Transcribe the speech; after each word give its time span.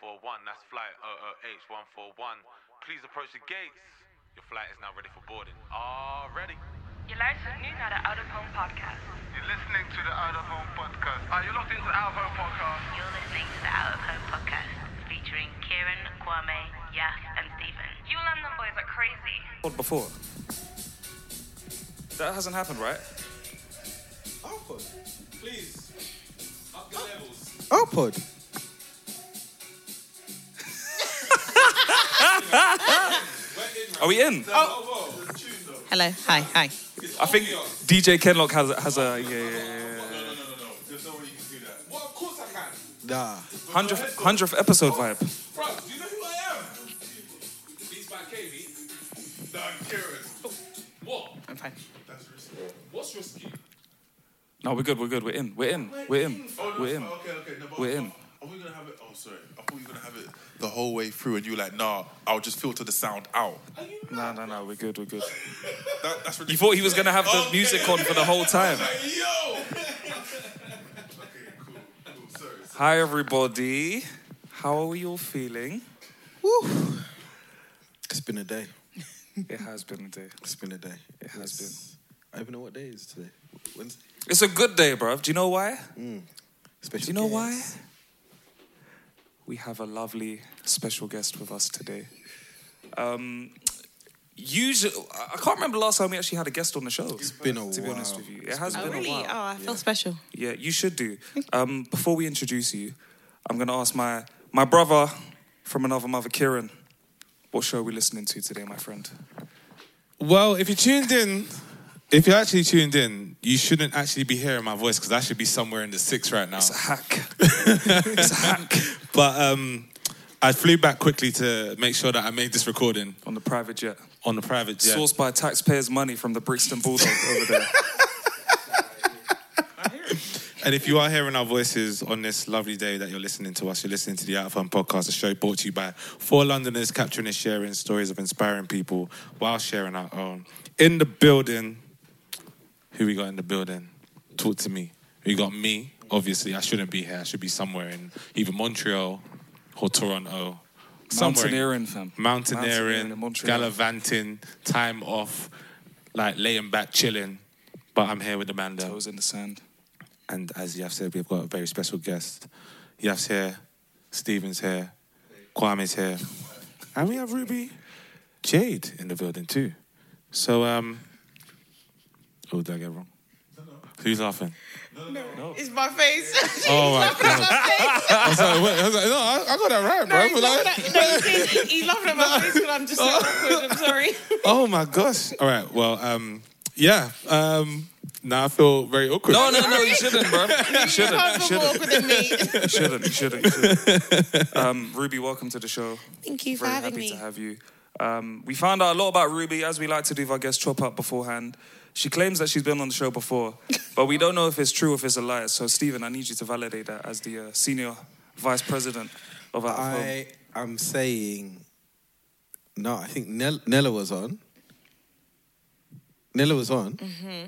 OOH141. 0.00 0.40
That's 0.48 0.64
flight 0.72 0.94
uh, 1.04 1.28
uh, 1.28 1.48
OOH141. 1.68 2.36
Please 2.84 3.02
approach 3.04 3.28
the 3.36 3.42
gates. 3.44 3.84
Your 4.36 4.44
flight 4.48 4.68
is 4.72 4.78
now 4.80 4.92
ready 4.96 5.10
for 5.12 5.20
boarding. 5.28 5.54
All 5.72 6.30
ready. 6.32 6.56
Je 7.06 7.16
luistert 7.16 7.60
nu 7.60 7.70
naar 7.80 7.90
de 7.90 8.00
Out 8.08 8.18
of 8.22 8.28
Home 8.34 8.50
podcast. 8.60 9.02
You're 9.34 9.48
listening 9.54 9.84
to 9.96 10.00
the 10.08 10.14
Out 10.24 10.36
of 10.40 10.46
Home 10.52 10.70
podcast. 10.80 11.22
Are 11.34 11.42
you 11.44 11.52
locked 11.52 11.72
into 11.74 11.84
the 11.90 11.96
Out 12.02 12.10
of 12.12 12.16
Home 12.22 12.34
podcast? 12.40 12.82
You're 12.96 13.12
listening 13.18 13.46
to 13.54 13.60
the 13.66 13.72
Out 13.80 13.92
of 13.96 14.00
Home 14.08 14.24
podcast 14.32 14.70
featuring 15.10 15.48
Kieran, 15.66 16.00
Kwame, 16.24 16.60
Yaf, 16.96 17.20
and 17.38 17.46
Stephen. 17.56 17.90
You 18.10 18.16
London 18.28 18.52
boys 18.60 18.76
are 18.80 18.88
crazy. 18.96 19.36
before. 19.76 20.06
That 22.18 22.34
hasn't 22.34 22.54
happened, 22.54 22.78
right? 22.78 23.00
Alpod, 24.44 24.82
please. 25.40 25.92
Up 26.74 26.90
the 26.90 26.98
levels. 26.98 27.38
Alpod. 27.70 28.39
Are 34.00 34.08
we 34.08 34.20
in? 34.22 34.44
Oh. 34.48 35.18
Hello. 35.90 36.10
Hi. 36.26 36.40
Hi. 36.54 36.64
I 36.64 37.26
think 37.26 37.46
DJ 37.86 38.18
Kenlock 38.20 38.52
has 38.52 38.70
has 38.78 38.98
a 38.98 39.20
yeah, 39.20 39.28
yeah, 39.28 39.36
yeah, 39.36 39.40
yeah. 39.40 40.00
There's 40.88 41.04
no 41.06 41.12
way 41.12 41.24
you 41.24 41.36
can 41.36 41.58
do 41.58 41.64
that. 41.66 41.78
Well, 41.90 42.02
of 42.04 42.14
course 42.14 42.40
I 42.40 42.52
can. 42.52 42.68
Nah. 43.08 43.36
hundredth 43.72 44.16
hundredth 44.16 44.54
episode 44.58 44.92
vibe. 44.92 45.18
Bro, 45.54 45.64
do 45.86 45.92
you 45.94 46.00
know 46.00 46.06
who 46.06 46.22
I 46.24 46.56
am? 46.56 46.64
Beats 47.90 48.08
by 48.10 48.16
KB. 48.30 49.52
Dan 49.52 49.72
Kieran. 49.88 50.24
What? 51.04 51.32
I'm 51.48 51.56
fine. 51.56 51.72
That's 52.06 52.30
risky. 52.30 52.56
What's 52.92 53.16
risky? 53.16 53.52
No, 54.62 54.74
we're 54.74 54.82
good. 54.82 54.98
We're 54.98 55.08
good. 55.08 55.22
We're 55.22 55.34
in. 55.34 55.54
We're 55.56 55.70
in. 55.70 55.90
We're 56.08 56.26
in. 56.26 56.44
Oh, 56.58 56.70
no, 56.76 56.80
We're 56.80 56.94
in. 56.96 57.02
Okay, 57.04 57.30
okay. 57.40 57.54
No, 57.60 57.66
but 57.70 57.78
We're 57.78 57.94
are- 57.94 57.98
in. 57.98 58.12
Are 58.42 58.48
we 58.48 58.58
gonna 58.58 58.74
have 58.74 58.88
it? 58.88 58.98
Oh, 59.02 59.12
sorry. 59.14 59.36
I 59.58 59.62
thought 59.62 59.74
we 59.74 59.80
were 59.82 59.88
gonna 59.88 60.00
have 60.00 60.16
it 60.16 60.28
the 60.60 60.68
whole 60.68 60.94
way 60.94 61.10
through, 61.10 61.36
and 61.36 61.44
you 61.46 61.52
were 61.52 61.58
like, 61.58 61.74
"Nah, 61.74 62.04
I'll 62.26 62.40
just 62.40 62.60
filter 62.60 62.84
the 62.84 62.92
sound 62.92 63.26
out." 63.34 63.58
No, 64.10 64.32
no, 64.32 64.46
no. 64.46 64.64
We're 64.64 64.76
good. 64.76 64.98
We're 64.98 65.04
good. 65.06 65.22
That, 66.02 66.24
that's 66.24 66.38
You 66.48 66.56
thought 66.56 66.74
he 66.76 66.82
was 66.82 66.94
gonna 66.94 67.12
have 67.12 67.26
the 67.26 67.30
Okay. 67.42 67.52
music 67.52 67.86
on 67.88 67.98
for 67.98 68.14
the 68.14 68.24
whole 68.24 68.44
time. 68.60 68.78
Like, 68.78 68.88
yo. 69.04 69.52
okay, 69.52 69.84
cool, 71.66 71.74
cool. 72.06 72.28
Sorry. 72.30 72.50
sorry. 72.64 72.76
Hi, 72.76 73.00
everybody. 73.00 74.04
How 74.50 74.90
are 74.90 74.96
you 74.96 75.10
all 75.10 75.18
feeling? 75.18 75.82
Woo. 76.42 76.62
It's 78.10 78.20
been 78.20 78.38
a 78.38 78.44
day. 78.44 78.64
It 79.36 79.60
has 79.60 79.84
been 79.84 80.06
a 80.06 80.08
day. 80.08 80.28
It's 80.40 80.54
been 80.54 80.72
a 80.72 80.78
day. 80.78 80.94
It 81.20 81.30
has 81.32 81.52
been. 81.58 81.68
I 82.32 82.36
don't 82.38 82.42
even 82.44 82.52
know 82.54 82.60
what 82.60 82.72
day 82.72 82.88
it 82.88 82.94
is 82.94 83.04
today. 83.06 83.28
Wednesday. 83.76 84.02
It's 84.26 84.40
a 84.42 84.48
good 84.48 84.74
day, 84.76 84.96
bruv. 84.96 85.20
Do 85.22 85.30
you 85.30 85.34
know 85.34 85.48
why? 85.48 85.76
Special 86.80 87.04
Do 87.04 87.06
you 87.08 87.12
know 87.12 87.26
why? 87.26 87.50
guest. 87.50 87.76
We 89.50 89.56
have 89.56 89.80
a 89.80 89.84
lovely 89.84 90.42
special 90.64 91.08
guest 91.08 91.40
with 91.40 91.50
us 91.50 91.68
today. 91.68 92.06
Um, 92.96 93.50
usually, 94.36 94.94
I 95.12 95.38
can't 95.38 95.56
remember 95.56 95.76
the 95.76 95.84
last 95.84 95.98
time 95.98 96.10
we 96.12 96.18
actually 96.18 96.38
had 96.38 96.46
a 96.46 96.52
guest 96.52 96.76
on 96.76 96.84
the 96.84 96.90
show. 96.90 97.08
It's 97.18 97.32
been 97.32 97.56
a 97.56 97.68
to 97.72 97.80
be 97.80 97.88
while. 97.88 97.96
honest 97.96 98.16
with 98.16 98.28
you, 98.30 98.42
it 98.42 98.56
has 98.58 98.76
Oh 98.76 98.84
been 98.84 98.92
really? 98.92 99.08
a 99.08 99.12
while. 99.12 99.26
Oh, 99.28 99.42
I 99.42 99.56
feel 99.56 99.74
special. 99.74 100.14
Yeah, 100.32 100.52
you 100.52 100.70
should 100.70 100.94
do. 100.94 101.16
Um, 101.52 101.82
before 101.90 102.14
we 102.14 102.28
introduce 102.28 102.72
you, 102.72 102.94
I'm 103.50 103.56
going 103.56 103.66
to 103.66 103.74
ask 103.74 103.92
my 103.92 104.24
my 104.52 104.64
brother 104.64 105.08
from 105.64 105.84
another 105.84 106.06
mother, 106.06 106.28
Kieran. 106.28 106.70
What 107.50 107.64
show 107.64 107.78
are 107.80 107.82
we 107.82 107.92
listening 107.92 108.26
to 108.26 108.40
today, 108.40 108.62
my 108.62 108.76
friend? 108.76 109.10
Well, 110.20 110.54
if 110.54 110.68
you 110.68 110.76
tuned 110.76 111.10
in, 111.10 111.46
if 112.12 112.28
you 112.28 112.34
actually 112.34 112.62
tuned 112.62 112.94
in, 112.94 113.34
you 113.42 113.58
shouldn't 113.58 113.96
actually 113.96 114.26
be 114.26 114.36
hearing 114.36 114.62
my 114.62 114.76
voice 114.76 115.00
because 115.00 115.10
I 115.10 115.18
should 115.18 115.38
be 115.38 115.44
somewhere 115.44 115.82
in 115.82 115.90
the 115.90 115.98
six 115.98 116.30
right 116.30 116.48
now. 116.48 116.58
It's 116.58 116.70
a 116.70 116.74
hack. 116.74 117.20
it's 117.40 118.30
a 118.30 118.34
hack 118.46 118.99
But 119.20 119.38
um, 119.38 119.86
I 120.40 120.52
flew 120.52 120.78
back 120.78 120.98
quickly 120.98 121.30
to 121.32 121.76
make 121.78 121.94
sure 121.94 122.10
that 122.10 122.24
I 122.24 122.30
made 122.30 122.54
this 122.54 122.66
recording 122.66 123.14
on 123.26 123.34
the 123.34 123.40
private 123.42 123.76
jet, 123.76 123.98
on 124.24 124.34
the 124.34 124.40
private 124.40 124.78
jet. 124.78 124.96
sourced 124.96 125.14
by 125.14 125.30
taxpayers' 125.30 125.90
money 125.90 126.16
from 126.16 126.32
the 126.32 126.40
Brixton 126.40 126.80
Bulldog 126.80 127.06
over 127.36 127.52
there. 127.52 127.66
And 130.64 130.74
if 130.74 130.86
you 130.88 130.98
are 130.98 131.10
hearing 131.10 131.36
our 131.36 131.44
voices 131.44 132.02
on 132.02 132.22
this 132.22 132.46
lovely 132.48 132.76
day 132.76 132.96
that 132.98 133.10
you're 133.10 133.20
listening 133.20 133.52
to 133.54 133.68
us, 133.68 133.82
you're 133.82 133.90
listening 133.90 134.16
to 134.16 134.26
the 134.26 134.38
Out 134.38 134.46
of 134.46 134.54
Home 134.54 134.70
podcast, 134.70 135.08
a 135.08 135.12
show 135.12 135.34
brought 135.34 135.58
to 135.58 135.66
you 135.66 135.72
by 135.72 135.92
four 135.92 136.44
Londoners 136.44 136.90
capturing 136.90 137.26
and 137.26 137.34
sharing 137.34 137.74
stories 137.74 138.10
of 138.10 138.18
inspiring 138.18 138.66
people 138.66 139.10
while 139.38 139.58
sharing 139.58 139.96
our 139.96 140.08
own. 140.14 140.46
In 140.78 140.96
the 140.98 141.06
building, 141.06 141.78
who 142.92 143.06
we 143.06 143.14
got 143.14 143.28
in 143.28 143.36
the 143.36 143.42
building? 143.42 143.88
Talk 144.38 144.56
to 144.58 144.70
me. 144.70 144.92
We 145.24 145.34
got 145.34 145.52
me. 145.52 145.92
Obviously, 146.10 146.54
I 146.54 146.60
shouldn't 146.60 146.90
be 146.90 147.02
here. 147.02 147.18
I 147.20 147.22
should 147.22 147.40
be 147.40 147.48
somewhere 147.48 147.88
in 147.88 148.10
either 148.34 148.52
Montreal 148.52 149.22
or 149.76 149.88
Toronto. 149.88 150.60
Somewhere 151.08 151.44
Mountaineering, 151.44 151.86
fam. 151.86 152.12
Mountaineering, 152.16 153.10
in 153.10 153.18
Montreal. 153.18 153.46
gallivanting, 153.58 154.38
time 154.64 155.02
off, 155.02 155.50
like 156.14 156.36
laying 156.38 156.70
back, 156.70 156.92
chilling. 156.92 157.38
But 157.94 158.08
I'm 158.08 158.20
here 158.20 158.38
with 158.38 158.46
the 158.46 158.54
man. 158.54 158.76
Toes 158.76 159.06
in 159.06 159.16
the 159.16 159.22
sand. 159.22 159.60
And 160.28 160.52
as 160.54 160.76
Yaf 160.76 160.92
said, 160.92 161.12
we've 161.12 161.26
got 161.26 161.44
a 161.44 161.46
very 161.46 161.66
special 161.66 161.98
guest. 161.98 162.46
Yaf's 163.02 163.26
here, 163.26 163.56
Stephen's 164.12 164.60
here, 164.60 164.92
Kwame's 165.56 165.94
here, 165.94 166.18
and 166.94 167.08
we 167.08 167.16
have 167.16 167.32
Ruby 167.32 167.70
Jade 168.42 168.92
in 168.98 169.08
the 169.08 169.16
building 169.16 169.46
too. 169.46 169.72
So, 170.30 170.64
um, 170.64 171.00
oh, 172.52 172.62
did 172.62 172.76
I 172.76 172.78
get 172.78 172.86
it 172.86 172.90
wrong? 172.90 173.08
Who's 174.02 174.20
laughing? 174.20 174.54
No, 174.96 175.08
no, 175.10 175.22
no. 175.36 175.54
It's 175.56 175.70
my 175.70 175.88
face. 175.88 176.66
Oh 176.68 176.98
my 176.98 177.06
god! 177.08 177.20
I 178.10 178.26
was 178.28 178.38
like, 178.38 178.62
wait, 178.62 178.80
I 178.80 178.84
was 178.86 178.94
like, 178.94 179.04
no, 179.06 179.18
I, 179.18 179.44
I 179.48 179.56
got 179.56 179.68
that 179.70 179.84
right, 179.84 180.08
bro. 180.08 180.22
he's, 180.22 180.32
But 180.32 180.42
like- 180.42 180.66
at, 180.78 180.94
no, 180.94 181.00
he's, 181.28 181.50
saying- 181.50 181.66
he's 181.68 181.86
laughing 181.86 182.08
at 182.10 182.16
my 182.16 182.40
face 182.40 182.54
because 182.54 182.68
I'm 182.70 182.86
just 182.86 182.98
so 182.98 183.04
awkward. 183.06 183.70
I'm 183.70 183.76
sorry. 183.78 184.08
oh 184.44 184.66
my 184.66 184.84
gosh! 184.84 185.32
All 185.40 185.46
right, 185.48 185.72
well, 185.72 185.98
um, 186.00 186.42
yeah. 186.74 187.10
Um, 187.28 187.88
now 188.22 188.44
I 188.44 188.48
feel 188.48 188.84
very 188.86 189.08
awkward. 189.08 189.32
No, 189.32 189.50
no, 189.50 189.60
no, 189.60 189.80
you 189.80 189.94
shouldn't, 189.94 190.28
bro. 190.30 190.44
You 190.44 190.88
shouldn't. 190.88 190.98
You 190.98 191.04
You 191.14 191.18
can't 191.18 191.42
feel 191.42 191.60
more 191.60 191.72
shouldn't. 191.72 191.74
awkward 191.74 191.90
than 191.90 192.06
me. 192.06 192.30
You 192.30 192.68
shouldn't. 192.68 193.04
You 193.06 193.10
shouldn't. 193.12 193.44
You 193.44 193.50
shouldn't. 193.50 194.56
Um, 194.56 194.92
Ruby, 194.94 195.18
welcome 195.18 195.48
to 195.50 195.58
the 195.58 195.68
show. 195.68 195.98
Thank 196.22 196.46
you 196.46 196.56
for 196.58 196.64
Very 196.66 196.74
having 196.76 196.90
happy 196.92 197.00
me. 197.06 197.10
to 197.10 197.16
have 197.16 197.38
you. 197.38 197.56
Um, 197.98 198.42
we 198.46 198.54
found 198.54 198.82
out 198.82 198.94
a 198.96 198.98
lot 198.98 199.08
about 199.08 199.30
Ruby, 199.30 199.64
as 199.64 199.78
we 199.80 199.86
like 199.86 200.04
to 200.04 200.14
do 200.14 200.22
with 200.22 200.30
our 200.30 200.38
guests, 200.38 200.62
chop 200.62 200.82
up 200.82 200.96
beforehand. 200.96 201.56
She 201.92 202.08
claims 202.08 202.38
that 202.38 202.48
she's 202.48 202.62
been 202.62 202.80
on 202.80 202.88
the 202.88 202.94
show 202.94 203.10
before, 203.10 203.54
but 203.96 204.06
we 204.06 204.16
don't 204.16 204.34
know 204.34 204.46
if 204.46 204.58
it's 204.58 204.72
true 204.72 204.92
or 204.92 204.94
if 204.94 205.04
it's 205.04 205.16
a 205.16 205.22
lie. 205.22 205.46
So, 205.46 205.66
Stephen, 205.66 206.02
I 206.02 206.08
need 206.08 206.28
you 206.28 206.34
to 206.36 206.44
validate 206.44 206.86
that 206.86 207.04
as 207.04 207.20
the 207.20 207.38
uh, 207.38 207.52
senior 207.52 207.94
vice 208.36 208.62
president 208.62 209.10
of 209.52 209.64
our. 209.64 209.72
I 209.72 210.26
am 210.54 210.78
saying 210.78 211.60
no. 212.76 212.96
I 212.96 213.06
think 213.06 213.28
Nell, 213.28 213.60
Nella 213.66 213.90
was 213.90 214.12
on. 214.12 214.38
Nella 216.34 216.54
was 216.54 216.70
on. 216.70 216.94
Mm-hmm. 216.94 217.46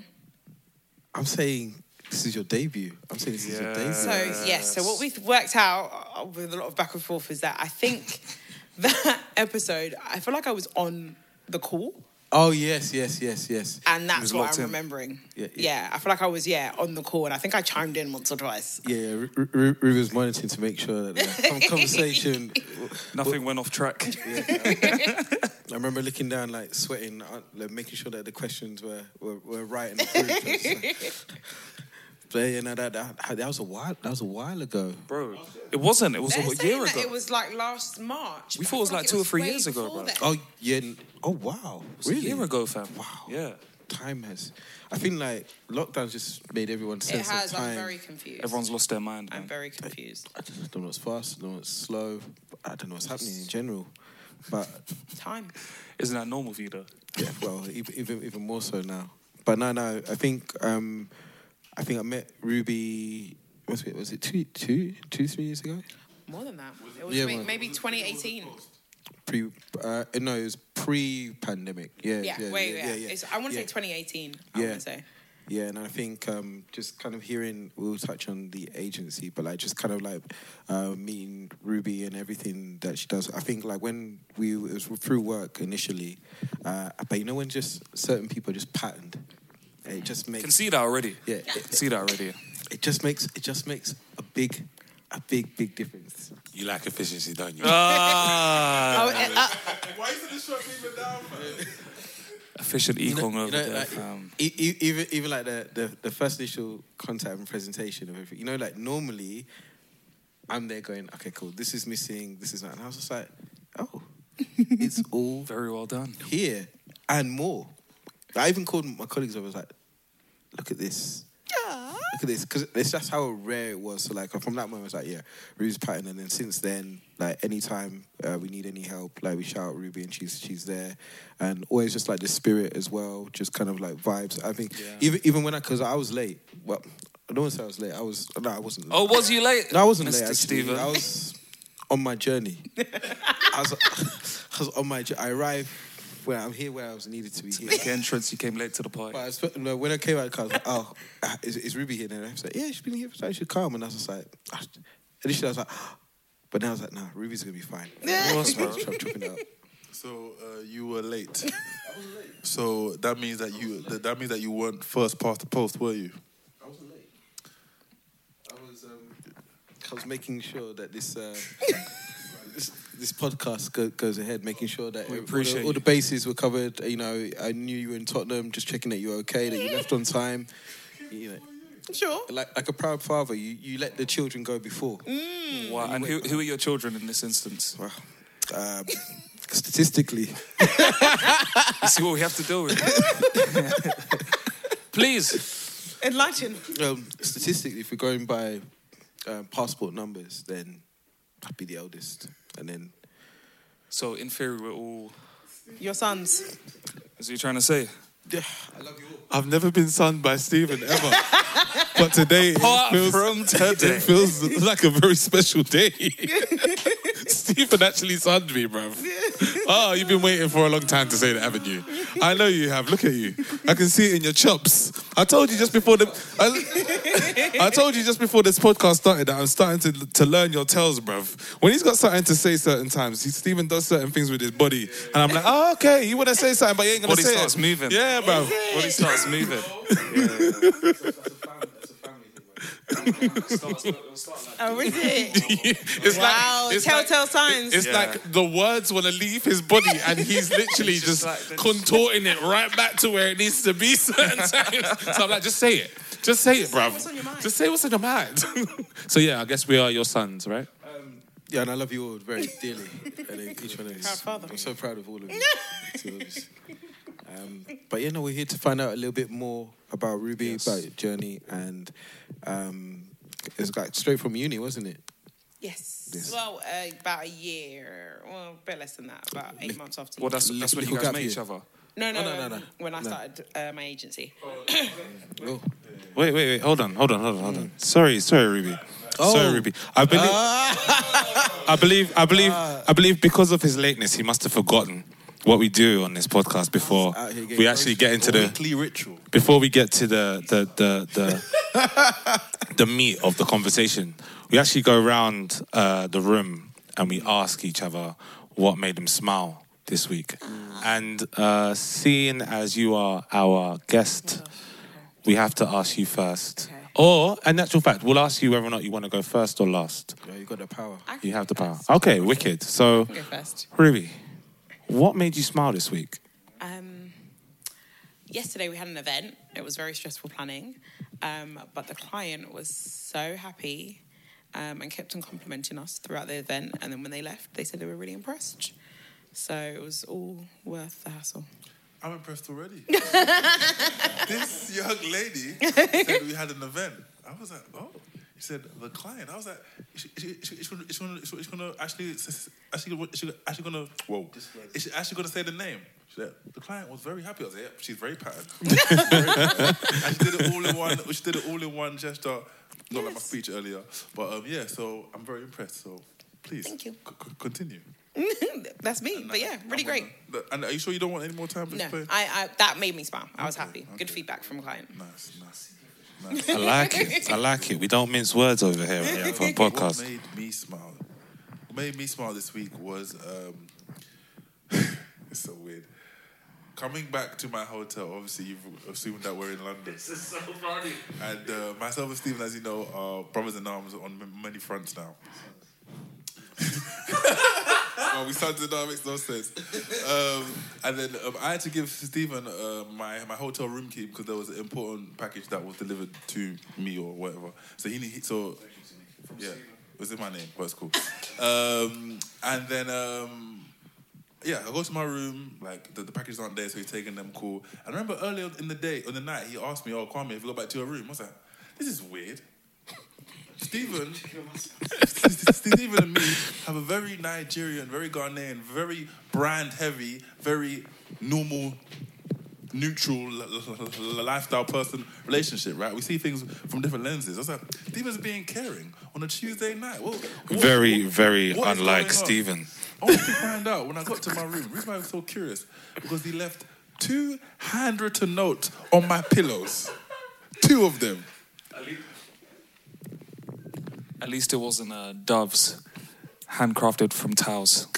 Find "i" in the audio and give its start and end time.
7.58-7.68, 10.06-10.20, 10.46-10.52, 15.92-15.98, 16.22-16.26, 17.34-17.38, 17.54-17.62, 24.26-25.74, 44.90-44.98, 50.36-50.40, 51.38-51.40, 52.64-52.74, 59.98-60.14, 61.76-61.82, 61.98-62.02, 73.32-73.38, 74.54-74.60, 75.78-75.88, 83.32-83.40, 112.82-112.86, 118.36-118.48, 119.36-119.40, 124.82-124.84, 134.44-134.52, 135.54-135.60, 135.80-135.94, 137.30-137.32, 137.64-137.66, 137.92-138.00, 138.50-138.58, 139.80-139.84, 140.76-140.86, 142.78-143.58, 144.54-144.58, 145.20-145.30, 146.90-146.94, 149.20-149.26, 149.92-149.98, 150.44-150.46, 152.26-152.30, 153.84-153.86, 155.48-155.50, 156.68-156.70, 166.64-166.68, 168.50-168.54, 169.90-169.94, 177.40-177.52, 208.78-208.82, 222.20-222.34, 223.68-223.74, 225.16-225.24, 226.40-227.66, 227.66-227.70, 259.40-259.44, 261.70-261.74, 282.94-283.00, 289.96-290.04, 290.30-291.76, 292.14-292.24, 292.52-292.92, 347.26-347.40, 349.30-349.36, 357.44-357.46, 372.10-372.26, 372.34-372.48, 373.36-373.46, 376.28-376.56, 377.30-377.36, 401.40-401.52, 414.66-414.72, 417.94-417.98, 421.06-421.08, 437.38-437.40, 443.00-443.04, 443.98-444.04, 444.94-444.98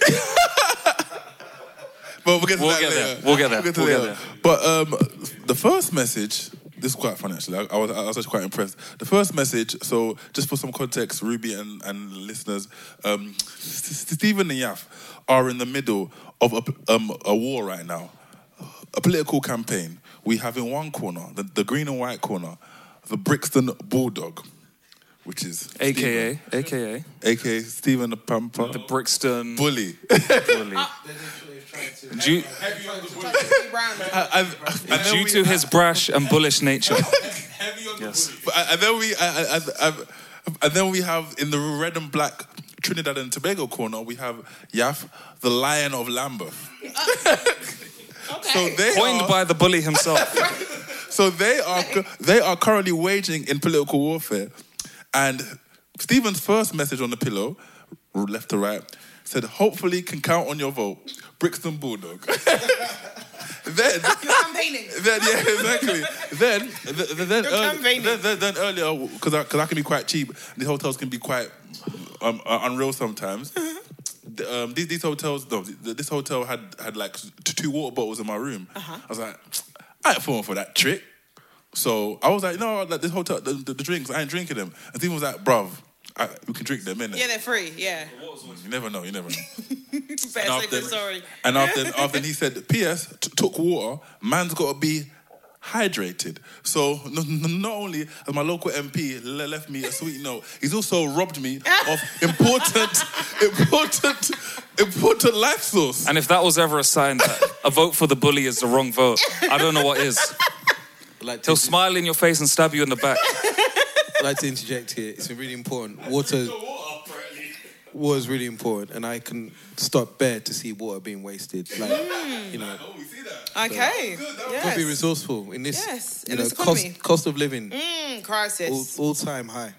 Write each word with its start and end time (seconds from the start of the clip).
But 2.25 2.38
we'll 2.38 2.47
get 2.47 2.57
to 2.57 2.62
We'll 2.62 2.73
that 2.73 2.81
get 2.81 2.90
there. 2.90 3.19
We'll 3.23 3.37
get 3.37 3.50
there. 3.50 3.61
We'll 3.62 3.87
get 3.87 4.00
later. 4.00 4.16
But 4.43 4.64
um, 4.64 4.95
the 5.45 5.54
first 5.54 5.93
message, 5.93 6.49
this 6.78 6.93
is 6.93 6.95
quite 6.95 7.19
funny 7.19 7.35
actually. 7.35 7.59
I, 7.59 7.66
I 7.71 7.76
was 7.76 7.90
I 7.90 8.00
was 8.00 8.16
actually 8.16 8.31
quite 8.31 8.45
impressed. 8.45 8.78
The 8.99 9.04
first 9.04 9.35
message, 9.35 9.76
so 9.83 10.16
just 10.33 10.49
for 10.49 10.57
some 10.57 10.73
context, 10.73 11.21
Ruby 11.21 11.52
and, 11.52 11.83
and 11.85 12.11
listeners, 12.12 12.66
um, 13.04 13.35
Stephen 13.38 14.50
and 14.50 14.59
Yaf 14.59 14.87
are 15.28 15.50
in 15.50 15.59
the 15.59 15.66
middle 15.66 16.12
of 16.40 16.54
a, 16.54 16.93
um, 16.93 17.11
a 17.26 17.37
war 17.37 17.64
right 17.66 17.85
now, 17.85 18.11
a 18.97 19.02
political 19.02 19.43
campaign. 19.43 20.00
We 20.25 20.38
have 20.38 20.57
in 20.57 20.71
one 20.71 20.90
corner, 20.93 21.26
the, 21.35 21.43
the 21.43 21.64
green 21.64 21.88
and 21.88 21.99
white 21.99 22.23
corner, 22.23 22.57
the 23.09 23.19
Brixton 23.19 23.69
Bulldog, 23.85 24.47
which 25.25 25.43
is 25.45 25.69
AKA, 25.81 26.38
AKA, 26.52 27.04
aka 27.23 27.61
Stephen 27.61 28.11
the 28.11 28.16
Pamper, 28.16 28.69
the 28.69 28.78
Brixton 28.78 29.57
Bully. 29.57 29.97
Bully. 30.47 30.76
Due, 32.21 32.43
And- 34.12 34.28
and- 34.35 34.57
and 34.69 34.78
then 34.88 35.12
due 35.12 35.25
to 35.25 35.45
his 35.45 35.64
brash 35.64 36.09
and 36.09 36.28
bullish 36.28 36.61
nature. 36.73 36.97
yes. 38.00 38.31
But- 38.45 38.54
And 38.71 38.81
then 38.81 38.99
we, 38.99 39.14
and, 40.62 40.73
then 40.73 40.90
we 40.90 41.00
have 41.00 41.35
in 41.38 41.50
the 41.50 41.59
red 41.59 41.97
and 41.97 42.12
black 42.12 42.45
Trinidad 42.83 43.16
and 43.19 43.33
Tobago 43.33 43.66
corner, 43.66 44.00
we 44.02 44.14
have 44.16 44.37
Yaf, 44.73 45.09
the 45.40 45.50
Lion 45.50 45.95
of 45.95 46.09
Lambeth. 46.09 46.69
So 48.54 48.69
they 48.71 48.95
Coined 48.95 49.23
are, 49.23 49.28
by 49.28 49.45
the 49.45 49.52
bully 49.54 49.83
himself. 49.83 50.19
so 51.11 51.28
they 51.31 51.61
are 51.61 51.85
they 52.21 52.40
are 52.40 52.57
currently 52.57 52.93
waging 52.93 53.45
in 53.49 53.59
political 53.61 53.99
warfare. 54.00 54.49
And 55.14 55.42
Stephen's 55.99 56.40
first 56.40 56.75
message 56.75 57.00
on 57.00 57.11
the 57.11 57.16
pillow, 57.16 57.56
left 58.14 58.50
to 58.50 58.59
right, 58.59 58.83
said, 59.25 59.44
"Hopefully, 59.44 60.02
can 60.02 60.21
count 60.21 60.49
on 60.49 60.59
your 60.59 60.73
vote, 60.73 60.99
Brixton 61.38 61.76
Bulldog." 61.76 62.21
then 63.64 64.00
campaigning. 64.00 64.88
then 65.00 65.21
yeah, 65.23 65.40
exactly. 65.40 66.02
then 66.33 66.61
th- 66.61 66.97
th- 66.97 67.28
then, 67.28 67.47
early- 67.47 67.99
then, 68.00 68.21
then, 68.21 68.38
then 68.38 68.54
earlier 68.59 69.09
because 69.09 69.35
I, 69.35 69.44
cause 69.44 69.61
I 69.61 69.66
can 69.66 69.76
be 69.76 69.83
quite 69.83 70.06
cheap. 70.06 70.33
These 70.56 70.66
hotels 70.68 70.97
can 70.97 71.09
be 71.09 71.18
quite 71.18 71.50
um, 72.21 72.40
uh, 72.44 72.61
unreal 72.62 72.92
sometimes. 72.92 73.56
Um, 74.50 74.75
these, 74.75 74.88
these 74.88 75.02
hotels, 75.02 75.49
no, 75.50 75.62
this 75.62 76.09
hotel 76.09 76.44
had 76.44 76.61
had 76.83 76.97
like 76.97 77.16
two 77.44 77.71
water 77.71 77.94
bottles 77.94 78.18
in 78.18 78.26
my 78.26 78.37
room. 78.37 78.66
Uh-huh. 78.75 78.99
I 79.02 79.06
was 79.09 79.18
like, 79.18 79.38
I 80.04 80.11
ain't 80.11 80.23
falling 80.23 80.42
for 80.42 80.54
that 80.56 80.75
trick. 80.75 81.02
So 81.75 82.19
I 82.23 82.28
was 82.31 82.43
like, 82.43 82.59
no, 82.59 82.85
like 82.85 83.00
this 83.00 83.11
hotel, 83.11 83.40
the, 83.40 83.52
the, 83.52 83.75
the 83.75 83.83
drinks, 83.85 84.11
I 84.11 84.21
ain't 84.21 84.31
drinking 84.31 84.57
them. 84.57 84.73
And 84.93 85.00
Stephen 85.00 85.14
was 85.14 85.23
like, 85.23 85.43
bruv, 85.45 85.71
I, 86.16 86.28
we 86.47 86.54
can 86.54 86.64
drink 86.64 86.85
them, 86.85 86.99
innit? 86.99 87.16
Yeah, 87.19 87.26
they're 87.26 87.38
free. 87.38 87.73
Yeah. 87.76 88.07
You 88.23 88.71
never 88.71 88.88
know, 88.90 89.02
you 89.02 89.11
never 89.12 89.28
know. 89.28 89.37
Better 89.93 90.04
And 90.11 90.21
say 90.21 90.47
after, 90.47 90.69
good 90.69 90.85
story. 90.85 91.23
and 91.45 91.57
after, 91.59 91.87
after 91.99 92.21
he 92.21 92.33
said, 92.33 92.69
P.S. 92.69 93.12
T- 93.21 93.31
took 93.37 93.59
water. 93.59 94.00
Man's 94.23 94.54
got 94.54 94.75
to 94.75 94.78
be 94.78 95.04
hydrated. 95.62 96.38
So 96.62 97.00
n- 97.07 97.19
n- 97.19 97.61
not 97.61 97.73
only 97.73 98.04
has 98.04 98.35
my 98.35 98.43
local 98.43 98.71
MP 98.71 99.21
le- 99.25 99.47
left 99.49 99.69
me 99.71 99.85
a 99.85 99.90
sweet 99.93 100.21
note, 100.23 100.45
he's 100.61 100.75
also 100.75 101.07
robbed 101.07 101.40
me 101.40 101.57
of 101.88 102.00
important, 102.23 103.04
important, 103.43 104.31
important 104.78 105.35
life 105.37 105.62
source. 105.62 106.07
And 106.07 106.16
if 106.19 106.28
that 106.28 106.45
was 106.45 106.59
ever 106.59 106.78
a 106.78 106.85
sign 106.85 107.19
that 107.19 107.43
a 107.64 107.71
vote 107.71 107.95
for 107.95 108.07
the 108.07 108.16
bully 108.16 108.47
is 108.47 108.61
the 108.61 108.66
wrong 108.66 108.93
vote, 108.93 109.21
I 109.43 109.59
don't 109.59 109.75
know 109.75 109.85
what 109.85 109.99
is. 109.99 110.19
Like 111.25 111.45
He'll 111.47 111.57
smile 111.57 111.97
in 111.97 112.04
your 112.04 112.14
face 112.14 112.40
and 112.40 112.49
stab 112.49 112.75
you 112.75 112.83
in 112.83 112.90
the 112.90 112.97
back. 112.97 113.19
I'd 114.19 114.25
like 114.25 114.38
to 114.38 114.49
interject 114.49 114.93
here. 114.93 115.11
It's 115.11 115.31
really 115.31 115.52
important. 115.52 116.07
Water, 116.09 116.47
water 117.93 118.16
is 118.19 118.28
really 118.28 118.47
important, 118.47 118.90
and 118.97 119.07
I 119.07 119.19
can 119.21 119.52
stop 119.76 120.19
bare 120.19 120.40
to 120.40 120.54
see 120.54 120.73
water 120.73 121.00
being 121.00 121.23
wasted. 121.23 121.69
Like, 121.78 121.90
you 122.52 122.59
know, 122.59 122.76
Okay. 123.57 124.16
gotta 124.16 124.76
be 124.76 124.83
Yes. 124.83 124.85
resourceful 124.85 125.52
in 125.52 125.62
this. 125.62 125.85
Yes, 125.87 126.25
you 126.26 126.33
in 126.33 126.38
know, 126.38 126.45
this 126.45 126.52
cost 126.52 126.78
economy. 126.81 126.99
cost 127.02 127.26
of 127.26 127.37
living, 127.37 127.71
Mm, 127.71 128.23
crisis. 128.25 128.99
all, 128.99 129.07
all 129.09 129.14
time 129.14 129.49
high. 129.49 129.75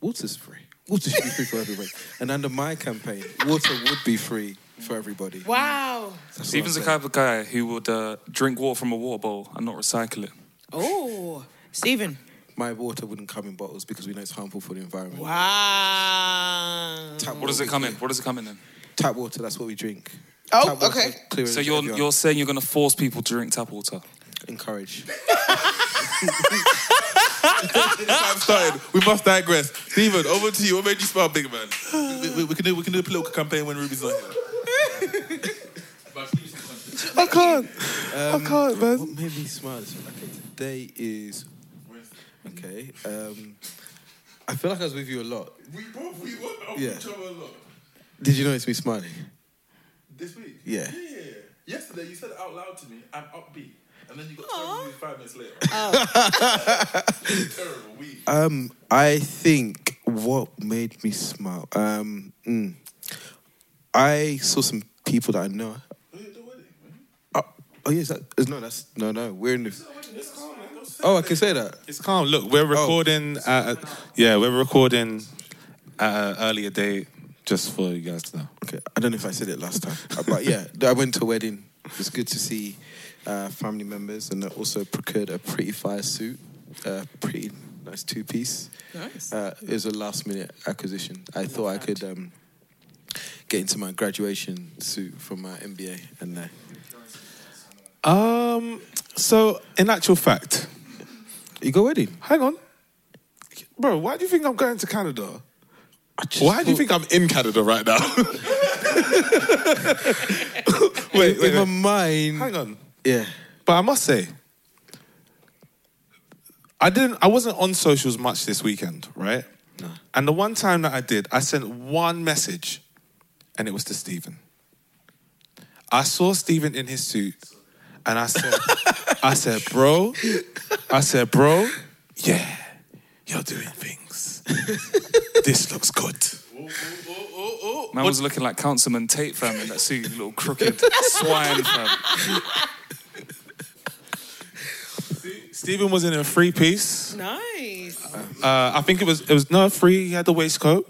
Water's 0.00 0.36
free. 0.36 0.58
Water 0.88 1.10
should 1.10 1.24
be 1.24 1.30
free 1.30 1.44
for 1.46 1.58
everybody. 1.58 1.88
And 2.20 2.30
under 2.30 2.48
my 2.48 2.74
campaign, 2.74 3.24
water 3.46 3.72
would 3.84 3.98
be 4.04 4.16
free 4.16 4.56
for 4.84 4.96
everybody. 4.96 5.40
Wow. 5.44 6.12
That's 6.36 6.48
Stephen's 6.48 6.74
the 6.74 6.80
I'm 6.82 6.86
type 6.86 7.04
of 7.04 7.12
guy 7.12 7.42
who 7.44 7.66
would 7.68 7.88
uh, 7.88 8.16
drink 8.30 8.58
water 8.60 8.78
from 8.78 8.92
a 8.92 8.96
water 8.96 9.20
bowl 9.20 9.48
and 9.56 9.64
not 9.66 9.76
recycle 9.76 10.24
it. 10.24 10.30
Oh, 10.72 11.44
Stephen. 11.72 12.18
My 12.56 12.72
water 12.72 13.04
wouldn't 13.06 13.28
come 13.28 13.46
in 13.46 13.56
bottles 13.56 13.84
because 13.84 14.06
we 14.06 14.14
know 14.14 14.20
it's 14.20 14.30
harmful 14.30 14.60
for 14.60 14.74
the 14.74 14.80
environment. 14.80 15.20
Wow. 15.20 17.14
Tap 17.18 17.36
What 17.36 17.48
does 17.48 17.60
it 17.60 17.68
come 17.68 17.84
in? 17.84 17.94
What 17.94 18.08
does 18.08 18.20
it 18.20 18.22
come 18.22 18.38
in 18.38 18.44
then? 18.44 18.58
Tap 18.94 19.16
water, 19.16 19.42
that's 19.42 19.58
what 19.58 19.66
we 19.66 19.74
drink. 19.74 20.12
Oh, 20.52 20.62
Tap 20.68 20.80
water, 20.80 20.86
okay. 20.98 21.10
clear 21.30 21.46
So 21.46 21.58
you're 21.60 21.78
Evian. 21.78 21.96
you're 21.96 22.12
saying 22.12 22.36
you're 22.38 22.46
going 22.46 22.60
to 22.60 22.64
force 22.66 22.94
people 22.94 23.22
to 23.22 23.32
drink 23.34 23.52
tap 23.52 23.70
water? 23.70 24.00
encourage. 24.46 25.04
Time 27.44 28.36
started. 28.38 28.80
We 28.92 29.00
must 29.00 29.24
digress. 29.24 29.72
Stephen, 29.88 30.26
over 30.26 30.50
to 30.50 30.62
you. 30.66 30.76
What 30.76 30.84
made 30.84 31.00
you 31.00 31.06
smile, 31.06 31.28
big 31.30 31.50
man? 31.50 31.66
We, 31.92 32.30
we- 32.36 32.44
we 32.44 32.54
can 32.54 32.64
do 32.64 32.74
we 32.76 32.82
can 32.82 32.92
do 32.92 32.98
a 32.98 33.02
political 33.02 33.32
campaign 33.32 33.64
when 33.66 33.76
Ruby's 33.78 34.02
not 34.02 34.12
here. 34.12 34.30
I 37.16 37.26
can't. 37.26 37.68
I 38.14 38.38
can't, 38.44 38.80
man. 38.80 38.98
What 39.00 39.08
made 39.08 39.36
me 39.36 39.44
smile? 39.44 39.80
this 39.80 39.94
week? 39.96 40.06
Okay, 40.08 40.32
today 40.56 40.90
is 40.96 41.44
okay. 42.48 42.90
Um, 43.04 43.56
I 44.46 44.54
feel 44.56 44.70
like 44.70 44.80
I 44.80 44.84
was 44.84 44.94
with 44.94 45.08
you 45.08 45.22
a 45.22 45.24
lot. 45.24 45.52
We 45.74 45.84
both 45.92 46.18
we 46.22 46.34
were 46.36 46.50
Yeah. 46.78 46.96
each 46.96 47.06
other 47.06 47.14
a 47.22 47.30
lot. 47.32 47.50
Did 48.22 48.36
you 48.36 48.44
notice 48.44 48.66
me 48.66 48.72
smiling? 48.74 49.10
This 50.16 50.36
week. 50.36 50.60
Yeah. 50.64 50.90
Yeah. 50.92 51.20
Yesterday 51.66 52.08
you 52.08 52.14
said 52.14 52.30
it 52.30 52.36
out 52.38 52.54
loud 52.54 52.76
to 52.78 52.86
me. 52.90 52.98
I'm 53.12 53.24
upbeat, 53.24 53.70
and 54.10 54.18
then 54.18 54.28
you 54.28 54.36
got 54.36 54.48
terrible 54.50 54.84
news 54.84 54.94
five 55.00 55.16
minutes 55.18 55.36
later. 55.36 55.54
terrible. 57.56 57.96
We. 57.98 58.18
Um, 58.26 58.70
I 58.90 59.18
think 59.18 59.98
what 60.04 60.62
made 60.62 61.02
me 61.02 61.10
smile. 61.10 61.66
Um, 61.74 62.32
mm, 62.46 62.74
I 63.92 64.36
saw 64.42 64.60
some 64.60 64.82
people 65.04 65.32
that 65.32 65.42
I 65.42 65.46
know. 65.48 65.76
Oh, 67.86 67.90
oh 67.90 67.90
yes, 67.90 68.08
that, 68.08 68.22
is- 68.36 68.48
no, 68.48 68.60
that's 68.60 68.86
no, 68.96 69.12
no. 69.12 69.32
We're 69.32 69.54
in 69.54 69.64
the. 69.64 69.86
Oh, 71.02 71.16
I 71.16 71.22
can 71.22 71.36
say 71.36 71.52
that. 71.52 71.76
It's 71.86 72.00
calm. 72.00 72.26
Look, 72.26 72.50
we're 72.50 72.64
recording. 72.66 73.38
Uh, 73.38 73.74
yeah, 74.16 74.36
we're 74.36 74.56
recording 74.56 75.22
at 75.98 76.30
an 76.30 76.36
earlier 76.38 76.70
date 76.70 77.08
just 77.44 77.72
for 77.72 77.90
you 77.90 78.00
guys 78.00 78.22
to 78.22 78.38
know. 78.38 78.48
Okay, 78.64 78.78
I 78.96 79.00
don't 79.00 79.10
know 79.10 79.16
if 79.16 79.26
I 79.26 79.30
said 79.32 79.48
it 79.48 79.58
last 79.58 79.82
time, 79.82 79.96
Uh, 80.16 80.22
but 80.26 80.44
yeah, 80.44 80.64
I 80.88 80.92
went 80.92 81.14
to 81.14 81.24
a 81.24 81.26
wedding. 81.26 81.64
It 81.84 81.98
was 81.98 82.08
good 82.08 82.26
to 82.28 82.38
see 82.38 82.76
uh, 83.26 83.48
family 83.50 83.84
members, 83.84 84.30
and 84.30 84.44
I 84.44 84.48
also 84.48 84.84
procured 84.84 85.28
a 85.30 85.38
pretty 85.38 85.72
fire 85.72 86.02
suit, 86.02 86.38
uh, 86.86 87.04
pretty 87.20 87.50
nice 87.84 88.02
two 88.02 88.24
piece. 88.24 88.70
Nice. 88.94 89.32
Uh, 89.32 89.54
it 89.62 89.68
was 89.70 89.84
a 89.84 89.90
last 89.90 90.26
minute 90.26 90.52
acquisition. 90.66 91.22
I 91.34 91.44
thought 91.44 91.68
I 91.68 91.78
could 91.78 92.02
um, 92.02 92.32
get 93.48 93.60
into 93.60 93.78
my 93.78 93.92
graduation 93.92 94.70
suit 94.80 95.20
from 95.20 95.42
my 95.42 95.56
MBA, 95.58 96.00
and 96.20 96.38
uh, 96.38 96.42
Um. 98.04 98.80
So, 99.16 99.60
in 99.78 99.90
actual 99.90 100.16
fact, 100.16 100.66
you 101.62 101.72
go 101.72 101.84
wedding. 101.84 102.16
Hang 102.20 102.42
on, 102.42 102.56
bro. 103.78 103.98
Why 103.98 104.16
do 104.16 104.24
you 104.24 104.30
think 104.30 104.44
I'm 104.44 104.56
going 104.56 104.78
to 104.78 104.86
Canada? 104.86 105.42
Why 106.40 106.62
do 106.62 106.70
you 106.70 106.76
think 106.76 106.92
I'm 106.92 107.04
in 107.10 107.28
Canada 107.28 107.62
right 107.62 107.84
now? 107.84 107.98
wait, 111.14 111.38
in 111.38 111.54
my 111.54 111.64
mind. 111.64 112.38
Hang 112.38 112.56
on. 112.56 112.76
Yeah. 113.04 113.26
But 113.64 113.74
I 113.74 113.80
must 113.80 114.04
say, 114.04 114.28
I 116.80 116.90
didn't. 116.90 117.18
I 117.20 117.28
wasn't 117.28 117.58
on 117.58 117.74
socials 117.74 118.18
much 118.18 118.46
this 118.46 118.62
weekend, 118.62 119.08
right? 119.16 119.44
No. 119.80 119.90
And 120.12 120.28
the 120.28 120.32
one 120.32 120.54
time 120.54 120.82
that 120.82 120.92
I 120.92 121.00
did, 121.00 121.26
I 121.32 121.40
sent 121.40 121.68
one 121.68 122.22
message, 122.22 122.82
and 123.58 123.66
it 123.66 123.72
was 123.72 123.84
to 123.84 123.94
Stephen. 123.94 124.38
I 125.90 126.02
saw 126.02 126.32
Stephen 126.32 126.74
in 126.74 126.86
his 126.86 127.04
suit, 127.04 127.34
and 128.06 128.18
I 128.18 128.26
said, 128.26 128.54
"I 129.22 129.34
said, 129.34 129.62
bro, 129.70 130.14
I 130.90 131.00
said, 131.00 131.30
bro, 131.30 131.68
yeah, 132.16 132.56
you're 133.26 133.42
doing 133.42 133.68
things. 133.68 134.42
this 135.44 135.72
looks 135.72 135.90
good." 135.90 136.16
Man 137.94 138.04
was 138.04 138.20
looking 138.20 138.42
like 138.42 138.56
Councilman 138.56 139.06
Tate, 139.06 139.36
fam, 139.36 139.54
in 139.60 139.68
that 139.68 139.80
suit, 139.80 140.10
little 140.10 140.32
crooked 140.32 140.80
swine, 140.80 141.62
fam. 141.62 142.42
Stephen 145.52 145.90
was 145.90 146.04
in 146.04 146.12
a 146.12 146.24
free 146.24 146.52
piece. 146.52 147.14
Nice. 147.14 148.04
Uh, 148.42 148.72
I 148.74 148.82
think 148.82 149.00
it 149.00 149.06
was 149.06 149.22
it 149.22 149.32
was 149.32 149.50
not 149.50 149.72
free. 149.72 150.08
He 150.08 150.12
had 150.12 150.26
the 150.26 150.32
waistcoat. 150.32 150.86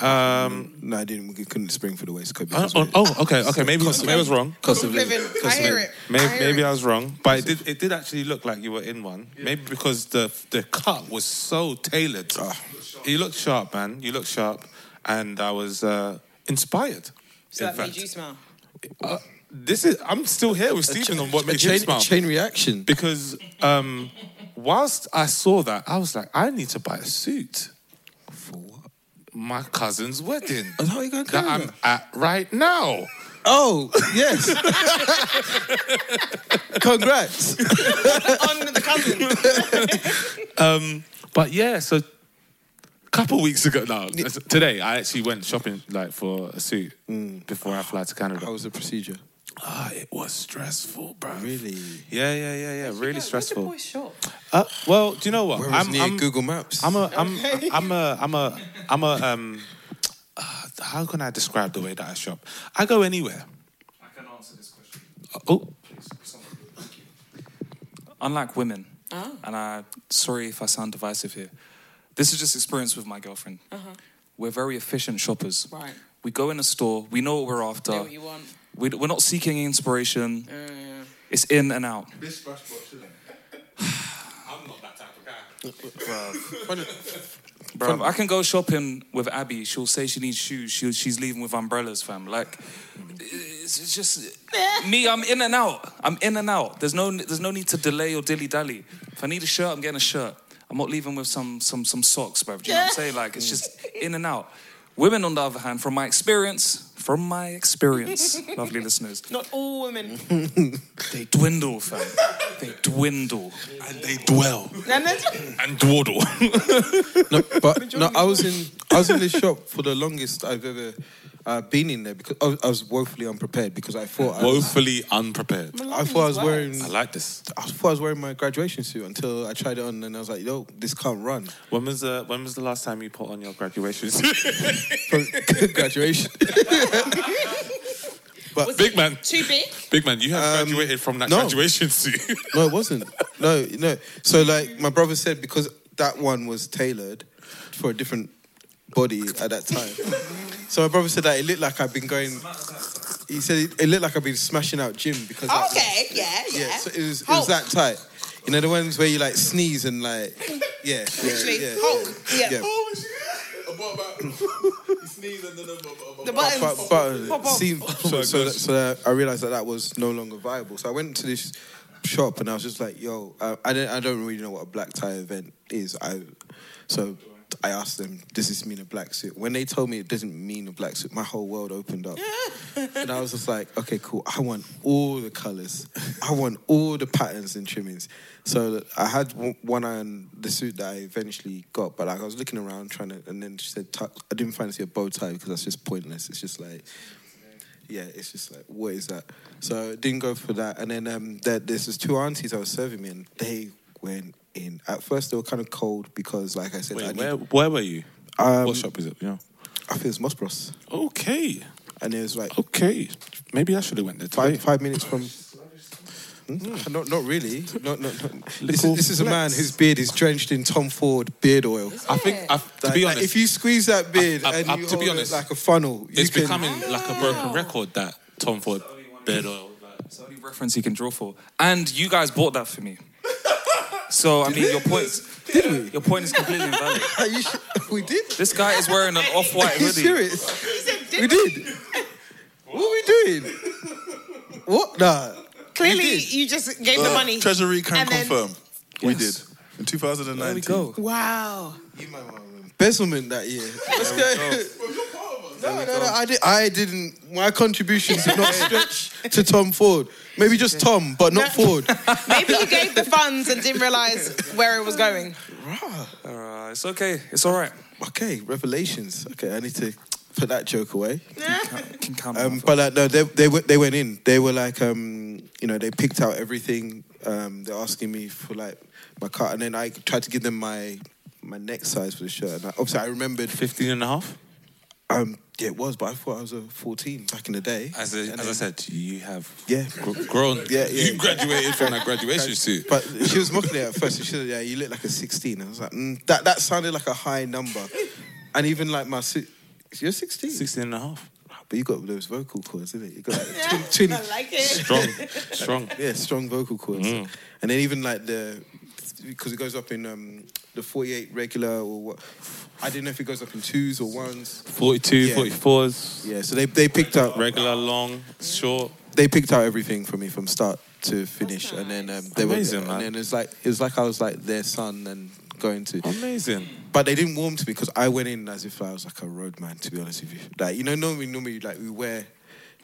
Um, 0.00 0.74
no, 0.80 0.96
I 0.98 1.04
didn't. 1.04 1.36
We 1.36 1.44
couldn't 1.44 1.70
spring 1.70 1.96
for 1.96 2.06
the 2.06 2.12
waistcoat. 2.12 2.48
Oh, 2.52 2.68
oh, 2.74 2.88
oh, 2.94 3.22
okay, 3.22 3.42
okay. 3.48 3.62
Maybe, 3.64 3.84
Cost 3.84 4.02
maybe 4.02 4.14
I 4.14 4.16
was 4.16 4.28
wrong. 4.28 4.54
Cost 4.62 4.84
of 4.84 4.94
living. 4.94 5.18
living. 5.18 5.42
I 5.44 5.56
hear 5.56 5.78
it. 5.78 5.90
Maybe, 6.08 6.24
I 6.24 6.28
hear 6.28 6.40
maybe 6.40 6.62
it. 6.62 6.64
I 6.64 6.70
was 6.70 6.84
wrong, 6.84 7.18
but 7.22 7.40
it 7.40 7.46
did. 7.46 7.68
It 7.68 7.78
did 7.78 7.92
actually 7.92 8.24
look 8.24 8.44
like 8.44 8.62
you 8.62 8.72
were 8.72 8.82
in 8.82 9.02
one. 9.02 9.28
Maybe 9.38 9.62
because 9.68 10.06
the 10.06 10.32
the 10.50 10.62
cut 10.62 11.10
was 11.10 11.24
so 11.24 11.74
tailored. 11.74 12.32
Ah. 12.38 12.58
You 13.04 13.18
looked 13.18 13.34
sharp, 13.34 13.74
man. 13.74 13.98
You 14.00 14.12
looked 14.12 14.28
sharp, 14.28 14.64
and 15.04 15.40
I 15.40 15.50
was 15.50 15.82
uh, 15.82 16.18
inspired. 16.46 17.10
So 17.50 17.64
in 17.64 17.70
that 17.70 17.78
made 17.78 17.86
fact. 17.86 17.98
you 17.98 18.06
smile. 18.06 18.36
Uh, 19.02 19.18
this 19.50 19.84
is. 19.84 20.00
I'm 20.06 20.24
still 20.26 20.54
here 20.54 20.74
with 20.74 20.84
Stephen 20.84 21.18
on 21.18 21.30
what 21.30 21.46
made 21.46 21.58
chain, 21.58 21.72
him 21.72 21.78
smile. 21.78 22.00
chain 22.00 22.26
reaction. 22.26 22.82
Because 22.84 23.38
um, 23.60 24.10
whilst 24.54 25.08
I 25.12 25.26
saw 25.26 25.62
that, 25.62 25.84
I 25.86 25.98
was 25.98 26.14
like, 26.14 26.28
I 26.34 26.50
need 26.50 26.68
to 26.70 26.80
buy 26.80 26.96
a 26.96 27.04
suit. 27.04 27.71
For 29.32 29.38
what? 29.38 29.44
My 29.44 29.62
cousin's 29.62 30.22
wedding 30.22 30.66
Oh, 30.78 30.86
how 30.86 30.98
are 30.98 31.04
you 31.04 31.10
going 31.10 31.24
to 31.24 31.32
that 31.32 31.44
I'm 31.44 31.70
at 31.82 32.08
right 32.14 32.52
now. 32.52 33.06
Oh, 33.44 33.90
yes. 34.14 34.46
Congrats. 36.80 37.58
On 37.58 38.60
the 38.60 38.80
cousin. 38.80 40.64
Um, 40.64 41.04
but 41.34 41.52
yeah, 41.52 41.80
so 41.80 41.96
a 41.96 42.02
couple 43.10 43.42
weeks 43.42 43.66
ago 43.66 43.84
now, 43.88 44.06
today 44.48 44.80
I 44.80 44.98
actually 44.98 45.22
went 45.22 45.44
shopping 45.44 45.82
like 45.90 46.12
for 46.12 46.50
a 46.54 46.60
suit 46.60 46.92
before 47.46 47.74
I 47.74 47.82
fly 47.82 48.04
to 48.04 48.14
Canada. 48.14 48.44
How 48.46 48.52
was 48.52 48.62
the 48.62 48.70
procedure? 48.70 49.16
Ah, 49.60 49.90
it 49.92 50.08
was 50.10 50.32
stressful, 50.32 51.14
bro. 51.20 51.32
Really? 51.40 51.76
Yeah, 52.10 52.34
yeah, 52.34 52.54
yeah, 52.54 52.74
yeah. 52.84 52.90
Really 52.94 53.20
stressful. 53.20 53.64
Boy 53.64 53.76
shop. 53.76 54.14
Uh, 54.52 54.64
well, 54.86 55.12
do 55.12 55.28
you 55.28 55.30
know 55.32 55.44
what? 55.44 55.60
Where 55.60 55.70
was 55.70 55.88
near 55.88 56.08
Google 56.10 56.42
Maps? 56.42 56.82
I'm 56.82 56.96
a, 56.96 57.10
I'm, 57.16 57.38
I'm 57.72 57.92
a, 57.92 58.18
I'm 58.20 58.34
a, 58.34 58.58
I'm 58.88 59.02
a, 59.04 59.12
um, 59.22 59.60
uh, 60.36 60.62
how 60.80 61.04
can 61.06 61.20
I 61.20 61.30
describe 61.30 61.72
the 61.72 61.80
way 61.80 61.94
that 61.94 62.08
I 62.08 62.14
shop? 62.14 62.44
I 62.76 62.86
go 62.86 63.02
anywhere. 63.02 63.44
I 64.02 64.06
can 64.16 64.26
answer 64.34 64.56
this 64.56 64.70
question. 64.70 65.02
Oh, 65.48 65.68
Unlike 68.20 68.56
women, 68.56 68.86
Oh. 69.12 69.36
and 69.44 69.56
I 69.56 69.84
sorry 70.08 70.48
if 70.48 70.62
I 70.62 70.66
sound 70.66 70.92
divisive 70.92 71.34
here. 71.34 71.50
This 72.14 72.32
is 72.32 72.38
just 72.38 72.54
experience 72.54 72.96
with 72.96 73.04
my 73.06 73.18
girlfriend. 73.20 73.58
We're 74.38 74.50
very 74.50 74.76
efficient 74.76 75.20
shoppers. 75.20 75.66
Right. 75.72 75.92
We 76.22 76.30
go 76.30 76.50
in 76.50 76.58
a 76.60 76.62
store. 76.62 77.06
We 77.10 77.20
know 77.20 77.38
what 77.40 77.46
we're 77.48 77.62
after. 77.64 77.92
Know 77.92 78.02
what 78.02 78.12
you 78.12 78.20
want. 78.22 78.44
We, 78.76 78.88
we're 78.90 79.06
not 79.06 79.22
seeking 79.22 79.64
inspiration. 79.64 80.48
Uh, 80.48 80.52
yeah. 80.52 81.04
It's 81.30 81.44
in 81.44 81.70
and 81.72 81.84
out. 81.84 82.08
Bish 82.20 82.40
bash 82.40 82.60
bosh, 82.68 82.92
isn't 82.94 83.02
it? 83.02 83.10
I'm 83.78 84.66
not 84.66 84.82
that 84.82 84.96
type 84.96 85.16
of 85.16 86.68
guy. 86.68 87.24
Bro, 87.74 88.02
I 88.02 88.12
can 88.12 88.26
go 88.26 88.42
shopping 88.42 89.02
with 89.12 89.28
Abby. 89.28 89.64
She'll 89.64 89.86
say 89.86 90.06
she 90.06 90.20
needs 90.20 90.36
shoes. 90.36 90.70
She, 90.70 90.92
she's 90.92 91.18
leaving 91.18 91.40
with 91.40 91.54
umbrellas, 91.54 92.02
fam. 92.02 92.26
Like, 92.26 92.58
it's, 93.18 93.80
it's 93.80 93.94
just 93.94 94.36
me. 94.86 95.08
I'm 95.08 95.22
in 95.24 95.40
and 95.40 95.54
out. 95.54 95.92
I'm 96.04 96.18
in 96.20 96.36
and 96.36 96.50
out. 96.50 96.80
There's 96.80 96.92
no 96.94 97.10
there's 97.10 97.40
no 97.40 97.50
need 97.50 97.68
to 97.68 97.78
delay 97.78 98.14
or 98.14 98.22
dilly 98.22 98.46
dally. 98.46 98.84
If 99.12 99.24
I 99.24 99.26
need 99.26 99.42
a 99.42 99.46
shirt, 99.46 99.72
I'm 99.72 99.80
getting 99.80 99.96
a 99.96 100.00
shirt. 100.00 100.34
I'm 100.70 100.76
not 100.76 100.90
leaving 100.90 101.14
with 101.14 101.26
some 101.26 101.60
some 101.60 101.84
some 101.84 102.02
socks, 102.02 102.42
bro. 102.42 102.58
Do 102.58 102.70
you 102.70 102.74
know 102.74 102.82
what 102.82 102.90
I'm 102.90 102.94
saying? 102.94 103.14
Like, 103.14 103.36
it's 103.36 103.48
just 103.48 103.84
in 104.00 104.14
and 104.14 104.26
out. 104.26 104.52
Women, 104.96 105.24
on 105.24 105.34
the 105.34 105.40
other 105.40 105.58
hand, 105.58 105.80
from 105.80 105.94
my 105.94 106.04
experience, 106.06 106.90
from 106.96 107.20
my 107.26 107.48
experience, 107.48 108.38
lovely 108.56 108.80
listeners, 108.80 109.22
Not 109.30 109.48
all 109.50 109.82
women. 109.84 110.18
they 111.12 111.24
dwindle, 111.30 111.80
fam. 111.80 112.00
They 112.60 112.74
dwindle. 112.82 113.50
And 113.88 114.02
they 114.02 114.16
dwell 114.26 114.70
And 114.88 115.04
then- 115.06 115.56
and 115.60 115.78
dawdle. 115.78 116.22
no, 117.30 117.42
but 117.60 117.94
no, 117.96 118.10
I 118.14 118.22
was 118.24 118.44
in 118.44 118.66
I 118.90 118.98
was 118.98 119.10
in 119.10 119.18
this 119.18 119.32
shop 119.40 119.66
for 119.66 119.82
the 119.82 119.94
longest 119.94 120.44
I've 120.44 120.64
ever 120.64 120.92
uh, 121.44 121.60
been 121.60 121.90
in 121.90 122.04
there 122.04 122.14
because 122.14 122.36
I 122.40 122.46
was, 122.46 122.58
I 122.62 122.68
was 122.68 122.84
woefully 122.84 123.26
unprepared 123.26 123.74
because 123.74 123.96
I 123.96 124.06
thought 124.06 124.40
I 124.40 124.44
was, 124.44 124.54
Woefully 124.54 125.02
unprepared. 125.10 125.80
I 125.80 126.04
thought 126.04 126.24
I 126.24 126.28
was 126.28 126.38
wearing 126.38 126.80
I 126.82 126.86
like 126.88 127.12
this. 127.12 127.42
I 127.56 127.62
thought 127.62 127.88
I 127.88 127.90
was 127.90 128.00
wearing 128.00 128.20
my 128.20 128.34
graduation 128.34 128.84
suit 128.84 129.04
until 129.04 129.46
I 129.46 129.52
tried 129.52 129.78
it 129.78 129.84
on 129.84 130.04
and 130.04 130.16
I 130.16 130.18
was 130.18 130.28
like, 130.28 130.42
yo, 130.42 130.66
this 130.78 130.94
can't 130.94 131.24
run. 131.24 131.48
When 131.70 131.84
was 131.84 132.00
the 132.00 132.24
when 132.26 132.44
was 132.44 132.54
the 132.54 132.62
last 132.62 132.84
time 132.84 133.02
you 133.02 133.10
put 133.10 133.28
on 133.30 133.40
your 133.40 133.52
graduation 133.54 134.10
suit? 134.10 134.36
For 135.08 135.66
graduation. 135.74 136.30
but 138.54 138.76
Big 138.78 138.96
man, 138.96 139.18
Too 139.22 139.44
big? 139.46 139.64
big 139.90 140.04
man, 140.06 140.20
you 140.20 140.34
have 140.34 140.66
graduated 140.66 141.00
from 141.00 141.18
that 141.18 141.30
no. 141.30 141.40
graduation 141.40 141.88
suit. 141.90 142.20
No, 142.54 142.66
it 142.66 142.72
wasn't. 142.72 143.04
No, 143.40 143.66
no. 143.78 143.96
So 144.22 144.42
like 144.42 144.78
my 144.78 144.90
brother 144.90 145.16
said, 145.16 145.40
because 145.40 145.68
that 145.96 146.18
one 146.18 146.46
was 146.46 146.68
tailored 146.68 147.24
for 147.72 147.90
a 147.90 147.94
different 147.94 148.30
body 148.94 149.20
at 149.22 149.50
that 149.50 149.66
time. 149.66 149.88
So 150.68 150.82
my 150.82 150.88
brother 150.88 151.08
said 151.08 151.24
that 151.24 151.38
it 151.38 151.46
looked 151.46 151.60
like 151.60 151.80
I've 151.80 151.92
been 151.92 152.06
going. 152.06 152.30
He 153.28 153.40
said 153.40 153.58
it, 153.58 153.80
it 153.80 153.88
looked 153.88 154.02
like 154.02 154.16
I've 154.16 154.24
been 154.24 154.36
smashing 154.36 154.80
out 154.80 154.96
gym 154.96 155.16
because. 155.28 155.48
like, 155.48 155.70
Okay, 155.70 156.06
yeah, 156.12 156.42
yeah. 156.52 156.60
yeah. 156.60 156.76
So 156.76 156.90
it 156.90 157.06
was 157.06 157.22
it 157.22 157.28
was 157.28 157.46
that 157.48 157.66
tight. 157.66 157.98
You 158.46 158.52
know 158.52 158.60
the 158.60 158.68
ones 158.68 158.98
where 158.98 159.06
you 159.06 159.18
like 159.18 159.34
sneeze 159.36 159.84
and 159.84 160.02
like 160.02 160.34
yeah, 160.48 160.58
yeah, 160.84 161.04
Literally, 161.22 161.62
yeah. 161.62 161.74
Hulk. 161.78 162.08
Yeah. 162.36 162.50
Yeah. 162.50 162.62
What 163.76 165.08
sneeze 165.08 165.44
and 165.44 165.58
then 165.58 165.68
a, 165.68 165.72
a, 165.72 165.74
a, 165.74 166.24
The 166.24 166.30
a- 166.30 166.34
buttons. 166.34 166.88
But, 167.28 167.42
but 167.42 167.48
see, 167.48 167.76
so, 167.80 168.22
so, 168.22 168.44
that, 168.44 168.52
so 168.52 168.96
I 169.06 169.10
realized 169.10 169.42
that 169.42 169.50
that 169.50 169.66
was 169.66 169.96
no 169.98 170.10
longer 170.10 170.36
viable. 170.36 170.76
So 170.78 170.88
I 170.88 170.92
went 170.92 171.16
to 171.18 171.26
this 171.26 171.52
shop 172.04 172.40
and 172.40 172.50
I 172.50 172.54
was 172.54 172.62
just 172.62 172.80
like, 172.80 173.00
"Yo, 173.00 173.34
uh, 173.40 173.56
I 173.64 173.72
don't, 173.72 173.88
I 173.88 174.00
don't 174.00 174.24
really 174.24 174.42
know 174.42 174.50
what 174.50 174.62
a 174.62 174.66
black 174.66 174.92
tie 174.92 175.12
event 175.12 175.52
is." 175.70 175.96
I, 176.00 176.22
so 176.88 177.16
I 177.62 177.70
asked 177.70 177.98
them, 177.98 178.20
"Does 178.32 178.48
this 178.48 178.66
mean 178.66 178.80
a 178.80 178.84
black 178.84 179.14
suit?" 179.14 179.36
When 179.36 179.52
they 179.52 179.64
told 179.64 179.90
me 179.90 179.98
it 179.98 180.08
doesn't 180.08 180.34
mean 180.34 180.68
a 180.68 180.72
black 180.72 180.96
suit, 180.96 181.12
my 181.12 181.22
whole 181.22 181.46
world 181.46 181.72
opened 181.72 182.06
up, 182.06 182.18
and 182.76 183.10
I 183.10 183.20
was 183.20 183.32
just 183.32 183.48
like, 183.48 183.76
"Okay, 183.78 183.98
cool. 184.02 184.22
I 184.26 184.40
want 184.40 184.64
all 184.82 185.20
the 185.20 185.30
colors. 185.30 185.86
I 186.22 186.32
want 186.32 186.58
all 186.66 186.96
the 186.98 187.06
patterns 187.06 187.56
and 187.56 187.66
trimmings." 187.66 188.08
So 188.44 188.82
I 188.96 189.06
had 189.06 189.32
one 189.62 189.84
eye 189.84 189.98
on 189.98 190.30
the 190.38 190.50
suit 190.50 190.76
that 190.78 190.94
I 190.94 190.96
eventually 190.98 191.64
got, 191.72 191.96
but 191.96 192.06
like 192.06 192.20
I 192.20 192.24
was 192.24 192.36
looking 192.36 192.58
around 192.58 192.90
trying 192.90 193.10
to, 193.10 193.22
and 193.26 193.42
then 193.42 193.58
she 193.58 193.70
said, 193.70 193.88
"I 194.00 194.34
didn't 194.34 194.52
fancy 194.52 194.82
a 194.82 194.86
bow 194.86 195.08
tie 195.08 195.32
because 195.32 195.48
that's 195.48 195.64
just 195.64 195.84
pointless. 195.84 196.28
It's 196.28 196.40
just 196.40 196.60
like." 196.60 196.84
yeah, 197.88 198.04
it's 198.14 198.32
just 198.32 198.50
like, 198.50 198.64
what 198.68 198.94
is 198.94 199.06
that? 199.08 199.24
So 199.60 199.90
I 199.90 199.96
didn't 199.96 200.20
go 200.20 200.34
for 200.34 200.54
that. 200.54 200.78
And 200.78 200.90
then 200.90 201.06
um, 201.06 201.38
there, 201.38 201.58
there's 201.58 201.86
just 201.86 202.00
two 202.00 202.16
aunties 202.16 202.54
I 202.54 202.56
was 202.56 202.70
serving 202.70 203.02
me, 203.02 203.10
and 203.10 203.26
they 203.36 203.68
went 204.00 204.34
in. 204.54 204.80
At 204.88 205.02
first, 205.02 205.30
they 205.30 205.36
were 205.36 205.42
kind 205.42 205.60
of 205.60 205.70
cold 205.70 206.14
because, 206.14 206.56
like 206.56 206.74
I 206.74 206.80
said, 206.80 206.96
I 206.98 207.06
Wait, 207.06 207.16
need- 207.16 207.18
where, 207.18 207.36
where 207.36 207.70
were 207.70 207.80
you? 207.80 208.04
Um, 208.38 208.66
what 208.66 208.76
shop 208.76 208.98
is 208.98 209.06
it? 209.06 209.16
Yeah. 209.20 209.36
I 209.90 209.94
think 209.94 210.06
it's 210.06 210.18
was 210.18 210.20
Moss 210.20 210.34
Bros. 210.34 210.72
Okay. 210.90 211.60
And 212.00 212.14
it 212.14 212.22
was 212.22 212.36
like 212.36 212.58
Okay. 212.58 213.08
Maybe 213.52 213.76
I 213.76 213.80
should 213.80 213.98
have 213.98 214.06
went 214.06 214.18
there 214.18 214.28
today. 214.28 214.56
five 214.56 214.60
five 214.62 214.80
minutes 214.80 215.04
from. 215.04 215.22
Hmm? 216.48 216.92
Not 216.92 217.08
not 217.08 217.24
really. 217.24 217.60
Not, 217.82 218.00
not, 218.00 218.20
not. 218.22 218.32
This, 218.62 218.82
is, 218.84 218.96
this 218.96 219.10
is 219.10 219.20
a 219.20 219.24
man 219.24 219.50
whose 219.52 219.70
beard 219.76 219.98
is 219.98 220.10
drenched 220.10 220.50
in 220.50 220.64
Tom 220.64 220.88
Ford 220.90 221.32
beard 221.40 221.64
oil. 221.66 221.92
I 222.10 222.16
think, 222.18 222.38
I, 222.50 222.56
to 222.56 222.62
Like- 222.86 222.94
be 222.94 223.04
like, 223.04 223.16
honest, 223.16 223.24
if 223.24 223.36
you 223.36 223.46
squeeze 223.46 223.86
that 223.86 224.12
beard 224.12 224.42
I- 224.44 224.50
I- 224.50 224.56
and 224.60 224.70
I- 224.70 224.74
you 224.76 224.86
to 224.86 224.96
be 224.96 225.08
honest, 225.08 225.32
it 225.32 225.36
like 225.36 225.50
a 225.50 225.54
funnel, 225.54 226.06
you 226.10 226.20
it's 226.22 226.30
can, 226.30 226.42
becoming 226.42 226.72
like 226.90 227.08
a 227.08 227.14
broken 227.20 227.52
record 227.52 227.94
that 227.94 228.14
Tom 228.38 228.60
Ford 228.60 228.82
beard 229.24 229.46
oil. 229.46 229.70
It's 230.04 230.16
the 230.16 230.24
only 230.24 230.36
reference 230.36 230.74
he 230.74 230.82
can 230.82 230.94
draw 230.94 231.10
for. 231.10 231.34
And 231.60 231.90
you 231.96 232.08
guys 232.08 232.30
bought 232.30 232.54
that 232.54 232.66
for 232.66 232.80
me. 232.80 232.98
So 234.12 234.42
I 234.42 234.50
mean, 234.50 234.70
your 234.70 234.80
point. 234.80 235.08
Did 235.46 235.70
we? 235.72 235.90
Your 235.90 236.02
point 236.02 236.24
is 236.24 236.32
completely 236.32 236.66
invalid. 236.66 237.02
Are 237.18 237.26
you 237.26 237.42
sure? 237.42 237.60
We 237.90 238.02
did. 238.02 238.30
This 238.32 238.52
guy 238.52 238.74
is 238.74 238.88
wearing 238.88 239.16
an 239.16 239.24
off-white 239.34 239.76
Are 239.76 239.78
you 239.80 239.86
hoodie. 239.86 240.02
serious? 240.02 241.10
We 241.12 241.26
did. 241.26 241.66
What 242.66 242.82
are 242.82 242.90
we 242.90 243.02
doing? 243.40 243.52
What? 244.66 244.98
Nah. 245.00 245.32
Clearly, 245.74 246.02
did. 246.04 246.32
you 246.32 246.48
just 246.48 246.82
gave 246.82 247.00
the 247.02 247.10
Uh, 247.10 247.14
money. 247.14 247.40
Treasury 247.40 247.82
can 247.82 247.96
and 247.96 248.08
then- 248.08 248.26
confirm. 248.26 248.54
We 249.02 249.14
did. 249.14 249.22
Yes. 249.22 249.46
In 249.78 249.84
2019. 249.86 250.38
There 250.44 250.54
we 250.54 250.60
go. 250.60 250.94
Wow. 250.98 251.74
Embezzlement 252.78 253.30
that 253.30 253.48
year. 253.48 253.68
Let's 253.88 254.12
go. 254.12 254.62
No, 255.62 255.76
no, 255.76 255.84
no. 255.84 256.04
I, 256.06 256.24
did, 256.24 256.38
I 256.42 256.68
didn't. 256.68 257.32
My 257.32 257.50
contributions 257.50 258.24
did 258.24 258.36
not 258.36 258.52
stretch 258.66 259.10
to 259.30 259.44
Tom 259.44 259.72
Ford. 259.72 260.08
Maybe 260.38 260.56
just 260.56 260.80
Tom, 260.80 261.14
but 261.18 261.32
not 261.32 261.52
Ford. 261.52 261.86
Maybe 262.28 262.54
you 262.54 262.66
gave 262.66 262.94
the 262.94 263.04
funds 263.04 263.48
and 263.48 263.62
didn't 263.62 263.80
realize 263.80 264.34
where 264.54 264.80
it 264.80 264.84
was 264.84 264.96
going. 264.96 265.34
Uh, 266.24 266.68
it's 266.70 266.84
okay. 266.86 267.20
It's 267.30 267.44
all 267.46 267.52
right. 267.54 267.72
Okay, 268.08 268.40
revelations. 268.40 269.26
Okay, 269.32 269.54
I 269.54 269.60
need 269.60 269.74
to 269.76 269.92
put 270.36 270.48
that 270.48 270.64
joke 270.64 270.94
away. 270.94 271.20
Can 272.00 272.14
count 272.14 272.38
Um, 272.38 272.60
but 272.64 272.78
uh, 272.78 272.90
no, 272.90 273.06
they 273.08 273.22
they 273.22 273.48
went- 273.48 273.68
they 273.68 273.76
went 273.76 273.94
in. 273.94 274.20
They 274.24 274.38
were 274.38 274.52
like, 274.52 274.80
um, 274.82 275.38
you 275.60 275.68
know, 275.68 275.78
they 275.78 275.90
picked 275.90 276.20
out 276.20 276.36
everything. 276.36 277.04
Um, 277.24 277.62
they're 277.64 277.76
asking 277.76 278.10
me 278.10 278.28
for 278.28 278.54
like 278.54 278.80
my 279.20 279.28
cut, 279.28 279.52
and 279.52 279.62
then 279.62 279.74
I 279.74 279.90
tried 279.90 280.24
to 280.24 280.30
give 280.30 280.42
them 280.42 280.56
my 280.58 280.98
my 281.42 281.58
neck 281.58 281.84
size 281.84 282.14
for 282.14 282.24
the 282.24 282.28
shirt. 282.28 282.50
And 282.62 282.66
I, 282.66 282.68
obviously, 282.70 283.00
I 283.00 283.06
remembered 283.06 283.50
15 283.50 283.90
and 283.90 284.02
a 284.02 284.06
half? 284.06 284.36
Um, 285.12 285.38
yeah, 285.58 285.68
it 285.68 285.76
was, 285.76 285.96
but 285.96 286.06
I 286.06 286.14
thought 286.14 286.38
I 286.38 286.40
was 286.40 286.52
a 286.52 286.62
14 286.62 287.26
back 287.30 287.46
in 287.46 287.52
the 287.54 287.60
day. 287.60 287.92
As, 287.96 288.14
a, 288.14 288.32
And 288.32 288.40
as 288.40 288.48
I 288.48 288.52
said, 288.52 288.84
you 288.88 289.20
have 289.20 289.48
Yeah. 289.68 289.84
gr- 290.00 290.24
grown. 290.24 290.56
Yeah, 290.70 290.86
yeah. 290.90 291.12
You 291.12 291.18
graduated 291.18 291.74
from 291.74 291.90
that 291.92 292.04
graduation 292.04 292.54
suit. 292.54 292.86
But 292.88 293.02
she 293.26 293.38
was 293.38 293.52
mocking 293.52 293.76
it 293.76 293.88
at 293.88 293.94
first. 293.94 294.18
She 294.18 294.24
said, 294.24 294.46
"Yeah, 294.46 294.60
you 294.60 294.76
look 294.76 294.90
like 294.90 295.04
a 295.04 295.08
16." 295.08 295.60
I 295.62 295.68
was 295.68 295.80
like, 295.80 295.92
mm, 295.92 296.24
"That 296.26 296.44
that 296.44 296.60
sounded 296.60 296.92
like 296.94 297.06
a 297.06 297.12
high 297.14 297.44
number." 297.44 297.84
And 298.54 298.66
even 298.66 298.90
like 298.90 299.06
my 299.06 299.20
suit, 299.20 299.48
you're 300.00 300.10
16. 300.12 300.50
16 300.50 300.82
and 300.84 300.94
a 300.94 300.98
half. 301.00 301.30
But 301.68 301.78
you 301.78 301.84
got 301.84 302.06
those 302.06 302.26
vocal 302.26 302.60
cords, 302.62 302.94
isn't 302.94 303.08
it? 303.08 303.16
You 303.16 303.22
got 303.22 303.36
like 303.38 303.68
twin, 303.68 304.08
twin, 304.08 304.12
I 304.12 304.28
like 304.30 304.52
it. 304.52 304.60
Strong. 304.60 305.08
Strong. 305.52 305.90
yeah, 305.98 306.12
strong 306.14 306.48
vocal 306.50 306.76
cords. 306.76 307.06
Mm. 307.06 307.28
And 307.62 307.70
then 307.70 307.78
even 307.80 308.02
like 308.02 308.26
the 308.26 308.62
because 309.22 309.52
it 309.52 309.56
goes 309.56 309.74
up 309.74 309.90
in 309.92 310.04
um, 310.06 310.44
the 310.74 310.82
48 310.82 311.30
regular 311.32 311.80
or 311.80 312.00
what. 312.02 312.18
I 312.82 312.90
didn't 312.90 313.04
know 313.04 313.10
if 313.10 313.20
it 313.20 313.24
goes 313.24 313.42
up 313.42 313.54
in 313.54 313.60
twos 313.62 314.00
or 314.00 314.12
ones. 314.12 314.62
42, 314.66 315.16
Yeah. 315.16 315.34
44s, 315.36 316.26
Yeah, 316.26 316.42
so 316.42 316.54
they 316.56 316.66
they 316.66 316.88
picked 316.88 317.16
out 317.16 317.36
regular, 317.38 317.74
long, 317.74 318.22
short. 318.40 318.90
they 319.16 319.28
picked 319.28 319.52
out 319.52 319.62
everything 319.64 320.04
for 320.04 320.16
me 320.16 320.28
from 320.28 320.46
start 320.46 320.78
to 321.02 321.26
finish, 321.26 321.72
and 321.72 321.90
then 321.90 322.08
um, 322.10 322.24
they 322.36 322.44
Amazing, 322.44 322.80
were, 322.82 322.86
man. 322.86 322.94
and 322.96 323.14
then 323.14 323.20
it's 323.20 323.32
like 323.32 323.50
it 323.62 323.68
was 323.68 323.80
like 323.80 323.98
I 323.98 324.02
was 324.02 324.20
like 324.20 324.36
their 324.44 324.62
son 324.62 325.06
and 325.06 325.30
going 325.58 325.84
to. 325.86 326.00
Amazing. 326.08 326.66
But 326.92 327.06
they 327.06 327.14
didn't 327.14 327.36
warm 327.36 327.56
to 327.56 327.62
me 327.66 327.72
because 327.72 327.90
I 327.96 328.08
went 328.08 328.28
in 328.28 328.48
as 328.48 328.64
if 328.64 328.82
I 328.82 328.92
was 328.92 329.04
like 329.04 329.22
a 329.22 329.26
roadman. 329.26 329.76
To 329.78 329.90
be 329.90 330.00
honest 330.00 330.22
with 330.22 330.34
you, 330.34 330.40
like 330.58 330.76
you 330.76 330.82
know, 330.84 330.94
normally 330.94 331.26
normally 331.26 331.60
like 331.60 331.78
we 331.78 331.90
wear 331.90 332.26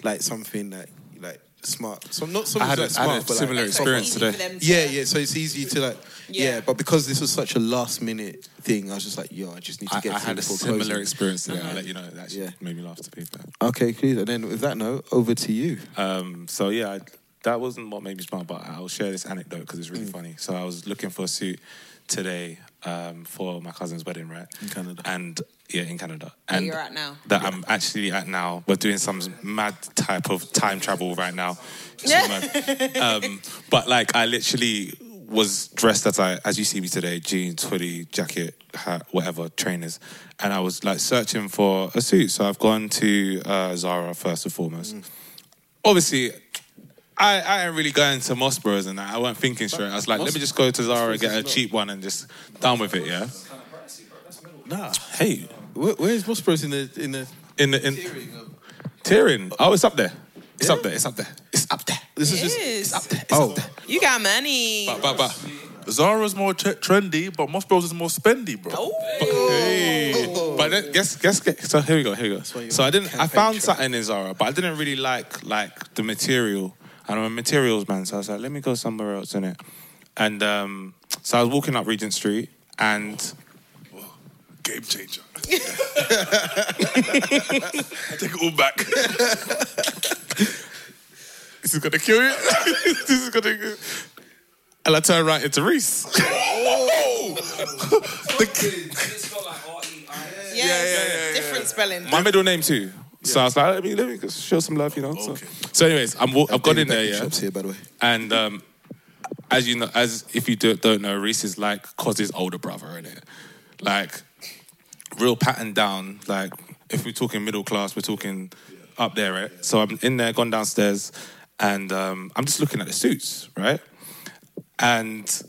like 0.05 0.23
something 0.23 0.71
that 0.71 0.89
like 1.21 1.41
smart. 1.67 2.13
So 2.13 2.27
not 2.27 2.47
something 2.49 2.67
I 2.67 2.71
had 2.71 2.79
a- 2.79 2.83
like 2.83 2.97
I 2.99 3.03
had 3.03 3.05
smart, 3.05 3.23
a 3.23 3.27
but 3.27 3.37
similar 3.37 3.61
like, 3.63 3.69
experience 3.69 4.09
Easy 4.09 4.19
today. 4.21 4.59
to- 4.59 4.65
Yeah, 4.65 4.85
yeah. 4.87 5.05
So 5.05 5.19
it's 5.19 5.37
easy 5.37 5.65
to 5.67 5.81
like, 5.81 5.97
yeah. 6.29 6.45
Yeah. 6.55 6.61
But 6.61 6.77
because 6.79 7.07
this 7.07 7.21
was 7.21 7.31
such 7.31 7.55
a 7.57 7.59
last 7.59 8.01
minute 8.03 8.47
thing, 8.63 8.91
I 8.91 8.95
was 8.95 9.05
just 9.05 9.19
like, 9.19 9.29
yo, 9.33 9.53
I 9.53 9.61
just 9.61 9.81
need 9.81 9.91
to 9.91 9.97
I, 9.97 10.01
get. 10.01 10.15
I 10.15 10.19
to 10.21 10.27
had 10.27 10.39
a 10.39 10.43
similar 10.43 10.79
closing. 10.85 11.01
experience 11.01 11.45
today. 11.45 11.61
I'll 11.63 11.75
let 11.75 11.87
you 11.87 11.95
know. 11.95 12.07
That 12.11 12.31
Yeah. 12.33 12.45
yeah. 12.45 12.51
made 12.61 12.77
me 12.77 12.83
laugh 12.83 12.97
to 12.99 13.11
people. 13.11 13.41
Okay, 13.63 13.93
please. 13.93 14.17
And 14.19 14.27
then 14.27 14.47
with 14.49 14.61
that 14.61 14.77
note, 14.77 15.07
over 15.13 15.35
to 15.35 15.53
you. 15.53 15.79
Um, 15.97 16.47
so 16.49 16.69
yeah, 16.69 16.91
I, 16.93 17.01
that 17.45 17.61
wasn't 17.61 17.91
what 17.91 18.03
made 18.03 18.17
me 18.17 18.23
smile, 18.25 18.45
but 18.45 18.63
I'll 18.67 18.89
share 18.89 19.11
this 19.11 19.25
anecdote 19.27 19.61
because 19.61 19.79
it's 19.79 19.91
really 19.91 20.07
Mm. 20.07 20.13
funny. 20.13 20.35
So 20.39 20.55
I 20.55 20.65
was 20.65 20.87
looking 20.87 21.11
for 21.11 21.23
a 21.25 21.29
suit 21.29 21.61
today 22.09 22.59
um, 22.85 23.25
for 23.25 23.61
my 23.61 23.71
cousin's 23.73 24.05
wedding, 24.05 24.29
right? 24.29 24.47
In 24.63 24.69
Canada. 24.69 25.03
And 25.05 25.41
yeah, 25.69 25.83
in 25.83 25.99
Canada. 25.99 26.33
Where 26.47 26.57
And 26.59 26.67
you're 26.67 26.79
at 26.79 26.93
now. 26.93 27.17
that 27.27 27.43
I'm 27.43 27.65
actually 27.69 28.11
at 28.11 28.27
now. 28.27 28.65
We're 28.67 28.77
doing 28.77 28.99
some 28.99 29.21
mad 29.43 29.75
type 29.95 30.31
of 30.31 30.51
time 30.53 30.81
travel 30.81 31.15
right 31.15 31.35
now. 31.35 31.59
Yeah. 32.05 33.21
um, 33.23 33.41
but 33.71 33.89
like, 33.89 34.17
I 34.17 34.27
literally 34.27 34.95
was 35.29 35.69
dressed 35.69 36.07
as 36.07 36.19
I, 36.19 36.39
as 36.45 36.59
you 36.59 36.65
see 36.65 36.81
me 36.81 36.89
today, 36.89 37.21
jeans, 37.21 37.65
hoodie, 37.65 38.07
jacket, 38.07 38.55
hat, 38.73 39.07
whatever, 39.11 39.51
trainers, 39.51 40.01
and 40.41 40.53
I 40.53 40.61
was 40.61 40.85
like 40.85 41.01
searching 41.01 41.49
for 41.49 41.91
a 41.95 42.01
suit. 42.01 42.31
So 42.31 42.49
I've 42.49 42.59
gone 42.59 42.89
to 42.91 43.43
uh, 43.45 43.77
Zara 43.77 44.15
first 44.15 44.47
and 44.47 44.53
foremost. 44.53 44.97
Obviously. 45.85 46.33
I, 47.21 47.41
I 47.41 47.67
ain't 47.67 47.77
really 47.77 47.91
going 47.91 48.21
to 48.21 48.37
Moss 48.37 48.61
Bros 48.61 48.87
and 48.87 48.97
that. 49.01 49.13
I 49.13 49.19
wasn't 49.19 49.39
thinking 49.39 49.67
straight. 49.67 49.91
I 49.91 49.97
was 49.97 50.07
like, 50.07 50.21
let 50.21 50.33
me 50.33 50.39
just 50.39 50.55
go 50.55 50.71
to 50.71 50.83
Zara 50.85 51.11
and 51.11 51.21
get 51.21 51.35
a 51.35 51.43
cheap 51.43 51.73
one 51.73 51.91
and 51.91 52.01
just 52.01 52.29
done 52.61 52.79
with 52.79 52.95
it, 52.95 53.09
yeah? 53.09 53.27
Nah. 54.69 54.93
Hey, 55.15 55.49
Where, 55.79 55.95
where's 55.95 56.27
Moss 56.27 56.41
Bros 56.41 56.65
in 56.65 56.71
the 56.71 56.91
in 56.97 57.13
the? 57.13 57.27
in 57.57 57.71
the 57.71 57.87
in 57.87 57.97
tearing. 59.03 59.53
Oh, 59.59 59.73
it's 59.73 59.85
up 59.85 59.97
there. 59.97 60.13
It's 60.59 60.69
up 60.71 60.83
there. 60.83 60.93
It's 60.93 61.07
up 61.07 61.15
there. 61.17 61.29
It's 61.53 61.67
up 61.71 61.85
there. 61.87 61.99
This 62.17 62.33
is 62.33 62.41
It 62.41 62.45
just. 62.45 62.59
is. 62.61 62.93
Up 62.95 63.03
there. 63.05 63.21
It's 63.23 63.33
Oh, 63.33 63.51
up 63.51 63.57
there. 63.57 63.67
You 63.87 64.01
got 64.01 64.21
money. 64.21 64.87
But, 64.87 65.03
but, 65.03 65.17
but. 65.19 65.91
Zara's 65.93 66.35
more 66.35 66.53
t- 66.53 66.71
trendy, 66.73 67.35
but 67.35 67.49
Moss 67.49 67.65
Bros 67.65 67.85
is 67.85 67.95
more 67.95 68.09
spendy, 68.09 68.61
bro. 68.61 68.91
Hey. 69.21 70.27
But 70.59 70.71
then, 70.71 70.93
guess, 70.93 71.17
guess, 71.17 71.41
guess. 71.41 71.71
So 71.71 71.81
here 71.81 71.97
we 71.97 72.03
go. 72.03 72.15
Here 72.15 72.31
we 72.31 72.37
go. 72.37 72.43
So 72.43 72.83
I 72.85 72.91
didn't. 72.91 73.15
I 73.19 73.27
found 73.29 73.55
track. 73.55 73.63
something 73.77 73.95
in 73.95 74.03
Zara, 74.03 74.35
but 74.35 74.49
I 74.49 74.51
didn't 74.51 74.77
really 74.79 74.97
like 74.97 75.45
like 75.45 75.95
the 75.95 76.03
material. 76.03 76.77
And 77.09 77.19
I'm 77.19 77.25
a 77.25 77.31
materials 77.31 77.89
man, 77.89 78.05
so 78.05 78.17
I 78.17 78.19
was 78.19 78.29
like, 78.29 78.41
let 78.41 78.53
me 78.53 78.61
go 78.61 78.75
somewhere 78.75 79.15
else 79.15 79.35
in 79.35 79.45
it. 79.45 79.57
And 80.17 80.43
um, 80.43 80.95
so 81.23 81.39
I 81.39 81.43
was 81.43 81.51
walking 81.55 81.75
up 81.77 81.87
Regent 81.87 82.13
Street, 82.13 82.51
and 82.79 83.17
Game 84.63 84.83
changer. 84.83 85.23
I 85.51 85.55
take 88.19 88.35
it 88.35 88.43
all 88.43 88.51
back. 88.51 88.77
this 91.63 91.75
is 91.75 91.79
gonna 91.79 91.99
kill 91.99 92.23
you. 92.23 92.29
this 92.85 93.11
is 93.11 93.31
gonna. 93.31 93.77
And 94.87 94.97
I 94.97 95.01
turned 95.01 95.27
right 95.27 95.43
into 95.43 95.63
Reiss. 95.63 96.07
Oh! 96.21 97.35
the... 97.39 98.89
Yes, 100.55 100.57
yeah, 100.57 101.29
it's 101.29 101.39
different 101.39 101.67
spelling. 101.67 102.05
My 102.11 102.21
middle 102.23 102.43
name 102.43 102.61
too. 102.61 102.91
So 103.23 103.41
I 103.41 103.45
was 103.45 103.57
like, 103.57 103.75
let 103.75 103.85
me, 103.85 103.95
let 103.95 104.09
me 104.09 104.29
show 104.29 104.61
some 104.61 104.77
love, 104.77 104.97
you 104.97 105.03
know. 105.03 105.15
So, 105.15 105.35
so 105.73 105.87
anyways, 105.87 106.17
I'm, 106.21 106.33
wa- 106.33 106.47
I've 106.51 106.63
gone 106.63 106.79
in 106.79 106.89
there, 106.89 106.99
David 106.99 107.15
Beckham 107.15 107.17
yeah. 107.17 107.23
Shops 107.23 107.41
here, 107.41 107.51
by 107.51 107.63
the 107.63 107.69
way. 107.69 107.77
And 108.01 108.33
um, 108.33 108.63
as 109.51 109.69
you 109.69 109.77
know, 109.77 109.91
as 109.95 110.25
if 110.35 110.49
you 110.49 110.57
do, 110.57 110.75
don't 110.77 111.03
know, 111.03 111.17
Reiss 111.17 111.45
is 111.45 111.59
like 111.59 111.97
Cos's 111.97 112.31
older 112.33 112.59
brother, 112.59 112.97
in 112.97 113.07
it. 113.07 113.25
Like 113.81 114.23
real 115.21 115.37
pattern 115.37 115.73
down. 115.73 116.21
Like 116.27 116.53
if 116.91 117.05
we're 117.05 117.13
talking 117.13 117.45
middle 117.45 117.65
class, 117.65 117.95
we're 117.97 118.03
talking 118.03 118.53
up 118.97 119.15
there, 119.15 119.33
right? 119.33 119.65
So 119.65 119.81
I'm 119.81 119.99
in 120.03 120.17
there, 120.17 120.33
gone 120.33 120.51
downstairs, 120.51 121.13
and 121.61 121.93
um, 121.93 122.33
I'm 122.37 122.45
just 122.45 122.61
looking 122.61 122.81
at 122.81 122.87
the 122.87 122.93
suits, 122.93 123.49
right? 123.57 123.81
And 124.79 125.43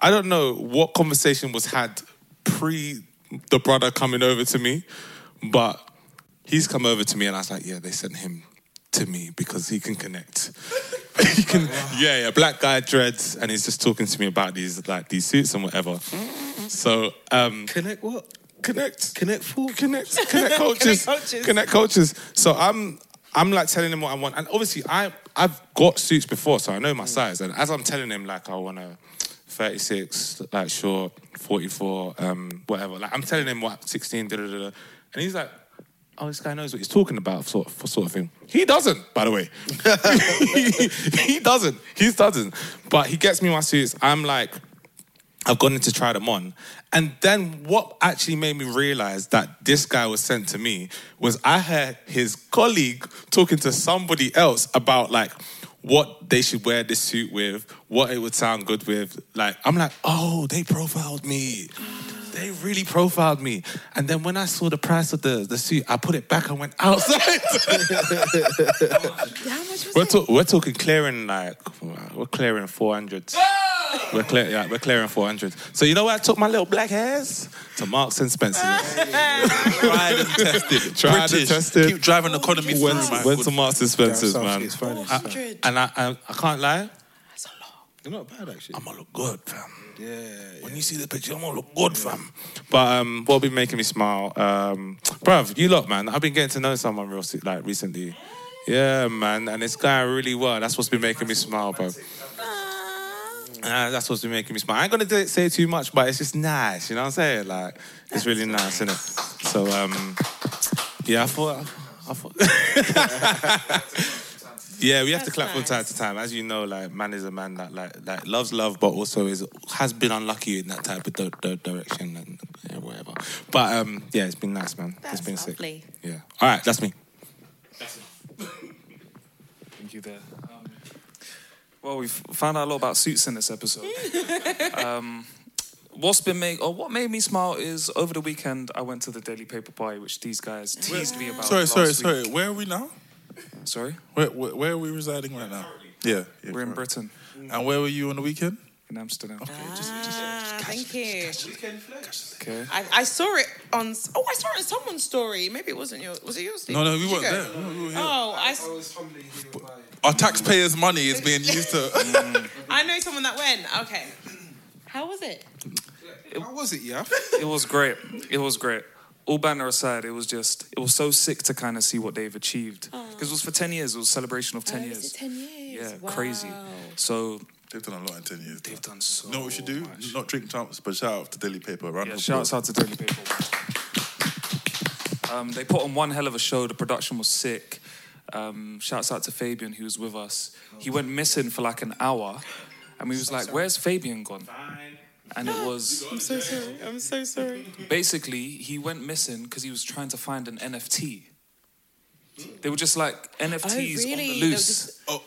I 0.00 0.10
don't 0.10 0.26
know 0.26 0.54
what 0.54 0.94
conversation 0.94 1.52
was 1.52 1.66
had 1.66 2.02
pre 2.44 3.04
the 3.50 3.58
brother 3.58 3.90
coming 3.90 4.22
over 4.22 4.44
to 4.44 4.58
me, 4.58 4.84
but 5.42 5.80
he's 6.44 6.66
come 6.66 6.86
over 6.86 7.04
to 7.04 7.16
me, 7.16 7.26
and 7.26 7.36
I 7.36 7.40
was 7.40 7.50
like, 7.50 7.64
yeah, 7.64 7.78
they 7.78 7.90
sent 7.90 8.16
him 8.16 8.42
to 8.92 9.06
me 9.06 9.30
because 9.36 9.68
he 9.68 9.78
can 9.78 9.94
connect. 9.94 10.50
he 11.34 11.42
can, 11.44 11.68
yeah, 11.96 12.22
yeah, 12.22 12.30
black 12.30 12.60
guy 12.60 12.80
dreads, 12.80 13.36
and 13.36 13.50
he's 13.50 13.64
just 13.64 13.80
talking 13.80 14.06
to 14.06 14.20
me 14.20 14.26
about 14.26 14.54
these 14.54 14.86
like 14.88 15.08
these 15.08 15.26
suits 15.26 15.54
and 15.54 15.62
whatever. 15.62 15.98
So 16.68 17.12
um, 17.30 17.66
Connect 17.66 18.02
what? 18.02 18.26
Connect, 18.62 19.14
Connect 19.14 19.42
full. 19.42 19.68
connect, 19.76 20.28
connect 20.28 20.54
coaches, 20.56 21.04
coaches. 21.04 21.46
connect 21.46 21.70
coaches. 21.70 22.14
So 22.34 22.54
I'm. 22.54 22.98
I'm 23.32 23.52
like 23.52 23.68
telling 23.68 23.92
him 23.92 24.00
what 24.00 24.10
I 24.10 24.16
want, 24.16 24.36
and 24.36 24.48
obviously 24.48 24.82
I 24.88 25.12
I've 25.36 25.62
got 25.74 26.00
suits 26.00 26.26
before, 26.26 26.58
so 26.58 26.72
I 26.72 26.80
know 26.80 26.92
my 26.94 27.04
size. 27.04 27.40
And 27.40 27.54
as 27.54 27.70
I'm 27.70 27.84
telling 27.84 28.10
him, 28.10 28.24
like 28.26 28.48
I 28.48 28.56
want 28.56 28.80
a 28.80 28.98
36, 29.46 30.42
like 30.52 30.68
short, 30.68 31.12
44, 31.38 32.14
um, 32.18 32.62
whatever. 32.66 32.98
Like 32.98 33.14
I'm 33.14 33.22
telling 33.22 33.46
him 33.46 33.60
what 33.60 33.88
16, 33.88 34.28
da 34.28 34.36
da 34.36 34.46
da, 34.46 34.58
da. 34.58 34.64
and 34.64 35.22
he's 35.22 35.34
like, 35.34 35.48
oh, 36.18 36.26
this 36.26 36.40
guy 36.40 36.54
knows 36.54 36.72
what 36.72 36.78
he's 36.78 36.88
talking 36.88 37.16
about, 37.16 37.44
sort 37.44 37.66
of, 37.66 37.88
sort 37.88 38.06
of 38.06 38.12
thing. 38.12 38.30
He 38.46 38.64
doesn't, 38.64 39.12
by 39.14 39.24
the 39.24 39.30
way. 39.30 39.50
he, 41.26 41.40
doesn't. 41.40 41.78
He 41.94 42.10
doesn't. 42.10 42.54
But 42.88 43.06
he 43.06 43.16
gets 43.16 43.42
me 43.42 43.50
my 43.50 43.60
suits. 43.60 43.94
I'm 44.02 44.24
like, 44.24 44.54
I've 45.46 45.58
gone 45.58 45.72
in 45.72 45.80
to 45.80 45.92
try 45.92 46.12
them 46.12 46.28
on. 46.28 46.54
And 46.92 47.12
then 47.20 47.64
what 47.64 47.96
actually 48.00 48.36
made 48.36 48.56
me 48.56 48.64
realize 48.64 49.28
that 49.28 49.64
this 49.64 49.86
guy 49.86 50.06
was 50.06 50.20
sent 50.20 50.48
to 50.48 50.58
me 50.58 50.88
was 51.20 51.40
I 51.44 51.60
heard 51.60 51.96
his 52.06 52.34
colleague 52.50 53.08
talking 53.30 53.58
to 53.58 53.70
somebody 53.70 54.34
else 54.34 54.68
about 54.74 55.10
like 55.10 55.30
what 55.82 56.28
they 56.28 56.42
should 56.42 56.64
wear 56.64 56.82
this 56.82 56.98
suit 56.98 57.32
with, 57.32 57.70
what 57.88 58.10
it 58.10 58.18
would 58.18 58.34
sound 58.34 58.66
good 58.66 58.86
with. 58.86 59.22
Like, 59.34 59.56
I'm 59.64 59.76
like, 59.76 59.92
oh, 60.04 60.46
they 60.48 60.62
profiled 60.62 61.24
me. 61.24 61.68
They 62.32 62.50
really 62.62 62.84
profiled 62.84 63.40
me. 63.40 63.62
And 63.94 64.08
then 64.08 64.22
when 64.22 64.36
I 64.36 64.46
saw 64.46 64.68
the 64.68 64.78
price 64.78 65.12
of 65.12 65.22
the, 65.22 65.46
the 65.48 65.58
suit, 65.58 65.84
I 65.88 65.96
put 65.96 66.14
it 66.14 66.28
back 66.28 66.48
and 66.50 66.58
went 66.58 66.74
outside. 66.78 67.20
we're, 69.96 70.04
talk- 70.04 70.28
we're 70.28 70.44
talking 70.44 70.74
clearing 70.74 71.26
like, 71.26 71.56
we're 72.14 72.26
clearing 72.26 72.66
400. 72.66 73.34
We're, 74.12 74.22
clear, 74.22 74.48
yeah, 74.48 74.66
we're 74.68 74.78
clearing 74.78 75.08
400. 75.08 75.54
So 75.72 75.84
you 75.84 75.94
know 75.94 76.04
where 76.04 76.14
I 76.14 76.18
took 76.18 76.38
my 76.38 76.46
little 76.48 76.66
black 76.66 76.90
hairs? 76.90 77.48
To 77.78 77.86
Marks 77.86 78.20
and 78.20 78.30
Spencer. 78.30 78.60
Tried 78.60 80.14
and 80.18 80.28
tested. 80.28 80.96
Tried 80.96 81.28
British. 81.28 81.40
and 81.40 81.48
tested. 81.48 81.86
Keep 81.88 82.00
driving 82.02 82.32
the 82.32 82.38
economy 82.38 82.74
through, 82.74 82.84
Went, 82.84 83.10
man. 83.10 83.24
went 83.24 83.42
to 83.42 83.50
Marks 83.50 83.80
and 83.80 83.90
Spencer's, 83.90 84.34
Down 84.34 84.44
man. 84.44 84.62
it's 84.62 84.76
finest. 84.76 85.12
I- 85.12 85.56
and 85.64 85.78
I, 85.78 85.90
I, 85.96 86.16
I 86.28 86.32
can't 86.34 86.60
lie. 86.60 86.90
They're 88.02 88.12
not 88.12 88.28
bad 88.30 88.48
actually. 88.48 88.76
I'm 88.76 88.84
gonna 88.84 88.98
look 88.98 89.12
good, 89.12 89.40
fam. 89.44 89.64
Yeah. 89.98 90.62
When 90.62 90.74
you 90.76 90.82
see 90.82 90.96
the 90.96 91.06
picture, 91.08 91.34
I'm 91.34 91.40
gonna 91.40 91.56
look 91.56 91.74
good, 91.74 91.96
fam. 91.96 92.30
But 92.70 93.00
um, 93.00 93.24
what'll 93.26 93.40
be 93.40 93.50
making 93.50 93.76
me 93.76 93.82
smile, 93.82 94.32
um, 94.36 94.98
bruv, 95.24 95.56
you 95.58 95.68
lot, 95.68 95.88
man. 95.88 96.08
I've 96.08 96.20
been 96.20 96.32
getting 96.32 96.50
to 96.50 96.60
know 96.60 96.74
someone 96.76 97.08
real 97.08 97.22
se- 97.22 97.40
like 97.44 97.64
recently. 97.66 98.16
Yeah, 98.66 99.08
man, 99.08 99.48
and 99.48 99.62
this 99.62 99.76
guy 99.76 100.02
really 100.02 100.34
well. 100.34 100.60
That's 100.60 100.76
what's 100.78 100.88
been 100.88 101.00
making 101.00 101.28
me 101.28 101.34
smile, 101.34 101.72
bro. 101.72 101.90
Uh, 103.62 103.90
that's 103.90 104.08
what's 104.08 104.22
been 104.22 104.30
making 104.30 104.54
me 104.54 104.58
smile. 104.60 104.78
I 104.78 104.82
ain't 104.84 104.90
gonna 104.90 105.04
do- 105.04 105.26
say 105.26 105.48
too 105.48 105.68
much, 105.68 105.92
but 105.92 106.08
it's 106.08 106.18
just 106.18 106.34
nice. 106.34 106.88
You 106.88 106.96
know 106.96 107.02
what 107.02 107.06
I'm 107.06 107.12
saying? 107.12 107.46
Like, 107.46 107.78
it's 108.10 108.24
really 108.26 108.46
nice, 108.46 108.80
isn't 108.80 108.90
it? 108.90 108.96
So, 108.96 109.66
um, 109.70 110.16
yeah, 111.04 111.24
I 111.24 111.26
thought, 111.26 111.58
I 112.08 112.14
thought. 112.14 112.36
Yeah, 114.80 115.04
we 115.04 115.10
have 115.12 115.20
to 115.20 115.26
That's 115.26 115.34
clap 115.34 115.50
from 115.50 115.64
time 115.64 115.84
to 115.84 115.96
time. 115.96 116.18
As 116.18 116.32
you 116.32 116.42
know, 116.42 116.64
like 116.64 116.92
man 116.92 117.14
is 117.14 117.24
a 117.24 117.30
man 117.30 117.54
that 117.54 117.72
like 117.72 118.06
like 118.06 118.26
loves 118.26 118.52
love, 118.52 118.78
but 118.80 118.88
also 118.88 119.26
is 119.26 119.46
has 119.72 119.92
been 119.92 120.12
unlucky 120.12 120.58
in 120.60 120.68
that 120.68 120.84
type 120.84 121.06
of 121.06 121.12
di- 121.12 121.30
di- 121.40 121.56
direction 121.56 122.16
and 122.16 122.40
yeah, 122.68 122.78
whatever. 122.78 123.12
But 123.50 123.72
um, 123.74 124.02
yeah, 124.12 124.24
it's 124.24 124.34
been 124.34 124.52
nice, 124.52 124.76
man. 124.76 124.96
That's 125.02 125.20
it's 125.20 125.26
been 125.26 125.36
lovely. 125.36 125.80
sick. 125.80 125.94
Yeah. 126.02 126.20
All 126.40 126.48
right, 126.48 126.62
that's 126.64 126.80
me. 126.80 126.92
Thank 129.78 129.94
you 129.94 130.00
there. 130.00 130.18
Um, 130.44 130.64
well, 131.82 131.96
we've 131.96 132.10
found 132.10 132.56
out 132.56 132.66
a 132.66 132.70
lot 132.70 132.76
about 132.76 132.96
suits 132.96 133.26
in 133.26 133.34
this 133.34 133.50
episode. 133.50 133.84
um, 134.84 135.26
what's 135.92 136.20
been 136.20 136.38
made, 136.38 136.60
or 136.60 136.72
what 136.72 136.90
made 136.90 137.10
me 137.10 137.20
smile 137.20 137.54
is 137.54 137.90
over 137.96 138.12
the 138.12 138.20
weekend 138.20 138.70
I 138.74 138.82
went 138.82 139.02
to 139.02 139.10
the 139.10 139.20
Daily 139.20 139.44
Paper 139.44 139.72
party, 139.72 139.98
which 139.98 140.20
these 140.20 140.40
guys 140.40 140.74
teased 140.74 141.18
me 141.18 141.30
about. 141.30 141.44
Sorry, 141.44 141.60
last 141.62 141.72
sorry, 141.72 141.86
week. 141.88 141.96
sorry. 141.96 142.28
Where 142.28 142.48
are 142.48 142.52
we 142.52 142.64
now? 142.64 142.90
Sorry, 143.64 143.96
Where, 144.14 144.26
where, 144.30 144.54
where 144.56 144.72
are 144.72 144.78
we 144.78 144.90
residing 144.90 145.36
right 145.36 145.50
now? 145.50 145.66
Yeah. 146.02 146.24
yeah 146.44 146.52
we're 146.52 146.60
in 146.62 146.72
correct. 146.72 146.74
Britain, 146.96 147.10
And 147.50 147.64
where 147.66 147.80
were 147.80 147.88
you 147.88 148.10
on 148.10 148.16
the 148.16 148.22
weekend? 148.22 148.56
in 148.90 148.96
Amsterdam. 148.98 149.38
Ah, 149.42 150.56
thank 150.62 150.92
you. 150.94 151.30
Okay. 152.40 152.64
I, 152.72 152.84
I 152.92 153.04
saw 153.04 153.36
it 153.36 153.46
on. 153.72 153.94
Oh, 154.16 154.24
I 154.28 154.34
saw 154.34 154.48
it 154.48 154.56
on 154.58 154.62
someone's 154.64 155.04
story. 155.04 155.48
Maybe 155.48 155.70
it 155.70 155.76
wasn't 155.76 156.02
yours. 156.02 156.20
Was 156.24 156.36
it 156.36 156.42
yours? 156.42 156.62
Steve? 156.62 156.74
No, 156.74 156.82
no, 156.82 156.94
we 156.94 157.00
Did 157.02 157.10
weren't 157.12 157.22
there. 157.22 157.62
No, 157.62 157.68
we 157.68 157.84
were 157.84 157.90
here. 157.90 157.98
Oh, 158.00 158.34
I, 158.36 158.50
s- 158.50 158.96
Our 160.02 160.12
taxpayers' 160.12 160.76
money 160.76 161.06
is 161.06 161.20
being 161.20 161.44
used 161.44 161.70
to. 161.70 161.88
I 162.68 162.82
know 162.82 162.98
someone 162.98 163.22
that 163.22 163.36
went. 163.38 163.80
Okay. 163.82 164.06
How 164.86 165.06
was 165.06 165.22
it? 165.22 165.44
How 166.40 166.52
was 166.52 166.72
it, 166.72 166.82
yeah? 166.82 167.04
It 167.40 167.44
was 167.46 167.64
great. 167.66 167.96
It 168.28 168.38
was 168.38 168.56
great. 168.56 168.82
All 169.26 169.38
banner 169.38 169.68
aside, 169.68 170.04
it 170.04 170.10
was 170.10 170.26
just 170.26 170.64
it 170.76 170.80
was 170.80 170.92
so 170.94 171.12
sick 171.12 171.44
to 171.44 171.54
kind 171.54 171.76
of 171.76 171.84
see 171.84 172.00
what 172.00 172.16
they've 172.16 172.34
achieved 172.34 172.88
because 173.20 173.30
it 173.30 173.34
was 173.34 173.42
for 173.42 173.50
ten 173.50 173.70
years. 173.70 173.94
It 173.94 173.98
was 173.98 174.08
a 174.08 174.12
celebration 174.12 174.56
of 174.56 174.64
ten 174.64 174.80
Oh, 174.82 174.86
years. 174.86 175.12
ten 175.12 175.30
years? 175.38 175.92
Yeah, 176.02 176.08
crazy. 176.10 176.48
So 176.96 177.40
They've 177.70 177.82
done 177.82 178.02
a 178.02 178.06
lot 178.06 178.16
in 178.16 178.22
10 178.24 178.40
years. 178.44 178.60
they've 178.62 178.80
done 178.82 179.00
so. 179.00 179.28
You 179.28 179.32
know 179.34 179.38
what 179.40 179.46
we 179.46 179.52
should 179.52 179.64
do? 179.64 179.82
much. 179.82 180.12
Not 180.12 180.26
drink 180.26 180.50
chumps, 180.50 180.80
but 180.80 180.96
shout 180.96 181.12
out 181.12 181.30
to 181.32 181.38
Daily 181.38 181.60
Paper. 181.60 181.88
Round 181.92 182.08
Yeah, 182.08 182.14
of 182.14 182.20
shouts 182.20 182.52
out 182.52 182.64
to 182.64 182.72
Daily 182.72 182.96
Paper. 182.96 183.14
Um, 185.32 185.52
they 185.52 185.64
put 185.64 185.82
on 185.82 185.94
one 185.94 186.10
hell 186.10 186.26
of 186.26 186.34
a 186.34 186.38
show. 186.40 186.66
The 186.66 186.74
production 186.74 187.16
was 187.18 187.28
sick. 187.28 187.78
Um, 188.32 188.80
shouts 188.80 189.12
out 189.12 189.22
to 189.24 189.30
Fabian, 189.30 189.72
who 189.74 189.84
was 189.84 189.98
with 190.00 190.16
us. 190.16 190.50
He 190.78 190.90
went 190.90 191.06
missing 191.08 191.48
for 191.50 191.62
like 191.62 191.82
an 191.82 191.94
hour, 192.00 192.40
and 192.98 193.08
we 193.08 193.16
was 193.16 193.30
like, 193.30 193.52
"Where's 193.52 193.76
Fabian 193.76 194.24
gone?" 194.24 194.48
And 195.36 195.48
it 195.48 195.64
was 195.64 196.04
I'm 196.10 196.18
so 196.18 196.40
sorry. 196.40 196.76
I'm 196.84 196.98
so 196.98 197.22
sorry. 197.22 197.66
basically 197.88 198.48
he 198.50 198.78
went 198.78 199.06
missing 199.06 199.44
because 199.44 199.62
he 199.62 199.70
was 199.70 199.84
trying 199.84 200.08
to 200.08 200.16
find 200.16 200.48
an 200.48 200.58
NFT. 200.58 201.29
They 202.62 202.70
were 202.70 202.76
just 202.76 202.96
like 202.96 203.16
NFTs 203.38 203.64
on 203.64 204.12
Oh, 204.12 204.16
really? 204.16 204.40
the 204.40 204.40
loose 204.46 204.66
just- 204.66 205.00
Oh, 205.08 205.22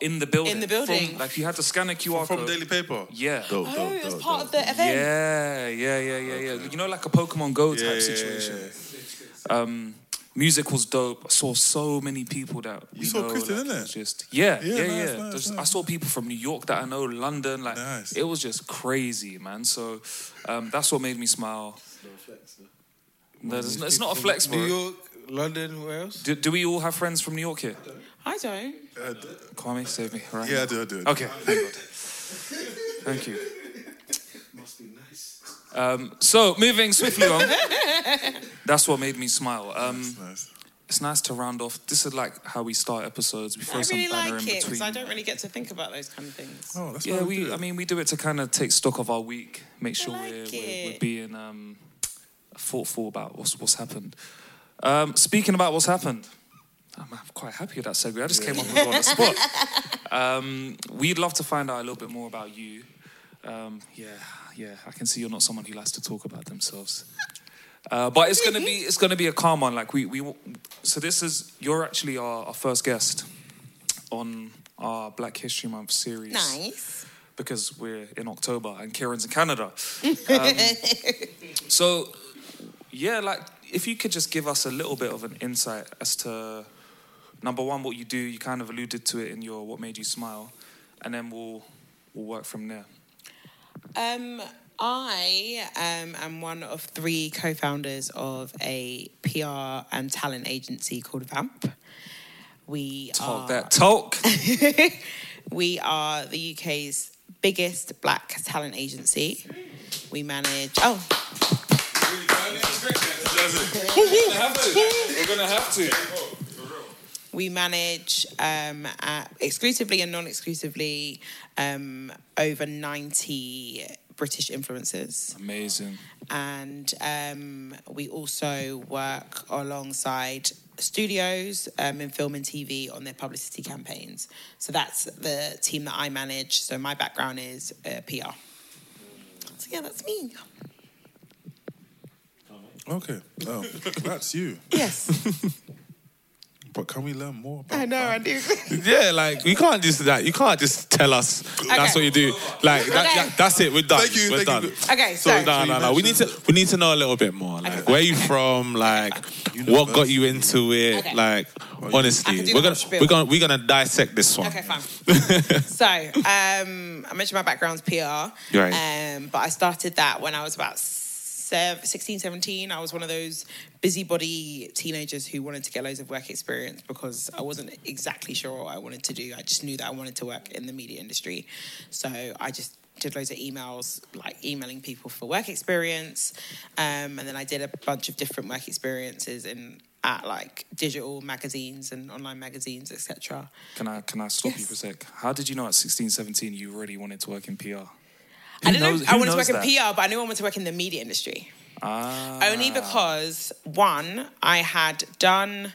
in 0.00 0.18
the 0.18 0.26
building. 0.26 0.52
In 0.52 0.60
the 0.60 0.66
building? 0.68 1.08
From- 1.10 1.18
like 1.18 1.36
you 1.36 1.44
had 1.44 1.56
to 1.56 1.62
scan 1.62 1.90
a 1.90 1.94
QR 1.94 2.18
code. 2.20 2.26
from 2.28 2.36
code. 2.38 2.48
Daily 2.48 2.66
Paper? 2.66 3.06
Yeah. 3.12 3.42
Dope, 3.48 3.68
Oh, 3.68 3.74
dope, 3.76 3.92
it 3.92 4.04
was 4.04 4.14
dope, 4.14 4.22
part 4.22 4.38
dope. 4.40 4.46
of 4.46 4.52
the 4.52 4.70
event. 4.70 4.96
Yeah, 4.96 5.68
yeah, 5.68 5.98
yeah, 5.98 6.18
yeah, 6.18 6.54
yeah. 6.54 6.70
You 6.70 6.76
know, 6.76 6.86
like 6.86 7.04
a 7.04 7.10
Pokemon 7.10 7.52
Go 7.54 7.74
type 7.74 7.84
Yeah, 7.84 7.92
yeah, 7.94 8.00
situation. 8.00 8.56
yeah, 9.50 9.56
Um, 9.56 9.94
music 10.34 10.70
was 10.70 10.84
dope. 10.86 11.22
I 11.26 11.28
saw 11.28 11.52
so 11.54 12.00
many 12.00 12.24
people 12.24 12.62
that 12.62 12.82
You 12.92 13.00
we 13.00 13.06
saw 13.06 13.20
know, 13.22 13.30
Kristen, 13.30 13.56
like, 13.58 13.66
innit? 13.66 13.84
it 13.84 13.92
Just 14.00 14.24
yeah, 14.30 14.60
Yeah, 14.62 14.74
yeah, 14.74 14.86
nice, 14.86 14.88
yeah. 14.88 15.16
nice, 15.22 15.32
There's- 15.46 15.50
I 15.58 15.64
saw 15.64 15.82
people 15.82 16.08
from 16.08 16.28
New 16.28 16.36
York 16.48 16.64
that 16.66 16.82
I 16.82 16.86
know, 16.86 17.02
London. 17.02 17.62
Like 17.62 17.76
Nice. 17.76 18.12
it 18.12 18.22
was 18.22 18.40
just 18.40 18.66
crazy, 18.66 19.36
man. 19.38 19.64
So 19.64 20.00
um, 20.48 20.70
that's 20.70 20.90
what 20.92 21.02
made 21.02 21.18
me 21.18 21.26
smile. 21.26 21.78
No, 23.42 23.60
there's 23.60 23.78
no- 23.78 23.86
it's 23.86 23.98
not 23.98 24.16
a 24.16 24.20
flex, 24.20 24.46
bro. 24.46 24.58
New 24.58 24.66
York, 24.66 24.94
London, 25.30 25.84
where 25.84 26.00
else? 26.00 26.22
Do, 26.22 26.34
do 26.34 26.50
we 26.50 26.64
all 26.66 26.80
have 26.80 26.94
friends 26.94 27.20
from 27.20 27.34
New 27.36 27.40
York 27.42 27.60
here? 27.60 27.76
I 28.26 28.36
don't. 28.38 28.74
Uh, 29.00 29.14
Kwame, 29.54 29.86
save 29.86 30.12
me. 30.12 30.22
Right 30.32 30.50
yeah, 30.50 30.62
I 30.62 30.66
do, 30.66 30.82
I 30.82 30.84
do. 30.84 31.00
I 31.00 31.02
do. 31.04 31.10
Okay, 31.10 31.26
thank 31.44 31.62
God. 31.62 31.72
Thank 33.04 33.26
you. 33.28 33.38
Must 34.54 34.78
be 34.78 34.84
nice. 35.08 35.42
Um, 35.74 36.16
so, 36.20 36.54
moving 36.58 36.92
swiftly 36.92 37.26
on, 37.26 37.48
that's 38.66 38.86
what 38.88 38.98
made 39.00 39.16
me 39.16 39.28
smile. 39.28 39.72
Um, 39.76 40.14
Nice. 40.20 40.50
it's 40.88 41.00
nice 41.00 41.20
to 41.22 41.34
round 41.34 41.62
off. 41.62 41.78
This 41.86 42.04
is 42.04 42.12
like 42.12 42.44
how 42.44 42.62
we 42.62 42.74
start 42.74 43.04
episodes. 43.06 43.56
We 43.56 43.64
throw 43.64 43.78
I 43.78 43.82
some 43.82 43.98
really 43.98 44.10
banner 44.10 44.36
like 44.36 44.42
in 44.42 44.48
it 44.56 44.62
between. 44.64 44.82
I 44.82 44.90
don't 44.90 45.08
really 45.08 45.22
get 45.22 45.38
to 45.38 45.48
think 45.48 45.70
about 45.70 45.92
those 45.92 46.08
kind 46.08 46.28
of 46.28 46.34
things. 46.34 46.74
Oh, 46.76 46.92
that's 46.92 47.06
yeah, 47.06 47.18
why 47.20 47.22
we. 47.22 47.36
do 47.44 47.52
I 47.52 47.54
it. 47.54 47.60
mean, 47.60 47.76
we 47.76 47.84
do 47.84 47.98
it 48.00 48.08
to 48.08 48.16
kind 48.16 48.40
of 48.40 48.50
take 48.50 48.72
stock 48.72 48.98
of 48.98 49.08
our 49.10 49.20
week, 49.20 49.62
make 49.80 49.96
sure 49.96 50.12
like 50.12 50.30
we're, 50.30 50.44
we're, 50.44 50.50
we're 50.52 50.90
it. 50.92 51.00
being 51.00 51.34
um, 51.34 51.76
thoughtful 52.56 53.08
about 53.08 53.38
what's 53.38 53.58
what's 53.58 53.74
happened. 53.76 54.16
Um, 54.82 55.16
speaking 55.16 55.54
about 55.54 55.72
what's 55.72 55.86
happened, 55.86 56.26
I'm 56.98 57.06
quite 57.34 57.54
happy 57.54 57.76
with 57.76 57.84
that 57.86 57.94
segue. 57.94 58.22
I 58.22 58.26
just 58.26 58.42
came 58.42 58.58
up 58.58 58.66
with 58.66 58.76
it 58.76 58.86
on 58.86 58.92
the 58.94 59.02
spot. 59.02 59.36
Um, 60.12 60.76
we'd 60.92 61.18
love 61.18 61.34
to 61.34 61.44
find 61.44 61.70
out 61.70 61.76
a 61.76 61.84
little 61.84 61.94
bit 61.94 62.10
more 62.10 62.26
about 62.26 62.56
you. 62.56 62.82
Um, 63.44 63.80
yeah, 63.94 64.06
yeah. 64.56 64.74
I 64.84 64.90
can 64.90 65.06
see 65.06 65.20
you're 65.20 65.30
not 65.30 65.40
someone 65.42 65.64
who 65.64 65.72
likes 65.74 65.92
to 65.92 66.00
talk 66.02 66.24
about 66.24 66.46
themselves. 66.46 67.04
Uh, 67.92 68.10
but 68.10 68.28
it's 68.28 68.44
gonna 68.44 68.58
be 68.58 68.78
it's 68.78 68.96
gonna 68.96 69.14
be 69.14 69.28
a 69.28 69.32
calm 69.32 69.60
one. 69.60 69.76
Like 69.76 69.92
we 69.92 70.04
we 70.06 70.34
so 70.82 70.98
this 70.98 71.22
is 71.22 71.52
you're 71.60 71.84
actually 71.84 72.18
our, 72.18 72.46
our 72.46 72.54
first 72.54 72.82
guest 72.84 73.24
on 74.10 74.50
our 74.78 75.12
Black 75.12 75.36
History 75.36 75.70
Month 75.70 75.92
series 75.92 76.32
Nice. 76.32 77.06
because 77.36 77.78
we're 77.78 78.08
in 78.16 78.26
October 78.26 78.76
and 78.80 78.92
Kieran's 78.92 79.24
in 79.24 79.30
Canada. 79.30 79.70
Um, 80.28 80.56
so, 81.68 82.12
yeah, 82.90 83.20
like 83.20 83.40
if 83.72 83.86
you 83.86 83.96
could 83.96 84.12
just 84.12 84.30
give 84.30 84.46
us 84.46 84.66
a 84.66 84.70
little 84.70 84.96
bit 84.96 85.12
of 85.12 85.24
an 85.24 85.36
insight 85.40 85.86
as 86.00 86.16
to 86.16 86.64
number 87.42 87.62
one, 87.62 87.82
what 87.82 87.96
you 87.96 88.04
do. 88.04 88.16
You 88.16 88.38
kind 88.38 88.60
of 88.60 88.70
alluded 88.70 89.04
to 89.06 89.18
it 89.18 89.30
in 89.30 89.42
your 89.42 89.66
what 89.66 89.80
made 89.80 89.98
you 89.98 90.04
smile, 90.04 90.52
and 91.02 91.14
then 91.14 91.30
we'll 91.30 91.64
we'll 92.14 92.26
work 92.26 92.44
from 92.44 92.68
there. 92.68 92.84
Um, 93.96 94.42
I 94.78 95.66
um, 95.76 96.16
am 96.22 96.40
one 96.40 96.62
of 96.62 96.82
three 96.82 97.30
co-founders 97.30 98.10
of 98.10 98.52
a 98.62 99.08
PR 99.22 99.86
and 99.94 100.10
talent 100.10 100.48
agency 100.48 101.00
called 101.00 101.24
Vamp. 101.24 101.72
We 102.66 103.10
Talk 103.10 103.42
are 103.42 103.48
that 103.48 103.70
talk. 103.70 104.16
we 105.50 105.78
are 105.80 106.24
the 106.24 106.56
UK's 106.56 107.16
biggest 107.42 108.00
black 108.00 108.36
talent 108.44 108.76
agency. 108.76 109.44
We 110.10 110.22
manage. 110.22 110.72
Oh, 110.78 111.04
We're 115.16 115.26
gonna 115.26 115.46
have 115.46 115.72
to. 115.74 115.90
we 117.32 117.48
manage 117.48 118.26
um, 118.38 118.86
exclusively 119.40 120.00
and 120.02 120.10
non-exclusively 120.12 121.20
um, 121.56 122.12
over 122.36 122.66
90 122.66 123.86
British 124.16 124.50
influencers. 124.50 125.36
Amazing. 125.36 125.98
and 126.30 126.92
um, 127.00 127.74
we 127.88 128.08
also 128.08 128.78
work 128.88 129.44
alongside 129.48 130.50
studios 130.78 131.68
um, 131.78 132.00
in 132.00 132.10
film 132.10 132.34
and 132.34 132.44
TV 132.44 132.94
on 132.94 133.04
their 133.04 133.14
publicity 133.14 133.62
campaigns. 133.62 134.28
So 134.58 134.72
that's 134.72 135.04
the 135.04 135.58
team 135.62 135.84
that 135.84 135.94
I 135.96 136.08
manage. 136.08 136.60
So 136.60 136.78
my 136.78 136.94
background 136.94 137.38
is 137.38 137.74
uh, 137.86 138.00
PR. 138.06 138.34
So 139.58 139.68
yeah, 139.70 139.80
that's 139.80 140.04
me. 140.04 140.34
Okay, 142.90 143.20
oh, 143.46 143.62
that's 144.02 144.34
you. 144.34 144.58
Yes. 144.70 145.10
But 146.72 146.86
can 146.86 147.02
we 147.02 147.14
learn 147.14 147.34
more 147.34 147.62
about 147.66 147.80
I 147.80 147.84
know, 147.84 148.00
I 148.00 148.18
do. 148.18 148.40
Yeah, 148.84 149.10
like 149.12 149.44
you 149.44 149.56
can't 149.56 149.82
just 149.82 150.04
that. 150.04 150.22
You 150.24 150.32
can't 150.32 150.58
just 150.58 150.88
tell 150.88 151.12
us 151.12 151.42
that's 151.66 151.96
what 151.96 152.04
you 152.04 152.12
do. 152.12 152.32
Like 152.62 152.86
that, 152.86 153.06
Okay. 153.06 153.14
that- 153.28 153.34
that's 153.36 153.58
it. 153.58 153.72
We're 153.72 153.82
done. 153.82 153.98
Thank 153.98 154.14
you, 154.14 154.30
We're 154.30 154.44
thank 154.44 154.46
done. 154.46 154.62
you. 154.62 154.72
Okay, 154.92 155.16
So 155.16 155.30
so- 155.30 155.44
no, 155.44 155.64
no, 155.64 155.80
no. 155.80 155.92
We 155.94 156.02
need 156.02 156.14
to 156.16 156.30
we 156.46 156.54
need 156.54 156.68
to 156.68 156.76
know 156.76 156.94
a 156.94 156.98
little 157.02 157.16
bit 157.16 157.34
more. 157.34 157.60
Like 157.60 157.88
where 157.88 158.00
you 158.00 158.14
from? 158.14 158.74
Like 158.76 159.14
what 159.66 159.92
got 159.92 160.08
you 160.08 160.22
into 160.24 160.72
it? 160.72 160.98
Okay. 160.98 161.12
Like 161.14 161.48
I 161.82 161.90
honestly, 161.92 162.54
we're 162.54 162.62
gonna 162.62 162.76
we're 163.00 163.06
gonna 163.08 163.24
we're 163.24 163.40
gonna 163.40 163.58
dissect 163.58 164.14
this 164.14 164.38
one. 164.38 164.46
Okay, 164.46 164.62
fine. 164.62 164.80
so, 165.62 165.86
um, 165.86 167.04
I 167.10 167.14
mentioned 167.14 167.34
my 167.34 167.42
background's 167.42 167.82
PR. 167.82 168.30
Right. 168.56 168.72
Um, 169.16 169.26
but 169.26 169.38
I 169.38 169.48
started 169.48 169.96
that 169.96 170.20
when 170.20 170.36
I 170.36 170.44
was 170.44 170.54
about 170.54 170.78
sev- 170.78 170.99
16, 171.50 172.18
17. 172.18 172.70
I 172.70 172.80
was 172.80 172.92
one 172.92 173.02
of 173.02 173.08
those 173.08 173.44
busybody 173.80 174.70
teenagers 174.74 175.26
who 175.26 175.42
wanted 175.42 175.64
to 175.64 175.72
get 175.72 175.84
loads 175.84 176.00
of 176.00 176.10
work 176.10 176.30
experience 176.30 176.82
because 176.82 177.30
I 177.36 177.42
wasn't 177.42 177.76
exactly 177.84 178.34
sure 178.34 178.64
what 178.64 178.74
I 178.74 178.78
wanted 178.78 179.02
to 179.04 179.14
do. 179.14 179.32
I 179.36 179.42
just 179.42 179.64
knew 179.64 179.76
that 179.78 179.86
I 179.86 179.90
wanted 179.90 180.16
to 180.16 180.26
work 180.26 180.50
in 180.50 180.66
the 180.66 180.72
media 180.72 181.00
industry. 181.00 181.46
So 181.90 182.08
I 182.40 182.50
just 182.50 182.76
did 183.00 183.16
loads 183.16 183.30
of 183.30 183.38
emails, 183.38 184.02
like 184.14 184.44
emailing 184.44 184.80
people 184.80 185.10
for 185.10 185.28
work 185.28 185.48
experience. 185.48 186.32
Um, 186.78 187.18
and 187.18 187.20
then 187.20 187.36
I 187.36 187.44
did 187.44 187.62
a 187.62 187.68
bunch 187.84 188.08
of 188.08 188.16
different 188.16 188.48
work 188.48 188.68
experiences 188.68 189.44
in 189.44 189.80
at 190.02 190.26
like 190.26 190.66
digital 190.74 191.20
magazines 191.20 191.92
and 191.92 192.10
online 192.10 192.38
magazines, 192.38 192.90
etc. 192.90 193.50
Can 193.76 193.86
I 193.86 194.00
can 194.00 194.20
I 194.20 194.28
stop 194.28 194.56
you 194.56 194.64
for 194.64 194.72
a 194.72 194.76
sec? 194.76 195.04
How 195.14 195.32
did 195.32 195.48
you 195.48 195.54
know 195.54 195.66
at 195.66 195.74
16, 195.74 196.10
17 196.10 196.54
you 196.54 196.74
already 196.74 196.96
wanted 196.96 197.20
to 197.20 197.30
work 197.30 197.48
in 197.48 197.56
PR? 197.56 197.88
I 198.64 198.72
didn't 198.72 198.82
knows- 198.82 199.00
know 199.00 199.06
I 199.12 199.16
wanted 199.16 199.30
to 199.32 199.36
work 199.36 199.48
in? 199.48 199.56
PR, 199.76 199.94
but 199.96 200.02
I 200.02 200.06
knew 200.08 200.18
I 200.18 200.22
wanted 200.22 200.36
to 200.38 200.42
work 200.44 200.56
in 200.56 200.64
the 200.64 200.72
media 200.72 201.00
industry. 201.00 201.50
Ah. 201.82 202.40
Only 202.50 202.70
because 202.70 203.52
one, 203.64 204.28
I 204.42 204.58
had 204.58 205.04
done, 205.18 205.72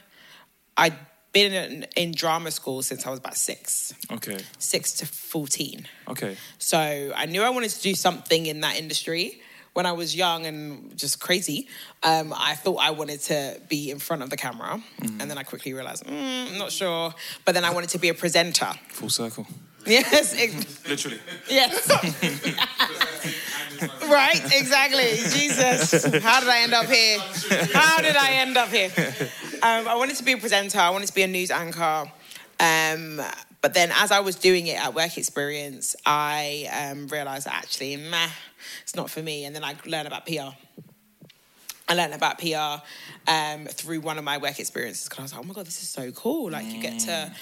I'd 0.76 0.94
been 1.32 1.52
in, 1.52 1.86
in 1.96 2.12
drama 2.12 2.50
school 2.50 2.80
since 2.82 3.04
I 3.06 3.10
was 3.10 3.18
about 3.18 3.36
six, 3.36 3.92
Okay. 4.12 4.38
six 4.58 4.92
to 4.92 5.06
fourteen. 5.06 5.86
Okay. 6.08 6.36
So 6.58 7.12
I 7.14 7.26
knew 7.26 7.42
I 7.42 7.50
wanted 7.50 7.70
to 7.70 7.80
do 7.82 7.94
something 7.94 8.46
in 8.46 8.60
that 8.60 8.76
industry. 8.78 9.40
When 9.74 9.84
I 9.84 9.92
was 9.92 10.16
young 10.16 10.46
and 10.46 10.96
just 10.96 11.20
crazy, 11.20 11.68
um, 12.02 12.32
I 12.34 12.54
thought 12.54 12.76
I 12.80 12.92
wanted 12.92 13.20
to 13.24 13.60
be 13.68 13.90
in 13.90 13.98
front 13.98 14.22
of 14.22 14.30
the 14.30 14.36
camera, 14.36 14.82
Mm-hmm. 15.02 15.20
and 15.20 15.30
then 15.30 15.36
I 15.36 15.42
quickly 15.42 15.74
realized, 15.74 16.06
mm, 16.06 16.50
I'm 16.52 16.56
not 16.56 16.72
sure. 16.72 17.12
But 17.44 17.52
then 17.54 17.64
I 17.64 17.70
wanted 17.70 17.90
to 17.90 17.98
be 17.98 18.08
a 18.08 18.14
presenter. 18.14 18.72
Full 18.88 19.10
circle. 19.10 19.46
Yes, 19.86 20.34
ex- 20.36 20.88
Literally. 20.88 21.20
yes. 21.48 21.88
right, 24.08 24.40
exactly. 24.52 25.16
Jesus, 25.30 26.04
how 26.22 26.40
did 26.40 26.48
I 26.48 26.62
end 26.62 26.74
up 26.74 26.86
here? 26.86 27.18
How 27.72 28.02
did 28.02 28.16
I 28.16 28.30
end 28.32 28.56
up 28.56 28.68
here? 28.68 28.90
Um, 29.62 29.88
I 29.88 29.94
wanted 29.94 30.16
to 30.16 30.24
be 30.24 30.32
a 30.32 30.38
presenter. 30.38 30.78
I 30.78 30.90
wanted 30.90 31.06
to 31.06 31.14
be 31.14 31.22
a 31.22 31.26
news 31.28 31.50
anchor. 31.50 32.10
Um, 32.58 33.20
but 33.60 33.74
then, 33.74 33.90
as 33.94 34.10
I 34.10 34.20
was 34.20 34.36
doing 34.36 34.66
it 34.66 34.82
at 34.82 34.94
work 34.94 35.16
experience, 35.18 35.96
I 36.04 36.90
um, 36.92 37.08
realized 37.08 37.46
that 37.46 37.54
actually, 37.54 37.96
meh, 37.96 38.28
it's 38.82 38.94
not 38.94 39.10
for 39.10 39.22
me. 39.22 39.44
And 39.44 39.54
then 39.54 39.64
I 39.64 39.76
learned 39.86 40.06
about 40.06 40.26
PR. 40.26 40.54
I 41.88 41.94
learned 41.94 42.14
about 42.14 42.38
PR 42.38 42.82
um, 43.30 43.66
through 43.66 44.00
one 44.00 44.18
of 44.18 44.24
my 44.24 44.38
work 44.38 44.58
experiences 44.58 45.08
because 45.08 45.18
I 45.18 45.22
was 45.22 45.32
like, 45.32 45.40
oh 45.42 45.44
my 45.44 45.54
god, 45.54 45.66
this 45.66 45.82
is 45.82 45.88
so 45.88 46.10
cool! 46.12 46.50
Like 46.50 46.66
you 46.66 46.80
get 46.80 46.98
to, 47.00 47.32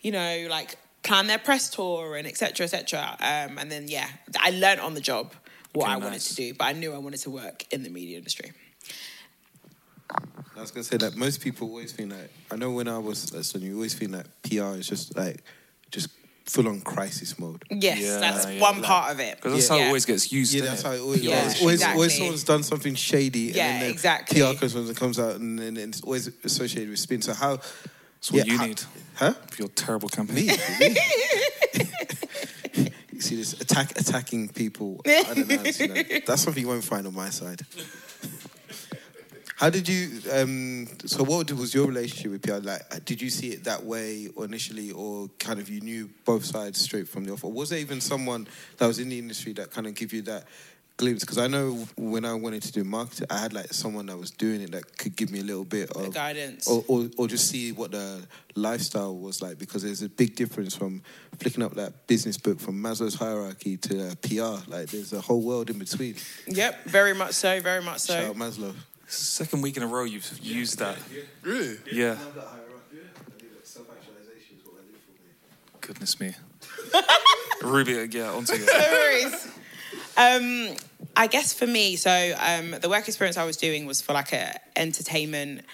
you 0.00 0.10
know, 0.10 0.46
like 0.50 0.76
plan 1.02 1.26
their 1.26 1.38
press 1.38 1.68
tour 1.70 2.16
and 2.16 2.26
etc. 2.26 2.64
etc. 2.64 3.16
Um, 3.20 3.58
and 3.58 3.70
then 3.70 3.88
yeah, 3.88 4.08
I 4.38 4.50
learned 4.50 4.80
on 4.80 4.94
the 4.94 5.00
job 5.00 5.32
what 5.72 5.84
Okay, 5.84 5.92
I 5.92 5.96
wanted 5.96 6.20
to 6.20 6.34
do, 6.34 6.54
but 6.54 6.64
I 6.66 6.72
knew 6.72 6.92
I 6.92 6.98
wanted 6.98 7.20
to 7.20 7.30
work 7.30 7.64
in 7.72 7.82
the 7.82 7.90
media 7.90 8.18
industry. 8.18 8.52
I 10.56 10.60
was 10.60 10.70
gonna 10.70 10.84
say 10.84 10.98
that 10.98 11.16
most 11.16 11.40
people 11.40 11.68
always 11.68 11.92
think 11.92 12.10
that. 12.10 12.30
I 12.50 12.56
know 12.56 12.70
when 12.72 12.86
I 12.88 12.98
was 12.98 13.32
at 13.32 13.40
Sony, 13.40 13.62
you 13.62 13.74
always 13.74 13.94
think 13.94 14.12
that 14.12 14.26
PR 14.42 14.78
is 14.78 14.86
just 14.86 15.16
like 15.16 15.42
just 15.90 16.10
full 16.44 16.68
on 16.68 16.80
crisis 16.82 17.38
mode. 17.38 17.62
Yes, 17.70 18.20
that's 18.20 18.60
one 18.60 18.82
part 18.82 19.12
of 19.12 19.20
it. 19.20 19.40
'Cause 19.40 19.52
that's 19.52 19.68
how 19.68 19.78
it 19.78 19.86
always 19.86 20.04
gets 20.04 20.30
used. 20.30 20.52
Yeah, 20.52 20.60
innit? 20.62 20.64
that's 20.66 20.82
how 20.82 20.92
it 20.92 21.00
always. 21.00 21.22
Yeah, 21.22 21.38
always, 21.38 21.60
always, 21.60 21.74
exactly. 21.74 21.96
always 21.96 22.16
someone's 22.18 22.44
done 22.44 22.62
something 22.62 22.94
shady. 22.94 23.52
Yeah, 23.54 23.68
and 23.68 23.82
then 23.82 23.90
exactly. 23.90 24.40
PR 24.40 24.58
comes 24.58 24.74
when 24.74 24.88
it 24.88 24.96
comes 24.96 25.18
out, 25.18 25.36
and 25.36 25.58
then 25.58 25.76
it's 25.78 26.02
always 26.02 26.30
associated 26.44 26.90
with 26.90 26.98
spin. 26.98 27.22
So 27.22 27.32
how? 27.32 27.60
That's 28.22 28.32
what 28.32 28.46
you 28.46 28.56
how- 28.56 28.66
need. 28.66 28.82
Huh? 29.16 29.32
For 29.50 29.62
your 29.62 29.68
terrible 29.68 30.08
company. 30.08 30.46
Me. 30.46 30.56
me. 30.80 30.96
you 33.12 33.20
see 33.20 33.34
this 33.34 33.60
attack 33.60 33.98
attacking 33.98 34.48
people. 34.50 35.00
I 35.04 35.24
don't 35.34 35.48
know, 35.48 35.62
you 35.62 35.88
know. 35.88 36.02
That's 36.26 36.42
something 36.42 36.62
you 36.62 36.68
won't 36.68 36.84
find 36.84 37.04
on 37.06 37.14
my 37.14 37.30
side. 37.30 37.62
How 39.56 39.70
did 39.70 39.88
you? 39.88 40.20
Um, 40.32 40.86
so, 41.04 41.24
what 41.24 41.50
was 41.52 41.74
your 41.74 41.86
relationship 41.86 42.30
with 42.30 42.42
PR? 42.42 42.66
Like, 42.66 43.04
did 43.04 43.20
you 43.20 43.28
see 43.28 43.48
it 43.50 43.64
that 43.64 43.84
way 43.84 44.28
or 44.36 44.44
initially, 44.44 44.92
or 44.92 45.28
kind 45.38 45.58
of 45.58 45.68
you 45.68 45.80
knew 45.80 46.08
both 46.24 46.44
sides 46.44 46.80
straight 46.80 47.08
from 47.08 47.24
the 47.24 47.32
off? 47.32 47.44
Or 47.44 47.52
was 47.52 47.70
there 47.70 47.78
even 47.80 48.00
someone 48.00 48.46
that 48.78 48.86
was 48.86 48.98
in 49.00 49.08
the 49.08 49.18
industry 49.18 49.52
that 49.54 49.72
kind 49.72 49.86
of 49.88 49.94
give 49.94 50.12
you 50.12 50.22
that 50.22 50.44
glimpse? 51.02 51.24
Because 51.24 51.38
I 51.38 51.48
know 51.48 51.72
when 51.96 52.24
I 52.24 52.34
wanted 52.34 52.62
to 52.62 52.72
do 52.72 52.84
marketing, 52.84 53.26
I 53.28 53.38
had 53.38 53.52
like 53.52 53.72
someone 53.72 54.06
that 54.06 54.16
was 54.16 54.30
doing 54.30 54.60
it 54.60 54.70
that 54.70 54.96
could 54.96 55.16
give 55.16 55.30
me 55.32 55.40
a 55.40 55.42
little 55.42 55.64
bit 55.64 55.90
of 55.90 56.14
guidance. 56.14 56.68
or, 56.68 56.84
or, 56.86 57.08
or 57.18 57.26
just 57.26 57.48
see 57.48 57.72
what 57.72 57.90
the 57.90 58.22
lifestyle 58.54 59.16
was 59.16 59.42
like. 59.42 59.58
Because 59.58 59.82
there's 59.82 60.02
a 60.02 60.08
big 60.08 60.36
difference 60.36 60.76
from 60.76 61.02
flicking 61.38 61.62
up 61.62 61.74
that 61.74 62.06
business 62.06 62.38
book 62.38 62.60
from 62.60 62.80
Maslow's 62.80 63.16
hierarchy 63.16 63.76
to 63.78 64.10
uh, 64.10 64.14
PR. 64.22 64.70
Like, 64.70 64.88
there's 64.90 65.12
a 65.12 65.20
whole 65.20 65.42
world 65.42 65.70
in 65.70 65.78
between. 65.78 66.14
Yep, 66.46 66.84
very 66.84 67.14
much 67.14 67.32
so, 67.32 67.60
very 67.60 67.82
much 67.82 67.98
so. 67.98 68.14
Shout 68.14 68.24
out 68.30 68.36
Maslow. 68.36 68.72
Second 69.08 69.62
week 69.62 69.76
in 69.76 69.82
a 69.82 69.86
row 69.86 70.04
you've 70.04 70.38
used 70.40 70.78
that. 70.78 70.96
Really? 71.42 71.76
Yeah. 71.90 72.16
Goodness 75.80 76.20
me. 76.20 76.32
Ruby, 77.62 78.08
yeah, 78.10 78.30
onto 78.30 78.54
you. 78.54 78.66
no 78.72 78.78
worries. 78.92 79.48
Um, 80.16 80.76
I 81.16 81.26
guess 81.26 81.52
for 81.52 81.66
me, 81.66 81.96
so 81.96 82.34
um, 82.38 82.72
the 82.80 82.88
work 82.88 83.06
experience 83.08 83.36
I 83.36 83.44
was 83.44 83.56
doing 83.56 83.86
was 83.86 84.00
for 84.00 84.12
like 84.12 84.32
a 84.32 84.58
entertainment 84.76 85.64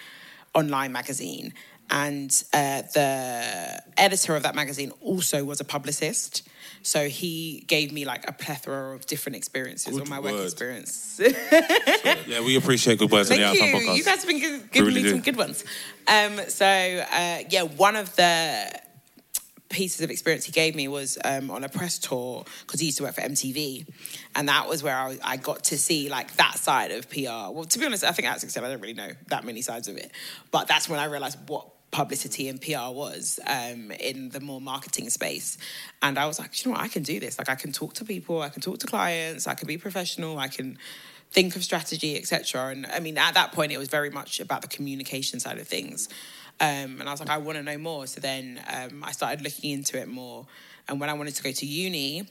online 0.53 0.91
magazine, 0.91 1.53
and 1.89 2.29
uh, 2.53 2.81
the 2.93 3.81
editor 3.97 4.35
of 4.35 4.43
that 4.43 4.55
magazine 4.55 4.91
also 5.01 5.43
was 5.43 5.59
a 5.59 5.63
publicist. 5.63 6.47
So 6.81 7.09
he 7.09 7.65
gave 7.67 7.91
me 7.91 8.05
like 8.05 8.27
a 8.29 8.31
plethora 8.31 8.95
of 8.95 9.05
different 9.05 9.35
experiences 9.35 9.93
Good 9.93 10.03
on 10.03 10.09
my 10.09 10.19
work 10.19 10.33
word. 10.33 10.43
experience. 10.45 11.19
Yeah, 11.19 12.41
we 12.41 12.55
appreciate 12.55 12.99
good 12.99 13.11
words 13.11 13.29
on 13.31 13.37
Thank 13.37 13.59
the 13.59 13.65
you. 13.65 13.75
Outcome 13.75 13.81
podcast. 13.81 13.97
You 13.97 14.03
guys 14.03 14.15
have 14.23 14.27
been 14.27 14.39
gi- 14.39 14.63
giving 14.71 14.87
really 14.87 15.03
me 15.03 15.09
do. 15.09 15.09
some 15.11 15.21
good 15.21 15.35
ones. 15.35 15.63
Um, 16.07 16.39
so 16.47 16.65
uh, 16.65 17.39
yeah, 17.49 17.63
one 17.63 17.95
of 17.95 18.15
the 18.15 18.71
pieces 19.69 20.01
of 20.01 20.09
experience 20.09 20.45
he 20.45 20.51
gave 20.51 20.75
me 20.75 20.87
was 20.87 21.17
um, 21.23 21.51
on 21.51 21.63
a 21.63 21.69
press 21.69 21.99
tour 21.99 22.43
because 22.61 22.79
he 22.79 22.87
used 22.87 22.97
to 22.97 23.03
work 23.03 23.15
for 23.15 23.21
MTV, 23.21 23.87
and 24.35 24.49
that 24.49 24.67
was 24.67 24.83
where 24.83 24.95
I, 24.95 25.17
I 25.23 25.37
got 25.37 25.65
to 25.65 25.77
see 25.77 26.09
like 26.09 26.35
that 26.35 26.57
side 26.57 26.91
of 26.91 27.09
PR. 27.09 27.51
Well, 27.51 27.65
to 27.65 27.79
be 27.79 27.85
honest, 27.85 28.03
I 28.03 28.11
think 28.11 28.27
I 28.27 28.37
said, 28.37 28.63
I 28.63 28.69
don't 28.69 28.81
really 28.81 28.93
know 28.93 29.11
that 29.27 29.43
many 29.43 29.61
sides 29.61 29.87
of 29.87 29.97
it, 29.97 30.11
but 30.51 30.67
that's 30.67 30.89
when 30.89 30.99
I 30.99 31.05
realized 31.05 31.37
what 31.47 31.67
publicity 31.91 32.47
and 32.49 32.61
PR 32.61 32.91
was 32.91 33.39
um, 33.47 33.91
in 33.91 34.29
the 34.29 34.39
more 34.39 34.61
marketing 34.61 35.09
space. 35.09 35.57
And 36.01 36.19
I 36.19 36.25
was 36.27 36.39
like, 36.39 36.63
you 36.63 36.71
know 36.71 36.77
what, 36.77 36.83
I 36.83 36.87
can 36.87 37.03
do 37.03 37.19
this. 37.19 37.37
Like 37.37 37.49
I 37.49 37.55
can 37.55 37.71
talk 37.71 37.93
to 37.95 38.05
people, 38.05 38.41
I 38.41 38.49
can 38.49 38.61
talk 38.61 38.79
to 38.79 38.87
clients, 38.87 39.47
I 39.47 39.55
can 39.55 39.67
be 39.67 39.77
professional, 39.77 40.37
I 40.37 40.47
can 40.47 40.77
think 41.31 41.55
of 41.55 41.63
strategy, 41.63 42.17
etc. 42.17 42.69
And 42.69 42.85
I 42.87 42.99
mean, 42.99 43.17
at 43.17 43.33
that 43.35 43.51
point, 43.51 43.71
it 43.71 43.77
was 43.77 43.87
very 43.87 44.09
much 44.09 44.39
about 44.39 44.61
the 44.61 44.67
communication 44.67 45.39
side 45.39 45.57
of 45.57 45.67
things. 45.67 46.09
Um, 46.61 46.99
and 46.99 47.03
I 47.03 47.11
was 47.11 47.19
like, 47.19 47.29
I 47.29 47.37
want 47.37 47.57
to 47.57 47.63
know 47.63 47.77
more. 47.77 48.05
So 48.07 48.19
then 48.19 48.61
um, 48.67 49.03
I 49.03 49.11
started 49.11 49.41
looking 49.41 49.71
into 49.71 49.97
it 49.99 50.07
more. 50.07 50.45
And 50.87 50.99
when 50.99 51.09
I 51.09 51.13
wanted 51.13 51.35
to 51.35 51.43
go 51.43 51.51
to 51.51 51.65
uni, 51.65 52.27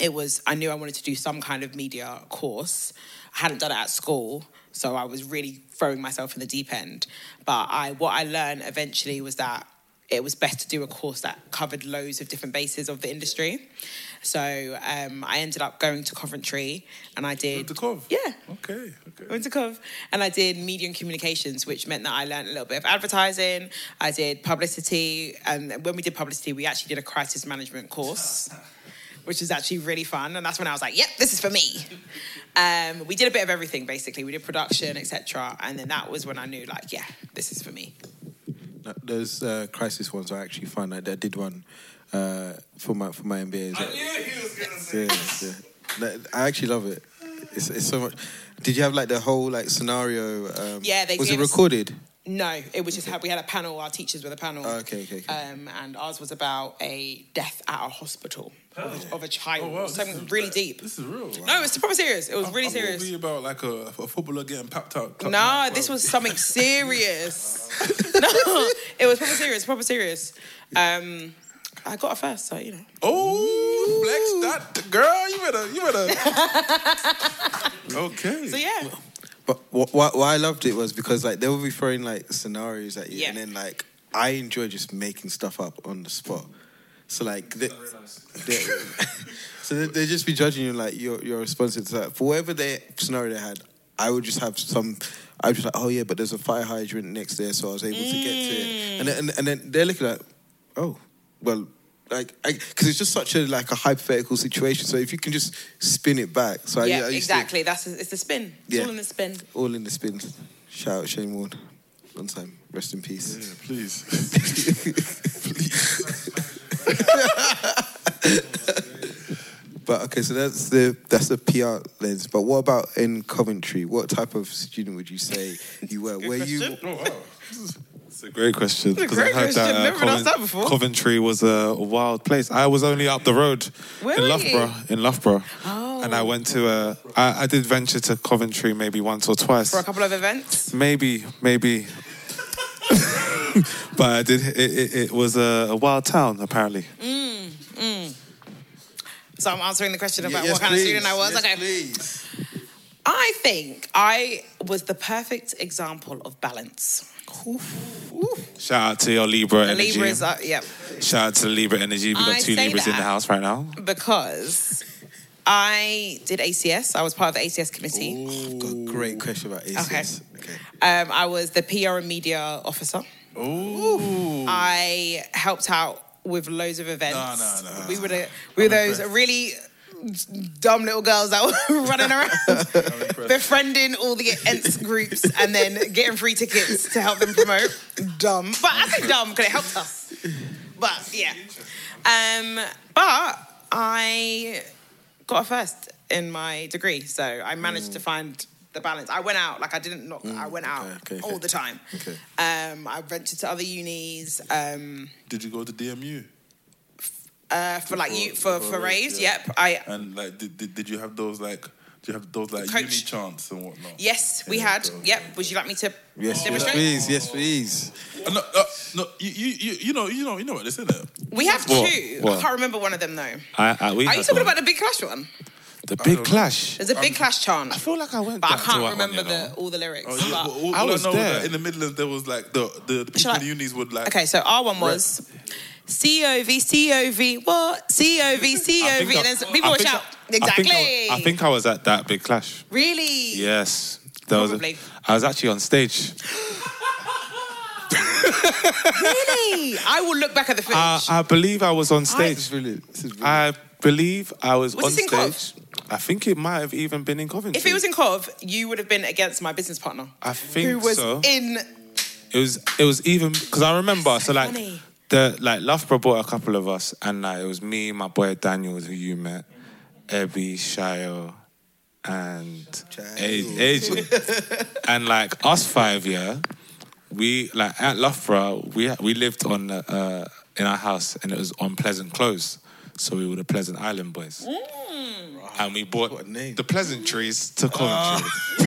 it 0.00 0.12
was 0.12 0.42
I 0.46 0.54
knew 0.54 0.70
I 0.70 0.74
wanted 0.74 0.96
to 0.96 1.02
do 1.02 1.14
some 1.14 1.40
kind 1.40 1.62
of 1.62 1.74
media 1.74 2.20
course. 2.28 2.92
I 3.36 3.42
hadn't 3.42 3.60
done 3.60 3.70
it 3.70 3.76
at 3.76 3.90
school, 3.90 4.44
so 4.72 4.96
I 4.96 5.04
was 5.04 5.22
really 5.22 5.62
throwing 5.70 6.00
myself 6.00 6.34
in 6.34 6.40
the 6.40 6.46
deep 6.46 6.72
end. 6.72 7.06
But 7.44 7.68
I 7.70 7.92
what 7.92 8.12
I 8.12 8.24
learned 8.24 8.62
eventually 8.64 9.20
was 9.20 9.36
that 9.36 9.66
it 10.10 10.22
was 10.22 10.34
best 10.34 10.60
to 10.60 10.68
do 10.68 10.82
a 10.82 10.86
course 10.86 11.22
that 11.22 11.38
covered 11.50 11.84
loads 11.84 12.20
of 12.20 12.28
different 12.28 12.52
bases 12.52 12.88
of 12.88 13.00
the 13.00 13.10
industry. 13.10 13.68
So 14.22 14.78
um, 14.86 15.24
I 15.24 15.38
ended 15.38 15.62
up 15.62 15.80
going 15.80 16.04
to 16.04 16.14
Coventry, 16.14 16.86
and 17.16 17.26
I 17.26 17.34
did. 17.34 17.68
To 17.68 17.74
Cov? 17.74 18.06
Yeah. 18.10 18.18
Okay, 18.50 18.92
okay. 19.08 19.24
I 19.28 19.30
went 19.30 19.44
to 19.44 19.50
Cov 19.50 19.78
and 20.12 20.22
I 20.22 20.28
did 20.28 20.56
media 20.56 20.86
and 20.86 20.96
communications, 20.96 21.66
which 21.66 21.86
meant 21.86 22.04
that 22.04 22.12
I 22.12 22.24
learned 22.24 22.48
a 22.48 22.52
little 22.52 22.66
bit 22.66 22.78
of 22.78 22.84
advertising. 22.84 23.70
I 24.00 24.10
did 24.10 24.42
publicity, 24.42 25.36
and 25.46 25.84
when 25.84 25.96
we 25.96 26.02
did 26.02 26.14
publicity, 26.14 26.52
we 26.52 26.66
actually 26.66 26.88
did 26.88 26.98
a 26.98 27.02
crisis 27.02 27.46
management 27.46 27.90
course, 27.90 28.48
which 29.24 29.40
is 29.40 29.50
actually 29.50 29.78
really 29.78 30.04
fun. 30.04 30.36
And 30.36 30.44
that's 30.44 30.58
when 30.58 30.68
I 30.68 30.72
was 30.72 30.82
like, 30.82 30.96
yep, 30.96 31.08
this 31.18 31.32
is 31.32 31.40
for 31.40 31.50
me. 31.50 31.86
Um, 32.56 33.06
we 33.06 33.16
did 33.16 33.28
a 33.28 33.30
bit 33.30 33.42
of 33.42 33.50
everything 33.50 33.84
basically. 33.84 34.24
We 34.24 34.32
did 34.32 34.44
production, 34.44 34.96
etc. 34.96 35.56
And 35.60 35.78
then 35.78 35.88
that 35.88 36.10
was 36.10 36.26
when 36.26 36.38
I 36.38 36.46
knew, 36.46 36.66
like, 36.66 36.92
yeah, 36.92 37.04
this 37.34 37.52
is 37.52 37.62
for 37.62 37.72
me. 37.72 37.94
No, 38.84 38.92
Those 39.02 39.42
uh, 39.42 39.66
crisis 39.72 40.12
ones 40.12 40.30
are 40.32 40.40
actually 40.40 40.66
fun. 40.66 40.92
I, 40.92 40.98
I 40.98 41.00
did 41.00 41.36
one 41.36 41.64
uh, 42.12 42.52
for 42.78 42.94
my 42.94 43.10
for 43.12 43.24
my 43.26 43.38
MBA. 43.44 43.74
I 43.76 43.84
knew 43.84 44.24
he 44.24 44.42
was 44.42 44.54
gonna 44.54 44.80
say 44.80 45.06
Yeah, 46.00 46.08
yeah. 46.10 46.16
I 46.32 46.46
actually 46.48 46.68
love 46.68 46.86
it. 46.86 47.02
It's, 47.52 47.70
it's 47.70 47.86
so 47.86 48.00
much. 48.00 48.14
Did 48.62 48.76
you 48.76 48.82
have 48.82 48.94
like 48.94 49.08
the 49.08 49.20
whole 49.20 49.50
like 49.50 49.70
scenario? 49.70 50.46
Um, 50.48 50.80
Yeah, 50.82 51.04
they 51.04 51.16
was 51.18 51.28
it 51.28 51.32
gave 51.32 51.40
us- 51.40 51.50
recorded? 51.50 51.94
No, 52.26 52.62
it 52.72 52.84
was 52.86 52.94
just 52.94 53.22
we 53.22 53.28
had 53.28 53.38
a 53.38 53.42
panel. 53.42 53.78
Our 53.80 53.90
teachers 53.90 54.24
were 54.24 54.30
the 54.30 54.36
panel. 54.36 54.64
Oh, 54.66 54.78
okay, 54.78 55.02
okay, 55.02 55.18
okay. 55.18 55.50
Um, 55.52 55.68
and 55.82 55.94
ours 55.94 56.20
was 56.20 56.32
about 56.32 56.76
a 56.80 57.22
death 57.34 57.60
at 57.68 57.74
a 57.84 57.88
hospital 57.90 58.50
of, 58.78 59.12
a, 59.12 59.14
of 59.14 59.22
a 59.22 59.28
child. 59.28 59.64
Oh, 59.64 59.68
wow, 59.82 59.86
Something 59.88 60.26
really 60.28 60.46
like- 60.46 60.54
deep. 60.54 60.80
This 60.80 60.98
is 60.98 61.04
real. 61.04 61.28
No, 61.44 61.62
it's 61.62 61.76
proper 61.76 61.94
serious. 61.94 62.30
It 62.30 62.36
was 62.36 62.48
really 62.50 62.68
I 62.68 62.70
serious. 62.70 63.02
Be 63.02 63.14
about 63.14 63.42
like 63.42 63.62
a, 63.62 63.68
a 63.98 64.06
footballer 64.08 64.42
getting 64.44 64.68
papped 64.68 64.96
out. 64.96 65.22
No, 65.22 65.68
this 65.74 65.90
was 65.90 66.02
something 66.08 66.34
serious. 66.36 67.68
no, 68.14 68.68
it 68.98 69.06
was 69.06 69.18
proper 69.18 69.34
serious. 69.34 69.66
Proper 69.66 69.82
serious. 69.82 70.32
Um, 70.74 71.34
I 71.84 71.96
got 71.96 72.12
a 72.12 72.16
first, 72.16 72.46
so 72.46 72.56
you 72.56 72.72
know. 72.72 72.84
Oh, 73.02 74.00
flex 74.02 74.32
that 74.74 74.90
girl. 74.90 75.28
You 75.28 75.38
better, 75.40 75.66
you 75.72 75.82
better. 75.82 76.08
okay. 78.06 78.48
So 78.48 78.56
yeah. 78.56 78.88
But 79.46 79.58
wh- 79.70 79.94
why, 79.94 80.10
why 80.12 80.34
I 80.34 80.36
loved 80.38 80.64
it 80.64 80.74
was 80.74 80.92
because 80.92 81.24
like 81.24 81.40
they 81.40 81.48
would 81.48 81.62
be 81.62 81.70
throwing 81.70 82.02
like 82.02 82.32
scenarios 82.32 82.96
at 82.96 83.10
you, 83.10 83.20
Yeah. 83.20 83.28
and 83.30 83.38
then 83.38 83.52
like 83.52 83.84
I 84.12 84.30
enjoy 84.30 84.68
just 84.68 84.92
making 84.92 85.30
stuff 85.30 85.60
up 85.60 85.86
on 85.86 86.02
the 86.02 86.10
spot. 86.10 86.46
So 87.08 87.24
like, 87.24 87.54
they, 87.54 87.68
they, 88.46 88.54
so 89.62 89.74
they 89.74 89.86
they 89.86 90.06
just 90.06 90.24
be 90.24 90.32
judging 90.32 90.64
you 90.64 90.72
like 90.72 90.98
your 90.98 91.22
your 91.22 91.40
response 91.40 91.74
to 91.74 91.82
that. 91.82 92.16
For 92.16 92.28
whatever 92.28 92.54
they 92.54 92.82
scenario 92.96 93.34
they 93.34 93.40
had, 93.40 93.60
I 93.98 94.10
would 94.10 94.24
just 94.24 94.40
have 94.40 94.58
some. 94.58 94.96
I 95.40 95.48
was 95.48 95.58
just 95.58 95.66
like, 95.66 95.76
oh 95.76 95.88
yeah, 95.88 96.04
but 96.04 96.16
there's 96.16 96.32
a 96.32 96.38
fire 96.38 96.62
hydrant 96.62 97.06
next 97.08 97.36
there, 97.36 97.52
so 97.52 97.70
I 97.70 97.72
was 97.74 97.84
able 97.84 97.98
to 97.98 98.02
get 98.02 98.12
to 98.12 98.54
it. 98.54 99.00
And 99.00 99.08
mm. 99.08 99.12
then, 99.12 99.18
and, 99.18 99.38
and 99.38 99.46
then 99.46 99.70
they're 99.70 99.84
looking 99.84 100.06
like, 100.06 100.20
oh, 100.76 100.96
well, 101.42 101.66
like 102.10 102.34
because 102.42 102.88
it's 102.88 102.98
just 102.98 103.12
such 103.12 103.34
a 103.34 103.46
like 103.46 103.70
a 103.70 103.74
hypothetical 103.74 104.36
situation. 104.36 104.84
So 104.86 104.96
if 104.96 105.12
you 105.12 105.18
can 105.18 105.32
just 105.32 105.54
spin 105.78 106.18
it 106.18 106.32
back, 106.32 106.60
so 106.66 106.84
yeah, 106.84 106.96
I, 106.96 107.08
used 107.08 107.28
to- 107.28 107.34
exactly. 107.34 107.62
That's 107.62 107.86
it's 107.86 108.10
the 108.10 108.16
spin. 108.16 108.54
It's 108.66 108.76
Yeah. 108.76 108.82
all 108.84 108.90
in 108.90 108.96
the 108.96 109.04
spin. 109.04 109.36
all 109.54 109.74
in 109.74 109.84
the 109.84 109.90
spin. 109.90 110.20
Shout 110.68 111.02
out 111.02 111.08
Shane 111.08 111.34
Warne. 111.34 111.52
One 112.14 112.26
time. 112.28 112.58
Rest 112.72 112.94
in 112.94 113.02
peace. 113.02 113.36
Yeah, 113.36 113.54
please. 113.66 114.04
But 119.86 120.00
okay, 120.04 120.22
so 120.22 120.32
that's 120.32 120.70
the 120.70 120.96
that's 121.10 121.28
the 121.28 121.36
PR 121.36 121.86
lens. 122.02 122.26
But 122.26 122.42
what 122.42 122.56
about 122.58 122.96
in 122.96 123.22
Coventry? 123.22 123.84
What 123.84 124.08
type 124.08 124.34
of 124.34 124.46
student 124.48 124.96
would 124.96 125.10
you 125.10 125.18
say 125.18 125.56
you 125.88 126.00
were? 126.00 126.18
Were 126.18 126.36
you 126.36 126.76
Oh, 126.82 126.94
wow. 126.94 127.22
It's 128.26 128.36
a 128.36 128.40
great 128.40 128.56
question. 128.56 128.92
It's 128.92 129.02
a 129.02 129.06
'cause 129.06 129.16
great 129.18 129.34
I 129.34 129.38
heard 129.40 129.54
question. 129.54 129.76
uh, 129.76 129.82
Never 129.84 129.98
been 130.00 130.08
asked 130.08 130.24
that 130.24 130.38
before. 130.38 130.66
Coventry 130.66 131.18
was 131.18 131.42
a 131.42 131.74
wild 131.74 132.24
place. 132.24 132.50
I 132.50 132.66
was 132.66 132.82
only 132.82 133.06
up 133.06 133.22
the 133.24 133.34
road 133.34 133.64
Where 134.02 134.16
in 134.16 134.22
were 134.22 134.28
Loughborough. 134.28 134.72
In 134.88 135.02
Loughborough. 135.02 135.42
Oh. 135.66 136.02
And 136.02 136.14
I 136.14 136.22
went 136.22 136.46
to 136.48 136.68
a. 136.68 136.96
I, 137.16 137.42
I 137.42 137.46
did 137.46 137.66
venture 137.66 138.00
to 138.00 138.16
Coventry 138.16 138.72
maybe 138.72 139.00
once 139.02 139.28
or 139.28 139.34
twice. 139.34 139.70
For 139.70 139.78
a 139.78 139.84
couple 139.84 140.02
of 140.02 140.12
events. 140.12 140.72
Maybe, 140.72 141.24
maybe. 141.42 141.86
but 143.96 144.10
I 144.10 144.22
did. 144.22 144.40
It, 144.40 144.56
it, 144.58 144.94
it 144.94 145.10
was 145.12 145.36
a, 145.36 145.68
a 145.70 145.76
wild 145.76 146.04
town 146.06 146.40
apparently. 146.40 146.86
Mm, 147.02 147.48
mm. 147.74 148.14
So 149.38 149.50
I'm 149.50 149.60
answering 149.60 149.92
the 149.92 149.98
question 149.98 150.24
about 150.24 150.44
yes, 150.44 150.52
what 150.52 150.60
kind 150.62 150.72
please. 150.72 150.80
of 150.82 150.86
student 150.86 151.06
I 151.06 151.16
was. 151.16 151.32
Yes, 151.34 151.44
okay. 151.44 151.56
please. 151.56 152.20
I 153.06 153.32
think 153.42 153.88
I 153.94 154.44
was 154.66 154.84
the 154.84 154.94
perfect 154.94 155.54
example 155.58 156.22
of 156.24 156.40
balance. 156.40 157.10
Shout 158.58 158.92
out 158.92 159.00
to 159.00 159.12
your 159.12 159.26
Libra 159.26 159.66
The 159.66 159.72
energy. 159.72 159.92
Libras 159.92 160.22
are, 160.22 160.42
yeah. 160.42 160.60
Shout 161.00 161.28
out 161.28 161.34
to 161.36 161.42
the 161.44 161.50
Libra 161.50 161.80
energy. 161.80 162.08
We 162.08 162.14
got 162.14 162.36
I 162.36 162.40
two 162.40 162.54
Libras 162.56 162.86
in 162.86 162.96
the 162.96 163.02
house 163.02 163.28
right 163.28 163.40
now. 163.42 163.66
because 163.84 164.84
I 165.46 166.20
did 166.24 166.40
ACS. 166.40 166.96
I 166.96 167.02
was 167.02 167.14
part 167.14 167.28
of 167.30 167.34
the 167.34 167.40
ACS 167.46 167.72
committee. 167.72 168.58
Got 168.58 168.72
a 168.72 168.84
great 168.86 169.20
question 169.20 169.52
about 169.52 169.64
ACS. 169.64 170.22
Okay. 170.38 170.52
Um, 170.80 171.10
I 171.12 171.26
was 171.26 171.50
the 171.50 171.62
PR 171.62 171.98
and 171.98 172.08
media 172.08 172.40
officer. 172.64 173.02
Ooh. 173.36 174.44
I 174.48 175.24
helped 175.32 175.70
out 175.70 176.02
with 176.24 176.48
loads 176.48 176.78
of 176.78 176.88
events. 176.88 177.62
No, 177.62 177.70
no, 177.70 177.80
no. 177.80 177.86
We 177.88 177.98
were 177.98 178.08
the, 178.08 178.28
we 178.56 178.62
were 178.64 178.68
those 178.70 179.02
really 179.10 179.52
dumb 180.60 180.84
little 180.84 181.02
girls 181.02 181.30
that 181.30 181.44
were 181.44 181.82
running 181.86 182.10
around 182.10 183.28
befriending 183.28 183.94
all 183.94 184.14
the 184.14 184.30
ents 184.46 184.76
groups 184.76 185.24
and 185.40 185.54
then 185.54 185.92
getting 185.92 186.16
free 186.16 186.34
tickets 186.34 186.92
to 186.92 187.00
help 187.00 187.18
them 187.18 187.34
promote. 187.34 187.76
Dumb, 188.18 188.52
but 188.60 188.70
I 188.72 188.88
say 188.88 189.08
dumb 189.08 189.30
because 189.30 189.46
it 189.46 189.50
helped 189.50 189.76
us. 189.76 190.14
But 190.78 191.10
yeah, 191.12 191.32
um, 192.04 192.60
but 192.94 193.38
I 193.72 194.62
got 195.26 195.42
a 195.42 195.44
first 195.44 195.90
in 196.10 196.30
my 196.30 196.68
degree, 196.70 197.02
so 197.02 197.24
I 197.24 197.54
managed 197.54 197.92
to 197.92 198.00
find 198.00 198.46
the 198.74 198.80
balance. 198.80 199.08
I 199.08 199.20
went 199.20 199.38
out 199.38 199.60
like 199.60 199.72
I 199.72 199.78
didn't 199.78 200.08
not. 200.08 200.26
I 200.26 200.46
went 200.48 200.66
out 200.66 200.86
okay, 200.86 201.16
okay. 201.16 201.20
all 201.20 201.38
the 201.38 201.48
time. 201.48 201.80
Okay. 201.94 202.16
Um, 202.38 202.86
I 202.86 203.00
ventured 203.02 203.38
to 203.40 203.50
other 203.50 203.62
unis. 203.62 204.40
Um, 204.50 205.08
Did 205.28 205.44
you 205.44 205.50
go 205.50 205.64
to 205.64 205.72
DMU? 205.72 206.24
Uh, 207.54 207.80
for 207.80 207.96
like 207.96 208.12
you 208.18 208.34
for 208.34 208.58
for 208.60 208.72
for 208.72 208.80
raves. 208.80 209.18
yeah. 209.20 209.38
Yep, 209.46 209.54
I 209.56 209.80
And 209.86 210.14
like, 210.16 210.38
did, 210.38 210.56
did, 210.56 210.74
did 210.74 210.88
you 210.88 210.98
have 210.98 211.14
those 211.16 211.40
like? 211.40 211.64
Do 212.02 212.12
you 212.12 212.18
have 212.18 212.30
those 212.32 212.52
like 212.52 212.68
Coach. 212.70 212.82
uni 212.82 212.96
chants 213.10 213.50
and 213.50 213.64
whatnot? 213.64 213.94
yes 213.98 214.46
we 214.46 214.58
Yeah, 214.58 214.68
had. 214.72 214.84
so- 214.84 215.00
Yep. 215.04 215.20
Would 215.36 215.50
you 215.50 215.56
like 215.56 215.66
me 215.66 215.74
to 215.76 215.86
Yes, 215.86 215.94
yes, 216.16 216.44
demonstrate? 216.44 216.74
please. 216.74 217.08
Yes, 217.08 217.30
please. 217.30 217.92
Uh, 218.26 218.30
no, 218.30 218.40
uh, 218.40 218.64
no, 218.94 219.06
you, 219.20 219.30
you, 219.30 219.46
you, 219.64 219.72
you 219.86 219.92
know, 219.94 220.06
you 220.08 220.22
know, 220.22 220.36
you 220.36 220.44
know 220.44 220.52
what 220.52 220.64
this 220.64 220.78
is, 220.78 220.86
it? 220.86 221.06
We 221.30 221.46
have 221.46 221.64
What? 221.66 221.90
two. 221.90 222.18
What? 222.20 222.38
I 222.38 222.42
can't 222.42 222.54
remember 222.60 222.76
one 222.78 222.92
of 222.92 223.00
them 223.00 223.16
though. 223.16 223.36
I, 223.56 223.76
I, 223.80 223.92
we 223.94 224.06
Are 224.06 224.14
you 224.16 224.22
talking 224.22 224.34
one. 224.36 224.42
about 224.42 224.56
the 224.56 224.62
Big 224.70 224.76
Clash 224.76 225.02
one? 225.02 225.28
the 225.86 225.96
big 225.96 226.24
clash? 226.24 226.76
There's 226.78 226.88
a 226.90 226.94
Big 227.00 227.14
Clash 227.14 227.42
chant, 227.44 227.70
I 227.74 227.76
feel 227.78 227.98
like 227.98 228.14
I 228.14 228.20
went. 228.20 228.40
but 228.40 228.52
I 228.52 228.56
can't 228.56 228.80
that 228.82 228.90
remember 228.92 229.16
one, 229.16 229.26
you 229.26 229.32
know. 229.32 229.48
the 229.48 229.54
all 229.54 229.70
the 229.70 229.76
lyrics. 229.78 230.06
Oh, 230.08 230.16
yeah, 230.16 230.30
but- 230.30 230.44
but 230.44 230.62
all, 230.62 230.74
I 230.74 230.82
was 230.84 231.04
I 231.06 231.10
know 231.10 231.16
there. 231.16 231.32
That 231.34 231.44
in 231.46 231.52
the 231.52 231.58
Midlands, 231.58 231.94
there 231.96 232.06
was 232.06 232.26
like 232.26 232.52
the 232.54 232.64
the, 232.86 232.94
the 233.04 233.12
people 233.12 233.20
Shall 233.20 233.34
in 233.34 233.40
the 233.40 233.46
unis 233.46 233.72
would 233.74 233.92
like. 233.92 234.08
Okay, 234.08 234.24
so 234.26 234.38
our 234.40 234.62
one 234.64 234.78
was 234.80 235.04
C 235.04 235.24
O 235.86 236.42
V 236.44 236.60
C 236.60 236.92
O 236.92 237.10
V 237.12 237.36
what 237.38 237.90
C 237.90 238.20
O 238.22 238.36
V 238.38 238.56
C 238.56 238.82
I 238.86 238.86
O 238.86 238.98
think 238.98 239.10
V, 239.10 239.16
I- 239.16 239.20
and 239.20 239.38
then 239.38 239.52
people 239.52 239.68
I 239.68 239.72
would 239.72 239.80
shout 239.80 240.02
exactly. 240.28 240.64
I 240.64 240.74
think 240.74 241.10
I, 241.10 241.14
I 241.16 241.20
think 241.20 241.42
I 241.42 241.48
was 241.48 241.66
at 241.66 241.84
that 241.84 242.06
big 242.08 242.22
clash. 242.22 242.64
really. 242.70 243.34
Yes, 243.36 244.00
there 244.28 244.40
was. 244.40 244.50
A, 244.52 244.54
Probably. 244.54 244.76
I 245.06 245.14
was 245.14 245.24
actually 245.24 245.50
on 245.50 245.60
stage. 245.60 246.12
Really? 249.02 249.76
I 249.86 250.00
will 250.00 250.16
look 250.16 250.34
back 250.34 250.48
at 250.50 250.56
the 250.56 250.62
footage. 250.62 250.76
I, 250.78 251.00
I 251.18 251.22
believe 251.22 251.62
I 251.62 251.70
was 251.72 251.90
on 251.90 252.02
This 252.02 252.10
stage. 252.10 252.38
is 252.38 252.48
brilliant. 252.48 252.86
This 252.88 253.04
is 253.04 253.12
brilliant. 253.12 253.26
I 253.26 253.52
believe 253.80 254.32
I 254.42 254.56
was, 254.56 254.74
Was 254.74 254.84
on 254.86 254.90
this 254.92 255.00
in 255.00 255.08
Cov? 255.08 255.34
stage. 255.36 255.62
I 255.90 255.96
think 255.98 256.26
it 256.26 256.36
might 256.36 256.60
have 256.60 256.72
even 256.74 257.02
been 257.04 257.20
in 257.20 257.28
Coventry. 257.28 257.58
if 257.58 257.66
it 257.66 257.72
was 257.74 257.84
in 257.84 257.92
Cov, 257.92 258.28
you 258.40 258.68
would 258.68 258.78
have 258.78 258.88
been 258.88 259.04
against 259.04 259.42
my 259.42 259.52
business 259.52 259.78
partner, 259.78 260.08
I 260.22 260.32
think 260.32 260.68
who 260.68 260.78
was 260.78 260.96
so. 260.96 261.20
in. 261.22 261.58
It 262.32 262.38
was 262.38 262.58
it 262.78 262.84
was 262.84 263.06
even 263.06 263.32
because 263.32 263.62
I 263.62 263.76
remember 263.76 264.18
so, 264.20 264.32
like 264.32 264.46
funny. 264.52 264.80
The 265.14 265.36
like 265.40 265.60
Loughborough 265.60 266.00
brought 266.00 266.26
a 266.26 266.28
couple 266.28 266.56
of 266.56 266.66
us 266.68 266.92
and 267.02 267.22
like 267.22 267.40
it 267.40 267.46
was 267.46 267.62
me, 267.62 267.92
my 267.92 268.08
boy 268.08 268.34
Daniel 268.34 268.80
who 268.80 268.92
you 268.92 269.16
met, 269.16 269.44
Ebby, 270.08 270.54
Shayo, 270.54 271.32
and 272.04 272.66
AJ. 272.66 274.66
and 274.88 275.06
like 275.06 275.44
us 275.44 275.66
five, 275.66 276.04
yeah, 276.04 276.38
we 277.12 277.48
like 277.54 277.80
at 277.80 277.96
Loughborough 277.96 278.68
we 278.74 278.90
we 279.00 279.14
lived 279.14 279.46
on 279.46 279.70
uh, 279.70 280.26
in 280.56 280.66
our 280.66 280.76
house 280.76 281.16
and 281.22 281.30
it 281.30 281.38
was 281.38 281.52
on 281.60 281.76
Pleasant 281.76 282.12
Close, 282.12 282.58
so 282.98 283.16
we 283.16 283.28
were 283.28 283.36
the 283.36 283.44
Pleasant 283.44 283.80
Island 283.80 284.12
boys, 284.12 284.44
and 285.60 285.74
we 285.74 285.84
bought 285.84 286.10
What 286.10 286.26
a 286.26 286.30
name. 286.30 286.56
the 286.56 286.64
pleasantries 286.64 287.50
to 287.50 287.68
Coventry. 287.68 288.66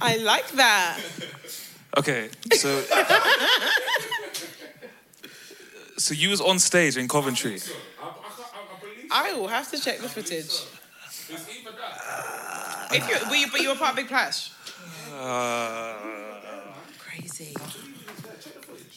I 0.00 0.16
like 0.18 0.50
that. 0.52 0.98
Okay, 1.96 2.30
so 2.54 2.82
so 5.98 6.14
you 6.14 6.30
was 6.30 6.40
on 6.40 6.58
stage 6.58 6.96
in 6.96 7.06
Coventry. 7.08 7.58
I 9.10 9.34
will 9.34 9.48
have 9.48 9.70
to 9.70 9.78
check 9.78 9.98
the 9.98 10.08
footage. 10.08 10.64
If 12.94 13.08
you, 13.08 13.16
were 13.30 13.36
you, 13.36 13.46
but 13.50 13.60
you 13.60 13.68
were 13.68 13.74
part 13.74 13.90
of 13.90 13.96
Big 13.96 14.08
Clash. 14.08 14.50
Uh, 15.14 15.94
Crazy. 16.98 17.54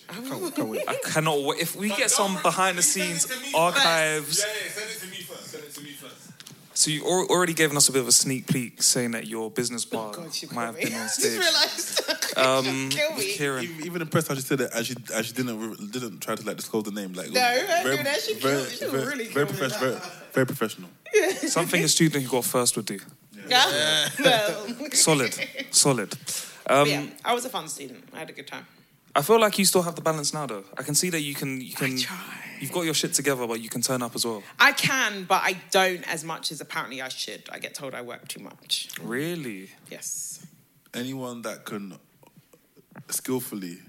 I 0.10 0.98
cannot 1.04 1.44
wait. 1.44 1.60
If 1.62 1.76
we 1.76 1.90
get 1.90 2.12
some 2.12 2.38
behind 2.42 2.78
the 2.78 2.84
scenes 2.84 3.26
archives. 3.56 4.40
Yeah, 4.40 4.46
yeah, 4.66 4.72
send 4.72 4.90
it 4.92 5.00
to 5.00 5.08
me 5.08 5.18
first. 5.24 5.46
Send 5.48 5.64
it 5.64 5.74
to 5.74 5.82
me 5.82 5.90
first. 5.92 6.32
So 6.78 6.92
you 6.92 7.04
al- 7.06 7.28
already 7.30 7.54
given 7.54 7.78
us 7.78 7.88
a 7.90 7.92
bit 7.94 8.02
of 8.02 8.08
a 8.08 8.12
sneak 8.12 8.48
peek 8.48 8.84
saying 8.84 9.12
that 9.12 9.28
your 9.28 9.50
business 9.50 9.86
Oh, 9.92 9.98
partner 9.98 10.28
might 10.54 10.66
have 10.66 10.80
been 10.80 10.94
on 10.94 11.08
stage. 11.10 11.40
realised. 11.40 12.02
Um, 12.38 12.90
Kill 12.90 13.16
me. 13.16 13.32
Kieran, 13.32 13.64
Even, 13.64 13.86
even 13.86 14.02
impressed 14.02 14.28
how 14.28 14.36
she 14.36 14.42
said 14.42 14.60
it, 14.60 14.70
and 14.76 14.86
she, 14.86 14.94
and 15.14 15.26
she 15.26 15.32
didn't 15.32 15.92
didn't 15.92 16.20
try 16.20 16.36
to 16.36 16.46
like 16.46 16.58
disclose 16.58 16.84
the 16.84 16.92
name. 16.92 17.14
Like, 17.14 17.28
No, 17.28 17.40
very, 17.82 17.96
that. 18.04 18.20
She 18.20 18.34
very, 18.34 18.58
killed- 18.58 18.70
she 18.72 18.86
very, 18.88 19.06
really 19.06 19.28
very, 19.28 19.46
killed 19.48 19.52
me 19.62 19.68
profes- 19.68 19.82
with 19.82 20.00
very, 20.04 20.14
very 20.34 20.46
professional. 20.46 20.90
something 21.48 21.82
a 21.82 21.88
student 21.88 22.26
who 22.26 22.30
got 22.32 22.44
first 22.44 22.76
would 22.76 22.88
do. 22.88 23.00
Yeah. 23.48 24.10
Well. 24.22 24.68
Solid, 24.92 25.34
solid. 25.72 26.14
Um, 26.68 26.88
yeah, 26.90 27.06
I 27.24 27.34
was 27.34 27.46
a 27.46 27.50
fun 27.50 27.70
student. 27.70 28.04
I 28.14 28.20
had 28.20 28.30
a 28.30 28.34
good 28.34 28.48
time. 28.48 28.66
I 29.16 29.22
feel 29.22 29.40
like 29.40 29.58
you 29.58 29.64
still 29.66 29.82
have 29.84 29.96
the 29.96 30.02
balance 30.02 30.34
now, 30.34 30.46
though. 30.46 30.66
I 30.78 30.84
can 30.84 30.94
see 30.94 31.10
that 31.10 31.22
you 31.22 31.34
can, 31.34 31.62
you 31.62 31.74
can, 31.74 31.98
you've 32.60 32.74
got 32.74 32.82
your 32.82 32.94
shit 32.94 33.14
together, 33.14 33.48
but 33.48 33.62
you 33.62 33.70
can 33.70 33.82
turn 33.82 34.02
up 34.02 34.14
as 34.14 34.26
well. 34.26 34.44
I 34.60 34.74
can, 34.74 35.24
but 35.24 35.42
I 35.42 35.56
don't 35.72 36.04
as 36.12 36.26
much 36.26 36.52
as 36.52 36.60
apparently 36.60 37.02
I 37.02 37.08
should. 37.08 37.44
I 37.50 37.60
get 37.60 37.74
told 37.74 37.94
I 37.96 38.02
work 38.02 38.28
too 38.28 38.42
much. 38.42 38.90
Really? 39.02 39.70
Yes. 39.90 40.46
Anyone 40.94 41.44
that 41.44 41.64
can 41.64 41.98
skillfully 43.10 43.80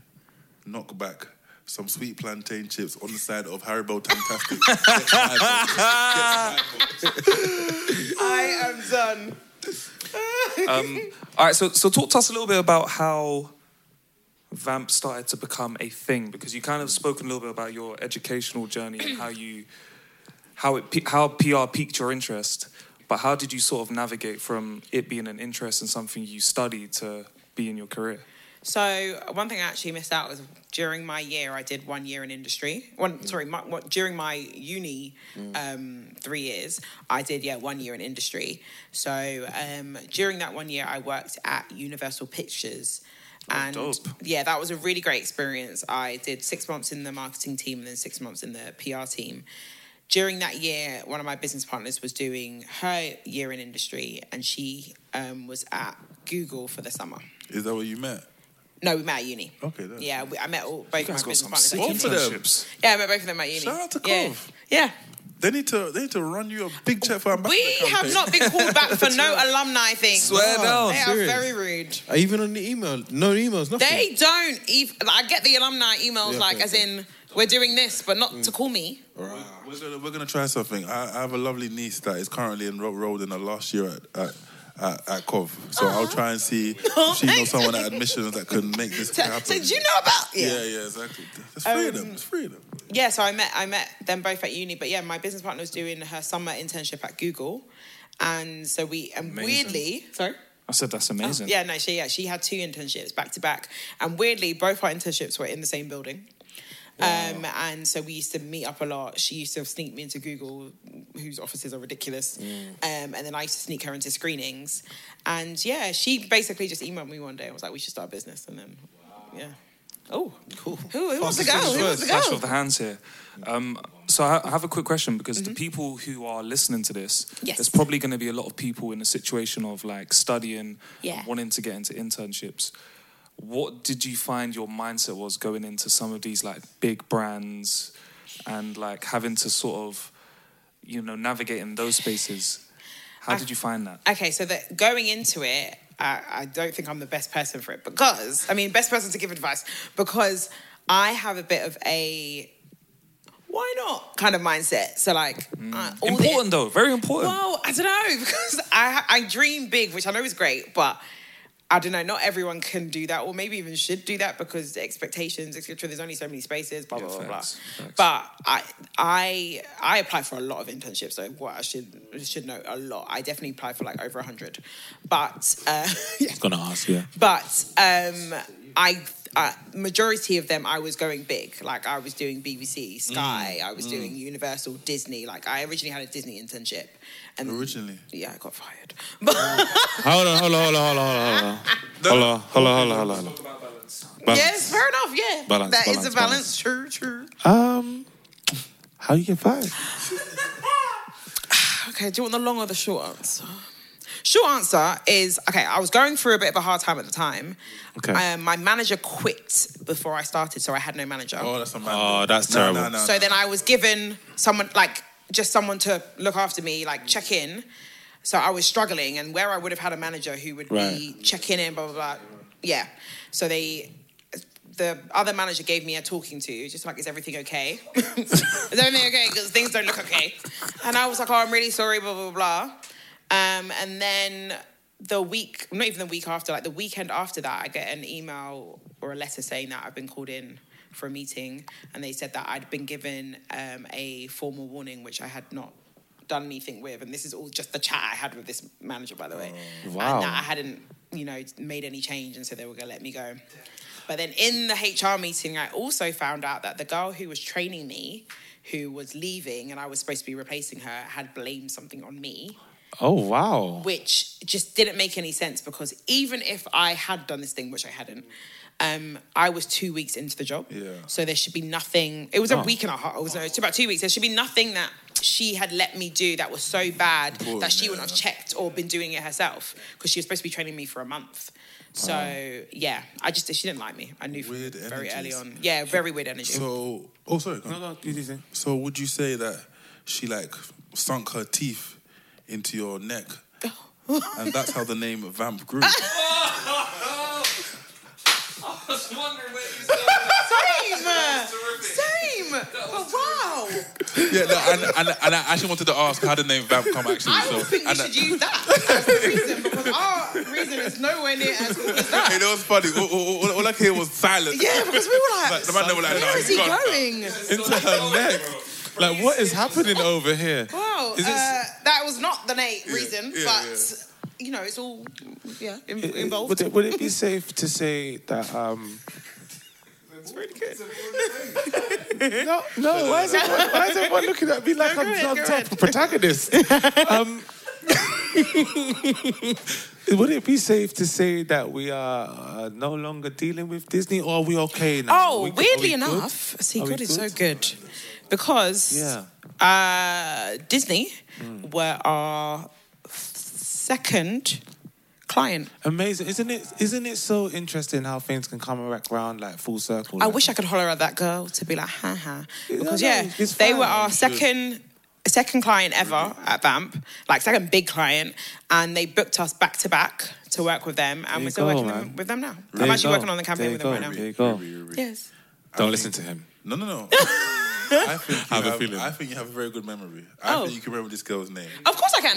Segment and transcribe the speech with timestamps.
[0.65, 1.27] knock back
[1.65, 4.61] some sweet plantain chips on the side of Haribo Tangfastic.
[4.65, 5.67] gets my vote.
[5.77, 6.61] My.
[8.21, 9.37] I am done.
[10.69, 11.01] Um,
[11.37, 13.51] all right, so so talk to us a little bit about how
[14.53, 17.73] Vamp started to become a thing because you kind of spoken a little bit about
[17.73, 19.65] your educational journey and how you
[20.55, 22.69] how it how PR piqued your interest,
[23.09, 26.41] but how did you sort of navigate from it being an interest in something you
[26.41, 28.21] studied to be in your career?
[28.63, 30.43] So one thing I actually missed out was
[30.73, 32.87] during my year I did one year in industry.
[32.97, 35.15] One sorry, my, what, during my uni
[35.55, 38.63] um, three years I did yeah one year in industry.
[38.91, 43.03] So um, during that one year I worked at Universal Pictures.
[43.51, 43.97] And dope.
[44.23, 45.85] yeah, that was a really great experience.
[45.89, 49.07] I did six months in the marketing team and then six months in the PR
[49.07, 49.45] team.
[50.09, 54.45] During that year, one of my business partners was doing her year in industry, and
[54.45, 57.19] she um, was at Google for the summer.
[57.49, 58.25] Is that where you met?
[58.83, 59.53] No, we met at uni.
[59.63, 61.93] Okay, that's Yeah, we, I met all both You my business partners at uni.
[61.95, 62.41] Both of them.
[62.41, 62.67] internships.
[62.83, 63.61] Yeah, I met both of them at uni.
[63.61, 64.27] Shout out to yeah.
[64.27, 64.53] Cov.
[64.69, 64.91] Yeah.
[65.39, 67.51] They need to they need to run you a big check for ambassador
[67.83, 70.23] We have not been called back for no alumni things.
[70.25, 70.93] Swear down.
[70.93, 71.31] They serious?
[71.31, 72.01] are very rude.
[72.09, 73.79] Uh, Even on the email, no emails, nothing.
[73.91, 74.97] They don't even.
[75.09, 76.83] I get the alumni emails Yeah, like, okay, as okay.
[76.99, 79.03] in, we're doing this, but not to call me.
[79.15, 80.85] We're gonna we're gonna try something.
[80.87, 84.03] I, I have a lovely niece that is currently enrolled in her last year at
[84.29, 84.35] at,
[84.81, 85.57] at, at Cov.
[85.71, 89.11] So I'll try and see if she knows someone at admissions that can make this
[89.11, 89.45] So, happen.
[89.45, 90.27] so do you know about?
[90.35, 91.25] yeah, yeah, exactly.
[91.55, 92.07] It's freedom.
[92.07, 92.61] Um, it's freedom.
[92.93, 95.61] Yeah, so I met I met them both at uni, but yeah, my business partner
[95.63, 97.63] was doing her summer internship at Google,
[98.21, 99.45] and so we and Amazing.
[99.73, 100.35] weirdly, sorry.
[100.69, 101.49] I said that's amazing.
[101.49, 103.69] Yeah, no, she yeah, she had two internships back to back,
[104.01, 106.27] and weirdly, both our internships were in the same building.
[106.99, 109.19] Um, and so we used to meet up a lot.
[109.21, 110.73] She used to sneak me into Google,
[111.15, 112.39] whose offices are ridiculous.
[112.39, 112.47] Um,
[112.83, 114.83] and then I used to sneak her into screenings.
[115.27, 117.49] And yeah, she basically just emailed me one day.
[117.49, 118.47] I was like, we should start a business.
[118.49, 118.77] And then,
[119.37, 119.49] yeah.
[120.09, 120.77] Oh, cool.
[120.93, 121.53] Who, who wants to go?
[121.53, 122.21] Who wants to go?
[122.35, 122.99] of the hands here.
[123.47, 123.77] Um,
[124.07, 125.53] so I I have a quick question because Mm-hmm.
[125.53, 127.57] the people who are listening to this, Yes.
[127.59, 130.79] there's probably going to be a lot of people in a situation of like studying,
[131.03, 131.25] Yeah.
[131.27, 132.71] wanting to get into internships.
[133.37, 137.93] What did you find your mindset was going into some of these like big brands
[138.47, 140.11] and like having to sort of,
[140.83, 142.67] you know, navigate in those spaces?
[143.21, 144.01] How I- did you find that?
[144.09, 147.73] Okay, so that going into it, I, I don't think I'm the best person for
[147.73, 149.65] it because I mean, best person to give advice
[149.97, 150.49] because
[150.89, 152.51] I have a bit of a
[153.49, 154.99] why not kind of mindset.
[154.99, 157.33] So like, uh, all the- Important though, very important.
[157.33, 161.01] well, I don't know because I I dream big, which I know is great, but
[161.69, 162.03] I don't know.
[162.03, 165.89] Not everyone can do that, or maybe even should do that because the expectations, etc.
[165.89, 167.87] There's only so many spaces, blah blah blah facts, blah.
[167.87, 167.95] facts.
[167.97, 168.63] But I
[168.97, 171.15] I I apply for a lot of internships.
[171.15, 171.87] So what I should
[172.25, 173.09] should know a lot.
[173.11, 174.63] I definitely applied for like over hundred,
[175.09, 175.89] but uh,
[176.21, 176.33] yeah.
[176.39, 177.03] gonna ask you.
[177.19, 178.35] But um,
[178.77, 179.03] I
[179.37, 181.63] uh, majority of them I was going big.
[181.63, 183.61] Like I was doing BBC, Sky.
[183.63, 185.27] I was doing Universal, Disney.
[185.27, 186.89] Like I originally had a Disney internship,
[187.39, 187.99] and Originally.
[188.13, 188.95] yeah, I got fired.
[189.23, 191.59] Hold on, hold on, hold on, hold on, hold on.
[192.05, 193.25] Hold on, hold on, hold on, hold on.
[193.25, 193.47] Hold on.
[194.27, 194.41] Balance.
[194.43, 195.13] yes, fair enough.
[195.19, 196.57] Yeah, Balance, that is balance, a balance.
[196.57, 197.27] True, true.
[197.45, 198.07] Um,
[198.99, 199.71] how you get fired?
[201.91, 203.45] Okay, do you want the long or the short answer?
[204.23, 205.65] Short answer is okay.
[205.65, 207.57] I was going through a bit of a hard time at the time.
[207.99, 208.13] Okay.
[208.13, 211.39] Um, my manager quit before I started, so I had no manager.
[211.41, 211.89] Oh, that's a man.
[211.93, 212.81] Oh, that's No, terrible.
[212.83, 212.99] no, no.
[212.99, 215.03] So then I was given someone like
[215.33, 217.65] just someone to look after me, like check in.
[218.23, 221.17] So I was struggling, and where I would have had a manager who would be
[221.23, 222.17] checking in, blah blah blah.
[222.63, 222.87] Yeah.
[223.31, 223.93] So they
[224.77, 227.81] the other manager gave me a talking to, just like, is everything okay?
[227.97, 229.27] is everything okay?
[229.29, 230.35] Because things don't look okay.
[230.85, 232.63] And I was like, oh, I'm really sorry, blah, blah, blah.
[233.31, 234.55] Um, and then
[235.01, 238.05] the week, not even the week after, like the weekend after that, I get an
[238.05, 240.59] email or a letter saying that I've been called in
[240.97, 241.65] for a meeting.
[241.95, 245.73] And they said that I'd been given um, a formal warning, which I had not
[246.29, 247.03] done anything with.
[247.03, 249.53] And this is all just the chat I had with this manager, by the way.
[249.89, 250.15] Wow.
[250.15, 250.83] And that I hadn't,
[251.13, 252.37] you know, made any change.
[252.37, 253.37] And so they were going to let me go.
[254.09, 257.41] But then in the HR meeting, I also found out that the girl who was
[257.41, 258.27] training me,
[258.71, 262.21] who was leaving and I was supposed to be replacing her, had blamed something on
[262.21, 262.57] me,
[263.01, 263.83] Oh wow.
[263.85, 267.85] which just didn't make any sense because even if I had done this thing, which
[267.85, 268.25] I hadn't,
[268.81, 270.67] um, I was two weeks into the job.
[270.71, 270.91] Yeah.
[271.07, 272.29] So there should be nothing.
[272.33, 272.63] It was a Oh.
[272.63, 273.17] week and a half.
[273.17, 274.01] It was no, it's about two weeks.
[274.03, 274.91] There should be nothing that
[275.23, 277.91] she had let me do that was so bad Important, that she yeah.
[277.93, 280.77] wouldn't have checked or been doing it herself because she was supposed to be training
[280.77, 281.51] me for a month.
[281.95, 284.13] So yeah, I just she didn't like me.
[284.21, 285.57] I knew Weird very early on.
[285.63, 286.53] Yeah, very weird energy.
[286.53, 287.63] So, oh, sorry.
[287.65, 288.43] No, no, you do think.
[288.53, 289.65] So, would you say that
[290.05, 290.55] she like
[290.93, 291.97] sunk her teeth
[292.49, 293.25] into your neck,
[294.09, 295.81] and that's how the name Vamp grew?
[298.63, 302.51] I was wondering where you said Same, same.
[302.51, 303.69] But wow,
[304.33, 307.07] yeah, no, and, and, and I actually wanted to ask how the name Vamp come
[307.07, 307.33] actually.
[307.35, 310.79] I so, don't think we and, should use that as the reason because our reason
[310.81, 312.33] is nowhere near as cool as that.
[312.33, 312.89] Hey, that was funny.
[312.97, 314.63] All, all, all, all I hear was silence.
[314.63, 316.59] Yeah, because we were like, Like, the man they were like, where no, is he's
[316.61, 316.79] he gone.
[316.85, 317.23] going?
[317.23, 318.41] Into her neck.
[318.99, 320.67] Like what is happening over here?
[320.73, 324.05] Wow, Is it- uh, that was not the na- reason, yeah, but
[324.39, 325.05] you know, it's all
[325.61, 326.49] yeah in- involved.
[326.49, 328.55] Would it, would it be safe to say that?
[328.55, 328.99] Um,
[332.45, 333.11] no, no.
[333.11, 336.55] Why is everyone, why is everyone looking at me like I'm some type of protagonist?
[337.11, 337.43] um,
[340.19, 344.21] would it be safe to say that we are uh, no longer dealing with Disney,
[344.21, 345.13] or are we okay now?
[345.13, 345.95] Oh, Are we- are weirdly we good?
[345.95, 347.37] enough, see, Are God is so good?
[347.37, 347.75] good
[348.29, 349.25] because Yeah.
[349.61, 351.69] uh, Disney Hmm.
[351.71, 352.71] were our
[353.09, 354.61] second
[355.29, 355.69] client.
[355.85, 356.67] Amazing, isn't it?
[356.79, 360.23] Isn't it so interesting how things can come back around like full circle?
[360.23, 362.45] I like wish I could holler at that girl to be like, ha ha.
[362.69, 364.81] Because no, yeah, they fine, were our second
[365.27, 368.35] second client ever at Vamp, like second big client,
[368.71, 371.69] and they booked us back to back to work with them, and There we're still
[371.69, 372.17] go, working man.
[372.17, 372.57] with them now.
[372.73, 373.17] There I'm actually go.
[373.17, 374.59] working on the campaign There with you them right now.
[374.61, 374.93] There you go.
[374.97, 375.33] Yes.
[375.77, 376.47] Don't listen to him.
[376.65, 377.09] No, no, no.
[377.91, 379.01] I think you I have a feeling.
[379.01, 380.25] I think you have a very good memory.
[380.43, 380.63] I Oh.
[380.65, 381.69] think you can remember this girl's name.
[381.85, 382.37] Of course I can.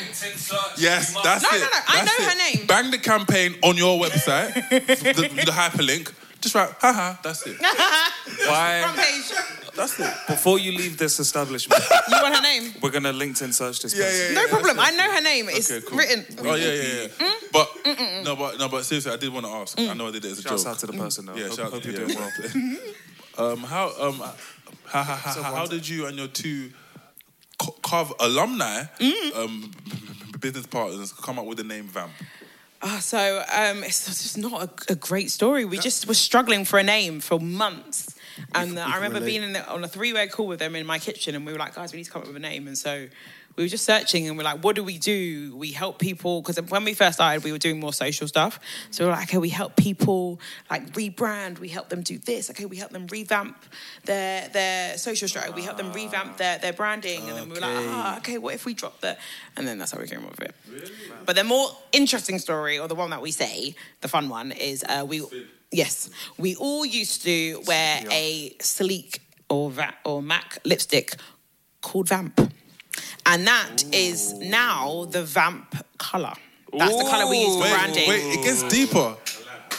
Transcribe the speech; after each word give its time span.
Yes, 0.78 1.14
that's 1.24 1.44
No, 1.44 1.50
it. 1.58 1.62
no, 1.62 1.68
no, 1.68 1.78
I 1.88 2.06
know 2.06 2.12
it. 2.18 2.30
her 2.32 2.38
name. 2.58 2.68
Bang 2.68 2.92
the 2.92 2.98
campaign 2.98 3.56
on 3.64 3.78
your 3.78 4.00
website, 4.00 4.54
the, 4.70 5.28
the 5.46 5.52
hyperlink. 5.52 6.14
Just 6.42 6.56
write, 6.56 6.70
haha, 6.80 7.16
that's 7.22 7.46
it. 7.46 7.58
Why? 8.48 8.82
Front 8.82 8.98
page. 8.98 9.32
That's 9.76 10.00
it. 10.00 10.14
Before 10.28 10.58
you 10.58 10.72
leave 10.72 10.98
this 10.98 11.20
establishment, 11.20 11.82
You 12.10 12.18
want 12.22 12.36
her 12.36 12.42
name? 12.42 12.74
we're 12.82 12.92
gonna 12.92 13.12
LinkedIn 13.14 13.54
search 13.54 13.82
this 13.82 13.94
Yeah, 13.94 14.06
person. 14.06 14.34
yeah, 14.36 14.42
No 14.42 14.48
problem. 14.48 14.78
I 14.80 14.92
know 14.92 15.12
her 15.12 15.22
name. 15.22 15.50
It's 15.50 15.70
Okay, 15.70 15.86
cool. 15.86 15.98
written. 15.98 16.26
Oh 16.40 16.56
yeah, 16.56 16.72
yeah, 16.72 17.08
yeah. 17.20 17.34
But 17.52 17.70
no, 18.24 18.36
but 18.38 18.58
no, 18.58 18.70
but 18.70 18.86
seriously, 18.86 19.12
I 19.12 19.18
did 19.18 19.34
want 19.34 19.46
to 19.46 19.52
ask. 19.52 19.78
I 19.80 19.94
know 19.94 20.08
I 20.08 20.12
did 20.12 20.24
it 20.26 20.32
as 20.32 20.40
a 20.40 20.42
Shouts 20.44 20.64
joke. 20.64 20.72
out 20.74 20.80
to 20.80 20.88
the 20.88 20.94
person 20.94 21.26
though. 21.26 21.36
Yeah, 21.36 21.48
hope, 21.48 21.58
shout 21.58 21.66
hope 21.72 21.76
out 21.76 21.86
you're 21.86 22.08
to 22.08 22.14
doing 22.14 22.18
well. 23.38 23.52
um, 23.54 23.60
how 23.60 23.92
um, 24.00 24.24
how, 24.92 25.66
did 25.66 25.88
you 25.88 26.06
and 26.06 26.18
your 26.18 26.28
two 26.28 26.72
Cov 27.82 28.14
alumni 28.20 28.84
um, 29.36 29.72
business 30.40 30.66
partners 30.66 31.12
come 31.12 31.38
up 31.38 31.46
with 31.46 31.58
the 31.58 31.64
name 31.64 31.86
Vamp? 31.88 32.12
Oh, 32.82 33.00
so 33.00 33.44
um, 33.54 33.84
it's 33.84 34.06
just 34.06 34.38
not 34.38 34.64
a, 34.64 34.94
a 34.94 34.96
great 34.96 35.32
story. 35.32 35.66
We 35.66 35.78
just 35.80 36.08
were 36.08 36.14
struggling 36.14 36.64
for 36.64 36.80
a 36.80 36.84
name 36.84 37.20
for 37.20 37.38
months. 37.38 38.16
And 38.56 38.80
uh, 38.80 38.86
I 38.88 38.96
remember 38.96 39.20
relate. 39.20 39.26
being 39.26 39.44
in 39.44 39.54
the, 39.54 39.70
on 39.70 39.84
a 39.84 39.88
three-way 39.88 40.28
call 40.28 40.48
with 40.48 40.60
them 40.60 40.76
in 40.76 40.86
my 40.86 40.98
kitchen, 40.98 41.36
and 41.36 41.46
we 41.46 41.52
were 41.52 41.60
like, 41.60 41.76
"Guys, 41.76 41.92
we 41.92 41.98
need 41.98 42.06
to 42.06 42.12
come 42.12 42.22
up 42.22 42.28
with 42.28 42.38
a 42.38 42.40
name." 42.40 42.68
And 42.68 42.78
so 42.78 43.08
we 43.60 43.66
were 43.66 43.70
just 43.70 43.84
searching, 43.84 44.30
and 44.30 44.38
we're 44.38 44.46
like, 44.46 44.64
"What 44.64 44.78
do 44.78 44.86
we 44.86 44.98
do? 44.98 45.54
We 45.54 45.74
help 45.74 46.00
people." 46.00 46.42
Because 46.42 46.62
when 46.72 46.86
we 46.86 46.94
first 46.94 47.16
started, 47.16 47.44
we 47.44 47.52
were 47.52 47.58
doing 47.58 47.78
more 47.78 47.92
social 47.92 48.26
stuff. 48.26 48.58
So 48.90 49.04
we 49.04 49.10
we're 49.10 49.18
like, 49.18 49.28
"Okay, 49.28 49.38
we 49.38 49.50
help 49.50 49.76
people 49.76 50.40
like 50.72 50.94
rebrand. 50.94 51.60
We 51.60 51.68
help 51.68 51.90
them 51.90 52.02
do 52.02 52.18
this. 52.20 52.50
Okay, 52.52 52.64
we 52.66 52.78
help 52.78 52.92
them 52.92 53.06
revamp 53.08 53.58
their 54.06 54.48
their 54.48 54.98
social 54.98 55.28
strategy. 55.28 55.54
We 55.56 55.64
help 55.64 55.76
them 55.76 55.92
revamp 55.92 56.38
their 56.38 56.58
their 56.58 56.72
branding." 56.72 57.20
And 57.28 57.38
then 57.38 57.50
we 57.50 57.56
were 57.56 57.60
like, 57.60 57.76
"Ah, 57.90 58.18
okay, 58.20 58.38
what 58.38 58.54
if 58.56 58.66
we 58.66 58.74
drop 58.74 59.02
that? 59.02 59.20
And 59.58 59.68
then 59.68 59.78
that's 59.78 59.92
how 59.92 60.00
we 60.00 60.08
came 60.08 60.24
up 60.24 60.40
with 60.40 60.50
it. 60.50 60.56
But 61.26 61.36
the 61.36 61.44
more 61.44 61.68
interesting 61.92 62.40
story, 62.40 62.80
or 62.80 62.88
the 62.88 62.96
one 62.96 63.10
that 63.10 63.22
we 63.22 63.32
say, 63.32 63.76
the 64.00 64.08
fun 64.08 64.30
one, 64.30 64.54
is 64.54 64.86
uh, 64.88 65.06
we. 65.06 65.22
Yes, 65.72 66.10
we 66.38 66.56
all 66.56 66.86
used 66.86 67.24
to 67.24 67.62
wear 67.68 68.04
a 68.10 68.56
sleek 68.62 69.22
or 69.50 69.70
va- 69.70 69.98
or 70.06 70.24
MAC 70.24 70.60
lipstick 70.64 71.16
called 71.82 72.08
Vamp, 72.08 72.40
and 73.30 73.48
that 73.48 73.84
is 73.94 74.34
now 74.34 75.06
the 75.06 75.24
Vamp 75.24 75.76
color. 75.98 76.34
That's 76.78 76.96
the 76.98 77.10
color 77.10 77.30
we 77.30 77.40
use 77.40 77.56
for 77.56 77.62
Wait, 77.62 77.70
branding. 77.72 78.10
wait, 78.10 78.24
it 78.40 78.44
gets 78.44 78.64
deeper. 78.64 79.16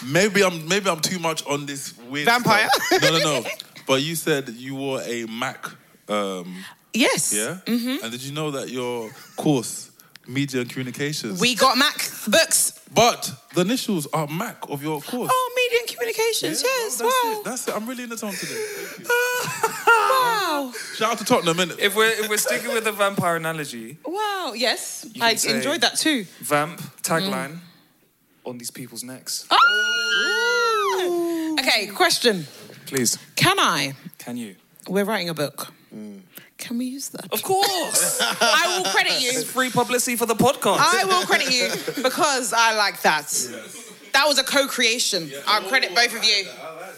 Maybe 0.07 0.43
I'm 0.43 0.67
maybe 0.67 0.89
I'm 0.89 1.01
too 1.01 1.19
much 1.19 1.45
on 1.47 1.67
this 1.67 1.95
weird 2.09 2.27
Vampire? 2.27 2.69
stuff. 2.73 3.03
No, 3.03 3.11
no, 3.19 3.41
no. 3.41 3.45
But 3.87 4.03
you 4.03 4.15
said 4.15 4.49
you 4.49 4.75
wore 4.75 5.01
a 5.03 5.27
Mac. 5.27 5.67
Um, 6.09 6.65
Yes. 6.93 7.33
yeah. 7.33 7.59
Mm-hmm. 7.67 8.03
And 8.03 8.11
did 8.13 8.23
you 8.23 8.33
know 8.33 8.51
that 8.51 8.69
your 8.69 9.11
course, 9.37 9.91
media 10.27 10.61
and 10.63 10.69
communications, 10.71 11.41
We 11.41 11.55
got 11.55 11.79
Mac 11.79 11.95
books. 12.27 12.81
but 12.93 13.31
the 13.55 13.61
initials 13.61 14.09
are 14.13 14.27
Mac 14.27 14.57
of 14.69 14.83
your 14.83 15.01
course. 15.01 15.31
Oh, 15.33 15.53
media 15.55 15.79
and 15.83 15.89
communications. 15.89 16.63
yes. 16.63 16.97
that's 16.99 17.03
wow. 17.03 17.39
it. 17.39 17.45
That's 17.45 17.69
it. 17.69 17.75
I'm 17.77 17.87
really 17.87 18.03
in 18.05 18.11
the 18.11 18.17
tone 18.17 18.33
today. 18.33 18.61
Wow. 20.41 20.73
Shout 20.97 21.13
out 21.13 21.19
to 21.19 21.25
Tottenham, 21.25 21.57
innit? 21.59 21.79
If 21.79 21.95
we're 21.97 22.11
if 22.11 22.29
we're 22.29 22.37
sticking 22.39 22.73
with 22.73 22.85
the 22.85 22.93
vampire 22.93 23.37
analogy, 23.37 23.99
Wow. 24.05 24.53
Yes. 24.57 25.07
You 25.13 25.23
I 25.23 25.31
can 25.31 25.39
say- 25.39 25.57
enjoyed 25.57 25.81
that 25.83 25.97
too. 25.99 26.25
vamp 26.41 26.81
tagline 27.03 27.59
on 28.45 28.59
these 28.59 28.71
people's 28.71 29.03
necks. 29.05 29.47
Ah! 29.51 29.59
Okay. 31.59 31.87
Question. 31.89 32.47
Please, 32.87 33.19
Can 33.37 33.59
I? 33.59 33.95
can 34.19 34.37
you? 34.37 34.57
We're 34.89 35.05
writing 35.05 35.29
a 35.29 35.35
book. 35.35 35.73
Can 36.59 36.77
we 36.79 36.87
use 36.87 37.09
that? 37.11 37.33
Of 37.33 37.43
course. 37.43 38.19
I 38.41 38.77
will 38.79 38.91
credit 38.91 39.21
you. 39.23 39.31
It's 39.33 39.45
free 39.45 39.71
publicity 39.71 40.17
for 40.17 40.27
the 40.27 40.35
podcast. 40.35 40.77
I 40.79 41.05
will 41.05 41.25
credit 41.27 41.51
you 41.51 41.69
because 42.03 42.53
I 42.53 42.75
like 42.77 43.01
that. 43.03 43.29
That 44.13 44.27
was 44.27 44.39
a 44.39 44.45
co-creation. 44.45 45.31
I'll 45.47 45.63
credit 45.63 45.95
both 45.95 46.15
of 46.17 46.23
you. 46.25 46.45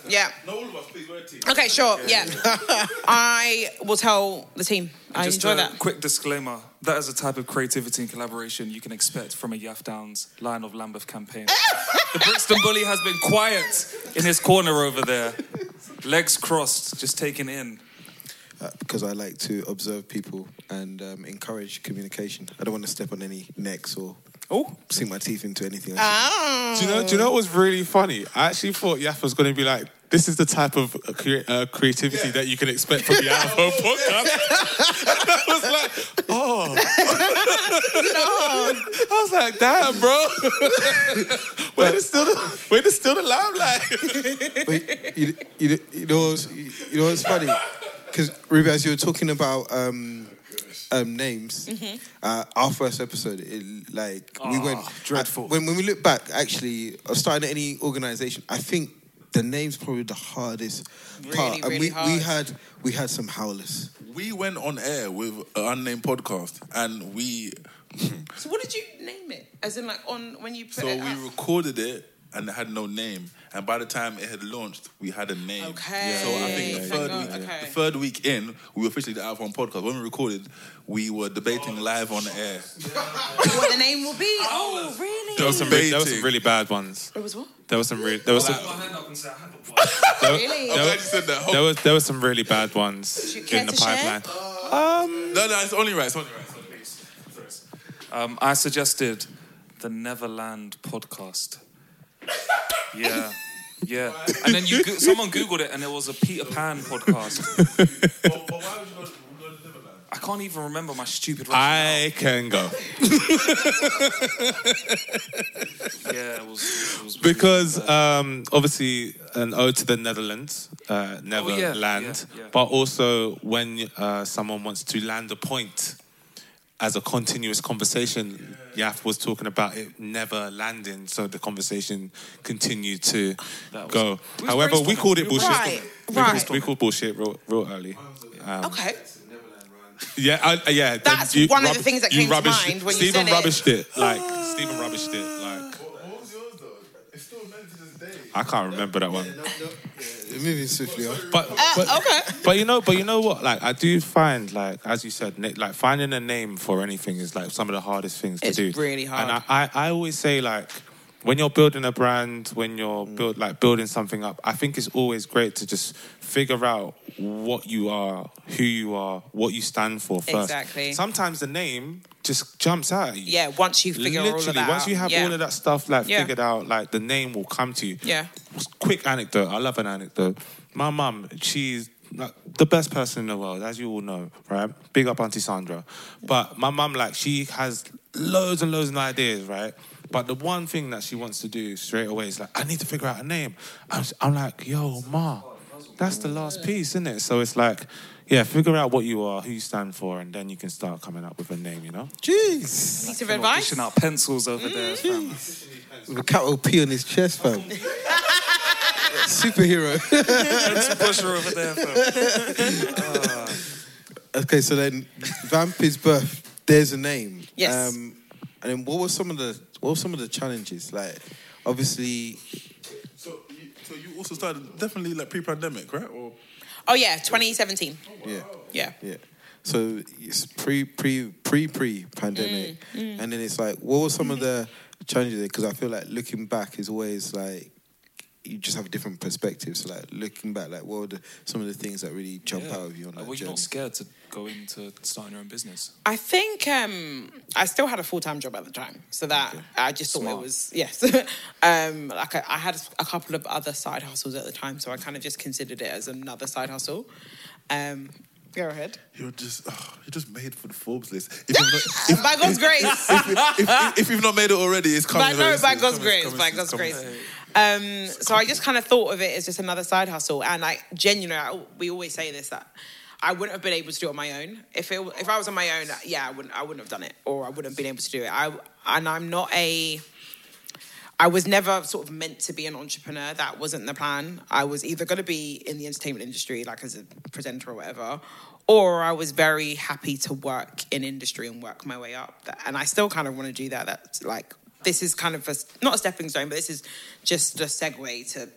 Yeah. 0.09 0.31
No, 0.47 0.57
all 0.57 0.65
of 0.65 0.75
us, 0.77 0.85
please, 0.91 0.95
we're 0.97 1.01
a 1.01 1.02
team. 1.02 1.02
Okay, 1.49 1.69
sure. 1.69 1.99
Yeah. 2.07 2.27
I 3.07 3.71
will 3.85 3.97
tell 3.97 4.49
the 4.57 4.65
team. 4.65 4.91
I 5.15 5.25
Just 5.25 5.39
enjoy 5.39 5.53
a 5.53 5.57
that. 5.57 5.79
quick 5.79 6.01
disclaimer: 6.01 6.59
that 6.83 6.97
is 6.99 7.09
a 7.09 7.15
type 7.15 7.37
of 7.37 7.47
creativity 7.47 8.03
and 8.03 8.11
collaboration 8.11 8.71
you 8.71 8.81
can 8.81 8.93
expect 8.93 9.35
from 9.37 9.53
a 9.53 9.57
Yaf 9.57 9.83
Downs 9.83 10.29
Lion 10.41 10.65
of 10.65 10.75
Lambeth 10.75 11.07
campaign. 11.07 11.47
the 12.15 12.19
Brixton 12.21 12.59
bully 12.63 12.85
has 12.85 13.01
been 13.03 13.19
quiet 13.23 13.95
in 14.17 14.25
his 14.25 14.41
corner 14.41 14.83
over 14.85 15.03
there, 15.03 15.35
Legs 16.05 16.37
crossed, 16.37 16.99
just 16.99 17.19
taking 17.19 17.49
in. 17.49 17.81
Uh, 18.61 18.71
because 18.79 19.03
I 19.03 19.11
like 19.11 19.39
to 19.39 19.65
observe 19.67 20.07
people 20.09 20.47
and 20.71 21.03
um, 21.03 21.25
encourage 21.25 21.83
communication. 21.83 22.49
I 22.61 22.63
don't 22.65 22.73
want 22.73 22.85
to 22.85 22.91
step 22.91 23.11
on 23.13 23.21
any 23.21 23.49
necks 23.57 23.97
or 23.97 24.15
oh 24.53 24.73
sink 24.89 25.11
my 25.11 25.19
teeth 25.19 25.45
into 25.45 25.65
anything. 25.67 25.95
Ah. 25.99 26.77
Do 26.79 26.87
you 26.87 26.95
know? 26.95 27.03
Do 27.05 27.13
you 27.13 27.19
know 27.19 27.25
what 27.25 27.35
was 27.35 27.53
really 27.53 27.83
funny? 27.83 28.25
I 28.37 28.47
actually 28.47 28.73
thought 28.73 28.99
Yaf 29.01 29.21
was 29.21 29.35
going 29.35 29.51
to 29.53 29.57
be 29.57 29.65
like, 29.65 29.89
"This 30.13 30.29
is 30.29 30.37
the 30.37 30.45
type 30.47 30.77
of 30.77 30.95
crea- 31.17 31.45
uh, 31.49 31.67
creativity 31.67 32.31
that 32.37 32.47
you 32.47 32.57
can 32.57 32.69
expect 32.69 33.05
from 33.05 33.17
the 33.17 33.31
Out 33.33 33.45
of 33.47 33.51
Home 33.59 33.73
podcast." 33.73 34.31
I 35.43 35.45
was 35.49 35.65
like, 35.79 35.91
"Oh," 36.29 36.67
no. 38.13 38.83
I 39.11 39.23
was 39.23 39.33
like, 39.33 39.59
"Damn, 39.59 39.99
bro, 40.01 40.27
where 41.75 41.95
is 41.95 42.07
still 42.07 42.25
the 42.25 42.37
where 42.69 42.87
is 42.87 42.97
still 42.97 43.15
the 43.15 43.23
limelight?" 43.23 43.83
but 44.67 45.17
you, 45.19 45.35
you, 45.59 45.79
you 45.93 46.07
know 46.07 46.29
what's, 46.29 46.47
you 46.53 46.99
know 46.99 47.05
what's 47.07 47.23
funny? 47.23 47.51
Because 48.07 48.31
Ruby, 48.51 48.71
as 48.71 48.85
you 48.85 48.91
were 48.93 48.97
talking 48.97 49.31
about 49.31 49.73
um, 49.73 50.29
um, 50.91 51.17
names, 51.17 51.69
uh, 52.23 52.45
our 52.57 52.71
first 52.71 53.01
episode, 53.01 53.41
it, 53.41 53.93
like 53.95 54.39
we 54.45 54.57
Ah, 54.59 54.65
went 54.65 54.81
dreadful. 55.05 55.49
when 55.49 55.65
when 55.67 55.77
we 55.77 55.83
look 55.83 56.03
back, 56.03 56.23
actually, 56.33 56.97
of 57.07 57.17
starting 57.17 57.49
any 57.49 57.79
organization, 57.81 58.43
I 58.49 58.59
think 58.59 58.91
the 59.33 59.43
name's 59.43 59.77
probably 59.77 60.03
the 60.03 60.15
hardest 60.15 60.87
part. 61.33 61.37
Really, 61.37 61.61
and 61.63 61.65
really 61.71 61.91
we, 61.91 62.15
we 62.15 62.19
had 62.21 62.51
we 62.83 62.93
had 62.93 63.11
some 63.11 63.29
howlers. 63.29 63.91
We 64.15 64.33
went 64.33 64.57
on 64.59 64.79
air 64.79 65.11
with 65.11 65.35
an 65.57 65.65
unnamed 65.65 66.03
podcast, 66.03 66.61
and 66.75 67.15
we 67.15 67.53
So 68.37 68.49
what 68.51 68.61
did 68.63 68.75
you 68.75 68.83
name 69.01 69.31
it? 69.31 69.47
As 69.63 69.77
in 69.77 69.87
like 69.87 70.01
on 70.07 70.37
when 70.43 70.55
you 70.55 70.67
put 70.67 70.75
so 70.75 70.87
it 70.87 71.01
we 71.01 71.09
up? 71.09 71.19
recorded 71.25 71.79
it 71.79 72.12
and 72.35 72.49
it 72.49 72.53
had 72.53 72.71
no 72.71 72.87
name. 72.87 73.31
And 73.55 73.67
by 73.67 73.79
the 73.79 73.85
time 73.85 74.19
it 74.19 74.29
had 74.31 74.43
launched, 74.43 74.89
we 74.99 75.11
had 75.11 75.31
a 75.31 75.35
name. 75.35 75.65
Okay. 75.67 76.19
So 76.23 76.29
I 76.31 76.51
think 76.53 76.83
the 76.83 76.89
third 76.89 77.11
week, 77.13 77.31
okay. 77.31 77.61
the 77.61 77.67
third 77.67 77.97
week 77.97 78.27
in, 78.27 78.55
we 78.75 78.83
were 78.83 78.89
officially 78.89 79.13
the 79.15 79.23
Out 79.23 79.41
of 79.41 79.53
podcast. 79.53 79.83
When 79.83 79.97
we 79.97 80.01
recorded, 80.03 80.47
we 80.87 81.11
were 81.11 81.29
debating 81.29 81.77
live 81.79 82.13
on 82.13 82.25
the 82.25 82.35
air. 82.35 82.59
what 83.37 83.71
the 83.71 83.77
name 83.77 84.05
will 84.05 84.15
be? 84.15 84.37
Oh, 84.41 84.97
really? 84.99 85.37
There 85.37 85.47
was 85.47 85.59
some 85.59 85.69
re- 85.69 85.91
there 85.91 85.99
was 85.99 86.13
some 86.15 86.25
really 86.25 86.39
bad 86.39 86.71
ones. 86.71 87.13
It 87.15 87.23
was 87.23 87.37
what? 87.37 87.49
There 87.69 87.79
was 87.79 87.89
some 87.89 88.03
really 88.03 88.19
there 88.19 88.35
was 88.35 88.47
some. 88.47 88.57
There, 90.21 90.37
Really? 90.37 90.69
there, 90.69 90.93
I'm 90.93 90.99
said 90.99 91.25
that. 91.25 91.51
there 91.51 91.63
was 91.63 91.77
there 91.83 91.95
was 91.95 92.05
some 92.05 92.21
really 92.21 92.45
bad 92.45 92.73
ones 92.75 93.35
you 93.35 93.43
in 93.59 93.67
the 93.67 93.73
to 93.73 93.79
share? 93.79 94.21
pipeline. 94.21 94.23
Um, 94.73 95.33
no, 95.35 95.47
no, 95.49 95.61
it's 95.63 95.73
only 95.73 95.95
right. 95.95 96.07
It's 96.07 96.15
only 96.17 96.31
right. 96.31 96.41
It's 96.43 96.57
only 97.37 98.21
right. 98.21 98.25
Um, 98.25 98.39
I 98.41 98.55
suggested 98.55 99.27
the 99.81 99.91
Neverland 99.91 100.77
podcast. 100.83 101.59
Yeah, 102.95 103.33
yeah. 103.85 104.13
And 104.45 104.55
then 104.55 104.67
you 104.67 104.85
go- 104.85 104.95
someone 104.99 105.31
googled 105.31 105.61
it, 105.61 105.71
and 105.73 105.83
it 105.83 105.91
was 105.91 106.09
a 106.09 106.15
Peter 106.15 106.45
Pan 106.45 106.79
podcast. 106.81 107.41
But 108.23 108.51
why 108.51 108.79
would 108.79 108.89
you 108.89 108.95
go 109.41 109.49
to 109.49 109.63
the 109.63 109.69
Netherlands? 109.69 110.13
I 110.13 110.19
can't 110.19 110.43
even 110.43 110.63
remember 110.65 110.95
my 110.95 111.05
stupid. 111.07 111.49
I 111.51 112.13
can 112.17 112.49
go 112.51 112.69
Yeah, 116.13 116.37
it 116.41 116.47
was. 116.47 116.63
It 116.99 117.05
was 117.05 117.17
because 117.17 117.79
um, 117.89 118.45
obviously 118.53 119.15
an 119.35 119.55
ode 119.55 119.77
to 119.77 119.87
the 119.87 119.97
Netherlands, 119.97 120.69
uh, 120.89 121.19
never 121.25 121.51
Oh, 121.53 121.57
yeah, 121.57 121.73
land, 121.75 122.27
yeah, 122.35 122.43
yeah. 122.43 122.49
but 122.53 122.65
also 122.65 123.37
when 123.37 123.89
uh, 123.97 124.25
someone 124.25 124.63
wants 124.65 124.85
to 124.85 125.01
land 125.05 125.31
a 125.33 125.37
point 125.37 125.97
as 126.83 126.97
a 126.97 127.01
continuous 127.01 127.61
conversation. 127.63 128.57
Yaf 128.75 129.05
was 129.05 129.17
talking 129.17 129.47
about 129.47 129.77
it 129.77 129.99
never 129.99 130.51
landing, 130.51 131.07
so 131.07 131.27
the 131.27 131.39
conversation 131.39 132.11
continued 132.43 133.03
to 133.05 133.35
was- 133.73 133.91
go. 133.93 134.19
we 134.41 134.47
However, 134.49 134.81
we 134.81 134.97
called 134.97 135.19
it 135.19 135.29
bullshit. 135.29 135.49
Right, 135.49 135.83
We, 136.09 136.17
right. 136.17 136.33
Called, 136.37 136.51
we 136.51 136.61
called 136.61 136.79
bullshit 136.79 137.17
real, 137.17 137.39
real 137.49 137.69
early. 137.73 137.97
Um, 138.45 138.65
Okay. 138.67 138.95
Yeah, 140.17 140.41
I, 140.43 140.55
uh, 140.57 140.71
yeah. 140.71 140.97
That's 140.97 141.37
you 141.37 141.47
one 141.47 141.65
of 141.65 141.75
the 141.75 141.83
things 141.83 142.01
that 142.03 142.13
you 142.13 142.23
came 142.23 142.29
to 142.29 142.35
rubbished- 142.35 142.67
mind 142.69 142.83
when 142.83 142.97
you 142.97 143.03
Stephen 143.11 143.27
said 143.29 143.33
it. 143.33 143.45
rubbished 143.45 143.67
it. 143.69 143.97
Like 143.97 144.21
Stephen 144.57 144.75
rubbished 144.77 145.15
it. 145.15 145.42
Like 148.35 148.47
I 148.47 148.51
can't 148.51 148.71
remember 148.73 149.01
that 149.01 149.11
one. 149.13 149.27
Moving 150.33 150.67
swiftly 150.67 151.07
on. 151.07 151.17
But 151.31 151.51
Uh, 151.51 151.99
okay. 151.99 152.37
but 152.45 152.57
you 152.59 152.65
know, 152.65 152.81
but 152.81 152.97
you 152.97 153.05
know 153.05 153.21
what? 153.21 153.43
Like 153.43 153.63
I 153.63 153.73
do 153.73 154.01
find, 154.01 154.51
like 154.53 154.81
as 154.85 155.05
you 155.05 155.11
said, 155.11 155.39
na- 155.39 155.51
like 155.57 155.75
finding 155.75 156.13
a 156.13 156.21
name 156.21 156.57
for 156.57 156.83
anything 156.83 157.19
is 157.19 157.35
like 157.37 157.51
some 157.51 157.69
of 157.69 157.75
the 157.75 157.81
hardest 157.81 158.21
things 158.21 158.41
to 158.41 158.47
It's 158.49 158.57
do. 158.57 158.73
really 158.77 159.05
hard. 159.05 159.23
And 159.29 159.31
I, 159.33 159.43
I, 159.75 159.87
I 159.87 159.91
always 159.91 160.19
say 160.19 160.41
like. 160.41 160.69
When 161.23 161.39
you're 161.39 161.51
building 161.51 161.85
a 161.85 161.93
brand, 161.93 162.49
when 162.55 162.77
you're 162.79 163.07
Mm. 163.07 163.17
build, 163.17 163.39
like 163.39 163.61
building 163.61 163.87
something 163.87 164.25
up, 164.25 164.41
I 164.43 164.53
think 164.53 164.77
it's 164.77 164.89
always 164.89 165.25
great 165.27 165.55
to 165.57 165.67
just 165.67 165.97
figure 166.21 166.65
out 166.65 166.95
what 167.17 167.67
you 167.69 167.89
are, 167.91 168.29
who 168.57 168.65
you 168.65 168.95
are, 168.95 169.23
what 169.33 169.53
you 169.55 169.63
stand 169.63 170.03
for 170.03 170.21
first. 170.21 170.51
Exactly. 170.51 170.93
Sometimes 170.93 171.39
the 171.41 171.47
name 171.47 172.03
just 172.25 172.59
jumps 172.59 172.91
out 172.91 173.11
at 173.11 173.17
you. 173.17 173.23
Yeah, 173.25 173.49
once 173.49 173.85
you 173.85 173.95
figure 173.95 174.21
all 174.21 174.29
of 174.29 174.35
Literally, 174.35 174.55
that 174.55 174.69
once 174.69 174.87
you 174.89 174.97
have 174.97 175.11
yeah. 175.13 175.25
all 175.25 175.33
of 175.33 175.39
that 175.39 175.53
stuff 175.53 175.89
like 175.89 176.09
Yeah. 176.09 176.21
figured 176.21 176.41
out, 176.41 176.67
like 176.67 176.91
the 176.91 177.01
name 177.01 177.33
will 177.35 177.45
come 177.45 177.73
to 177.75 177.87
you. 177.87 177.99
Yeah. 178.03 178.27
Quick 178.81 179.07
anecdote. 179.07 179.49
I 179.49 179.59
love 179.59 179.79
an 179.79 179.87
anecdote. 179.87 180.39
My 180.75 180.91
mum, 180.91 181.29
she's 181.41 181.89
like 182.15 182.35
the 182.59 182.67
best 182.67 182.91
person 182.91 183.21
in 183.21 183.27
the 183.29 183.37
world, 183.37 183.63
as 183.63 183.79
you 183.79 183.89
all 183.91 184.01
know, 184.01 184.31
right? 184.51 184.71
Big 184.93 185.07
up 185.07 185.21
Auntie 185.21 185.41
Sandra. 185.41 185.85
But 186.23 186.59
my 186.59 186.71
mum, 186.71 186.93
like, 186.95 187.15
she 187.15 187.45
has 187.47 187.85
loads 188.15 188.61
and 188.63 188.71
loads 188.73 188.91
of 188.91 188.97
ideas, 188.97 189.45
right? 189.49 189.73
But 190.13 190.27
the 190.27 190.35
one 190.35 190.67
thing 190.67 190.91
that 190.91 191.03
she 191.03 191.17
wants 191.17 191.41
to 191.41 191.49
do 191.49 191.77
straight 191.77 192.07
away 192.09 192.29
is 192.29 192.39
like, 192.39 192.51
I 192.55 192.65
need 192.65 192.81
to 192.81 192.87
figure 192.87 193.09
out 193.09 193.21
a 193.21 193.27
name. 193.27 193.57
I'm, 193.91 194.05
I'm 194.21 194.35
like, 194.35 194.67
yo, 194.67 195.01
ma, 195.11 195.41
that's 195.97 196.19
the 196.19 196.29
last 196.29 196.63
piece, 196.63 196.91
isn't 196.91 197.07
it? 197.07 197.21
So 197.21 197.41
it's 197.41 197.57
like, 197.57 197.87
yeah, 198.29 198.45
figure 198.45 198.77
out 198.77 198.91
what 198.93 199.05
you 199.05 199.23
are, 199.23 199.41
who 199.43 199.51
you 199.51 199.61
stand 199.61 199.95
for, 199.95 200.21
and 200.21 200.33
then 200.33 200.49
you 200.49 200.57
can 200.57 200.69
start 200.71 201.01
coming 201.01 201.25
up 201.25 201.37
with 201.39 201.51
a 201.51 201.57
name, 201.57 201.85
you 201.85 201.91
know? 201.91 202.09
Jeez. 202.21 202.61
Piece 202.61 203.09
of 203.21 203.27
Fucking 203.29 203.35
advice. 203.37 203.71
dishing 203.71 203.81
out 203.83 203.97
pencils 203.97 204.47
over 204.49 204.69
there, 204.69 204.97
fam. 204.97 205.29
With 205.31 206.19
a 206.19 206.23
capital 206.23 206.57
P 206.59 206.83
on 206.83 206.89
his 206.89 207.05
chest, 207.05 207.41
fam. 207.43 207.61
Superhero. 209.27 209.99
Pencil 210.11 210.97
pusher 210.97 211.29
over 211.35 211.51
there, 211.51 211.75
fam. 211.75 213.49
Okay, 214.35 214.61
so 214.63 214.77
then 214.77 215.07
Vampy's 215.47 215.97
birth, 215.99 216.65
there's 216.67 216.93
a 216.93 216.97
name. 216.97 217.43
Yes. 217.57 217.93
Um, 217.95 218.17
and 218.63 218.71
then 218.71 218.85
what 218.85 219.01
were 219.01 219.09
some 219.09 219.31
of 219.31 219.37
the 219.37 219.59
what 219.83 219.91
were 219.91 219.97
some 219.97 220.15
of 220.15 220.21
the 220.21 220.29
challenges? 220.29 220.93
Like 220.93 221.19
obviously 221.67 222.39
So, 223.17 223.31
you, 223.51 223.69
so 223.83 223.95
you 223.95 224.17
also 224.17 224.35
started 224.35 224.79
definitely 224.79 225.15
like 225.15 225.29
pre-pandemic, 225.29 225.93
right? 225.93 226.09
Or 226.09 226.33
Oh 226.89 226.95
yeah, 226.95 227.17
2017. 227.17 227.99
yeah. 228.25 228.43
Yeah. 228.73 228.93
Yeah. 229.03 229.17
So 229.65 230.01
it's 230.21 230.47
pre 230.47 230.85
pre 230.85 231.31
pre 231.45 231.69
pre 231.69 232.07
pandemic, 232.17 232.77
Mm, 232.95 233.21
and 233.21 233.33
then 233.33 233.41
it's 233.41 233.59
like, 233.59 233.77
what 233.79 234.01
were 234.03 234.11
some 234.11 234.31
of 234.31 234.39
the 234.41 234.69
challenges? 235.07 235.43
Because 235.43 235.65
I 235.65 235.73
feel 235.73 235.91
like 235.91 236.05
looking 236.09 236.47
back 236.47 236.79
is 236.79 236.89
always 236.89 237.33
like 237.35 237.71
you 238.45 238.59
just 238.59 238.77
have 238.77 238.87
a 238.87 238.89
different 238.89 239.21
perspective. 239.21 239.77
So 239.77 239.95
like 239.95 240.05
looking 240.11 240.53
back, 240.53 240.69
like 240.71 240.83
what 240.83 241.01
were 241.01 241.07
the, 241.07 241.21
some 241.45 241.61
of 241.61 241.67
the 241.69 241.75
things 241.75 242.01
that 242.01 242.13
really 242.13 242.41
jump 242.45 242.65
Yeah. 242.65 242.73
out 242.77 242.87
of 242.87 242.97
you 242.97 243.07
on 243.07 243.13
Like, 243.13 243.19
that 243.25 243.29
were 243.29 243.35
you 243.35 243.39
journey? 243.41 243.51
not 243.53 243.59
scared 243.61 243.95
to 243.95 244.07
go 244.31 244.47
into 244.47 244.93
starting 245.03 245.33
your 245.33 245.41
own 245.43 245.49
business? 245.49 245.93
I 246.05 246.17
think 246.17 246.67
um, 246.67 247.31
I 247.55 247.67
still 247.67 247.87
had 247.87 248.01
a 248.01 248.03
full 248.03 248.19
time 248.21 248.41
job 248.41 248.57
at 248.57 248.65
the 248.65 248.73
time, 248.73 249.03
so 249.11 249.27
that 249.27 249.55
I 249.77 249.93
just 249.93 250.13
thought 250.13 250.27
it 250.31 250.39
was 250.39 250.73
yes. 250.75 251.03
um, 251.63 252.09
like 252.09 252.35
I, 252.35 252.43
I 252.49 252.59
had 252.59 252.77
a 252.99 253.05
couple 253.05 253.35
of 253.37 253.47
other 253.47 253.73
side 253.73 254.03
hustles 254.03 254.35
at 254.35 254.45
the 254.45 254.53
time, 254.53 254.81
so 254.81 254.91
I 254.91 254.97
kind 254.97 255.17
of 255.17 255.23
just 255.23 255.39
considered 255.39 255.81
it 255.81 255.91
as 255.91 256.09
another 256.09 256.47
side 256.49 256.69
hustle. 256.71 257.07
Um, 257.71 258.11
go 258.55 258.69
ahead. 258.69 258.99
you're 259.15 259.31
just 259.31 259.63
oh, 259.71 259.95
you're 260.05 260.11
just 260.11 260.31
made 260.31 260.55
for 260.55 260.67
the 260.69 260.75
Forbes 260.75 261.13
list. 261.13 261.31
If 261.49 262.09
you've 262.09 262.19
not, 262.19 262.25
by 262.25 262.37
God's 262.43 262.59
grace. 262.59 262.83
if, 263.11 263.61
if, 263.61 263.99
if 263.99 264.11
you've 264.11 264.23
not 264.23 264.35
made 264.35 264.51
it 264.51 264.57
already, 264.57 264.91
it's 264.91 265.07
coming. 265.07 265.29
By, 265.29 265.35
very 265.35 265.57
no, 265.57 265.63
by 265.63 265.73
soon. 265.75 265.81
God's 265.81 265.99
Coming- 265.99 266.03
grace, 266.11 266.25
coming 266.25 266.39
by 266.39 266.49
soon, 266.49 266.57
God's 266.57 266.71
coming 266.73 266.93
grace. 266.93 267.17
Um, 267.55 268.07
so 268.07 268.35
I 268.35 268.45
just 268.45 268.63
kind 268.63 268.79
of 268.79 268.85
thought 268.85 269.13
of 269.13 269.21
it 269.21 269.37
as 269.37 269.45
just 269.47 269.59
another 269.59 269.85
side 269.85 270.09
hustle, 270.09 270.43
and 270.43 270.63
like, 270.63 270.85
genuinely, 270.95 271.37
I, 271.37 271.59
we 271.79 271.91
always 271.91 272.15
say 272.15 272.33
this 272.33 272.49
that 272.49 272.67
I 273.23 273.33
wouldn't 273.33 273.53
have 273.53 273.63
been 273.63 273.73
able 273.73 273.93
to 273.93 274.01
do 274.01 274.07
it 274.07 274.11
on 274.11 274.17
my 274.17 274.43
own. 274.43 274.65
If 274.75 274.91
it, 274.91 275.01
if 275.19 275.29
I 275.29 275.39
was 275.39 275.47
on 275.49 275.55
my 275.55 275.69
own, 275.81 275.87
yeah, 276.05 276.27
I 276.27 276.33
wouldn't, 276.33 276.55
I 276.55 276.63
wouldn't 276.63 276.81
have 276.81 276.89
done 276.89 277.03
it, 277.03 277.15
or 277.25 277.45
I 277.45 277.51
wouldn't 277.51 277.67
have 277.67 277.77
been 277.77 277.87
able 277.87 277.99
to 277.99 278.11
do 278.11 278.23
it. 278.23 278.33
I, 278.33 278.53
and 278.87 279.09
I'm 279.09 279.31
not 279.31 279.53
a. 279.55 280.01
I 281.21 281.29
was 281.29 281.47
never 281.47 281.85
sort 281.85 282.09
of 282.09 282.13
meant 282.13 282.41
to 282.41 282.53
be 282.53 282.67
an 282.67 282.75
entrepreneur. 282.75 283.33
That 283.35 283.61
wasn't 283.61 283.87
the 283.87 283.95
plan. 283.95 284.41
I 284.51 284.65
was 284.65 284.85
either 284.85 285.05
going 285.05 285.19
to 285.19 285.23
be 285.23 285.63
in 285.67 285.79
the 285.79 285.87
entertainment 285.87 286.25
industry, 286.25 286.65
like 286.65 286.83
as 286.83 286.97
a 286.97 287.05
presenter 287.31 287.71
or 287.71 287.75
whatever, 287.75 288.21
or 288.67 289.03
I 289.03 289.13
was 289.13 289.31
very 289.31 289.77
happy 289.77 290.17
to 290.17 290.35
work 290.35 290.83
in 290.91 291.05
industry 291.05 291.47
and 291.47 291.63
work 291.63 291.87
my 291.87 291.97
way 291.97 292.17
up. 292.17 292.49
And 292.67 292.77
I 292.77 292.85
still 292.87 293.09
kind 293.09 293.29
of 293.29 293.37
want 293.37 293.47
to 293.47 293.53
do 293.53 293.69
that. 293.69 293.87
That's 293.87 294.25
like 294.25 294.53
this 294.85 295.03
is 295.03 295.15
kind 295.15 295.35
of 295.35 295.47
a, 295.49 295.55
not 295.83 295.95
a 295.95 295.99
stepping 295.99 296.29
stone, 296.29 296.49
but 296.49 296.57
this 296.57 296.71
is 296.71 296.83
just 297.25 297.61
a 297.61 297.65
segue 297.65 298.33
to 298.33 298.49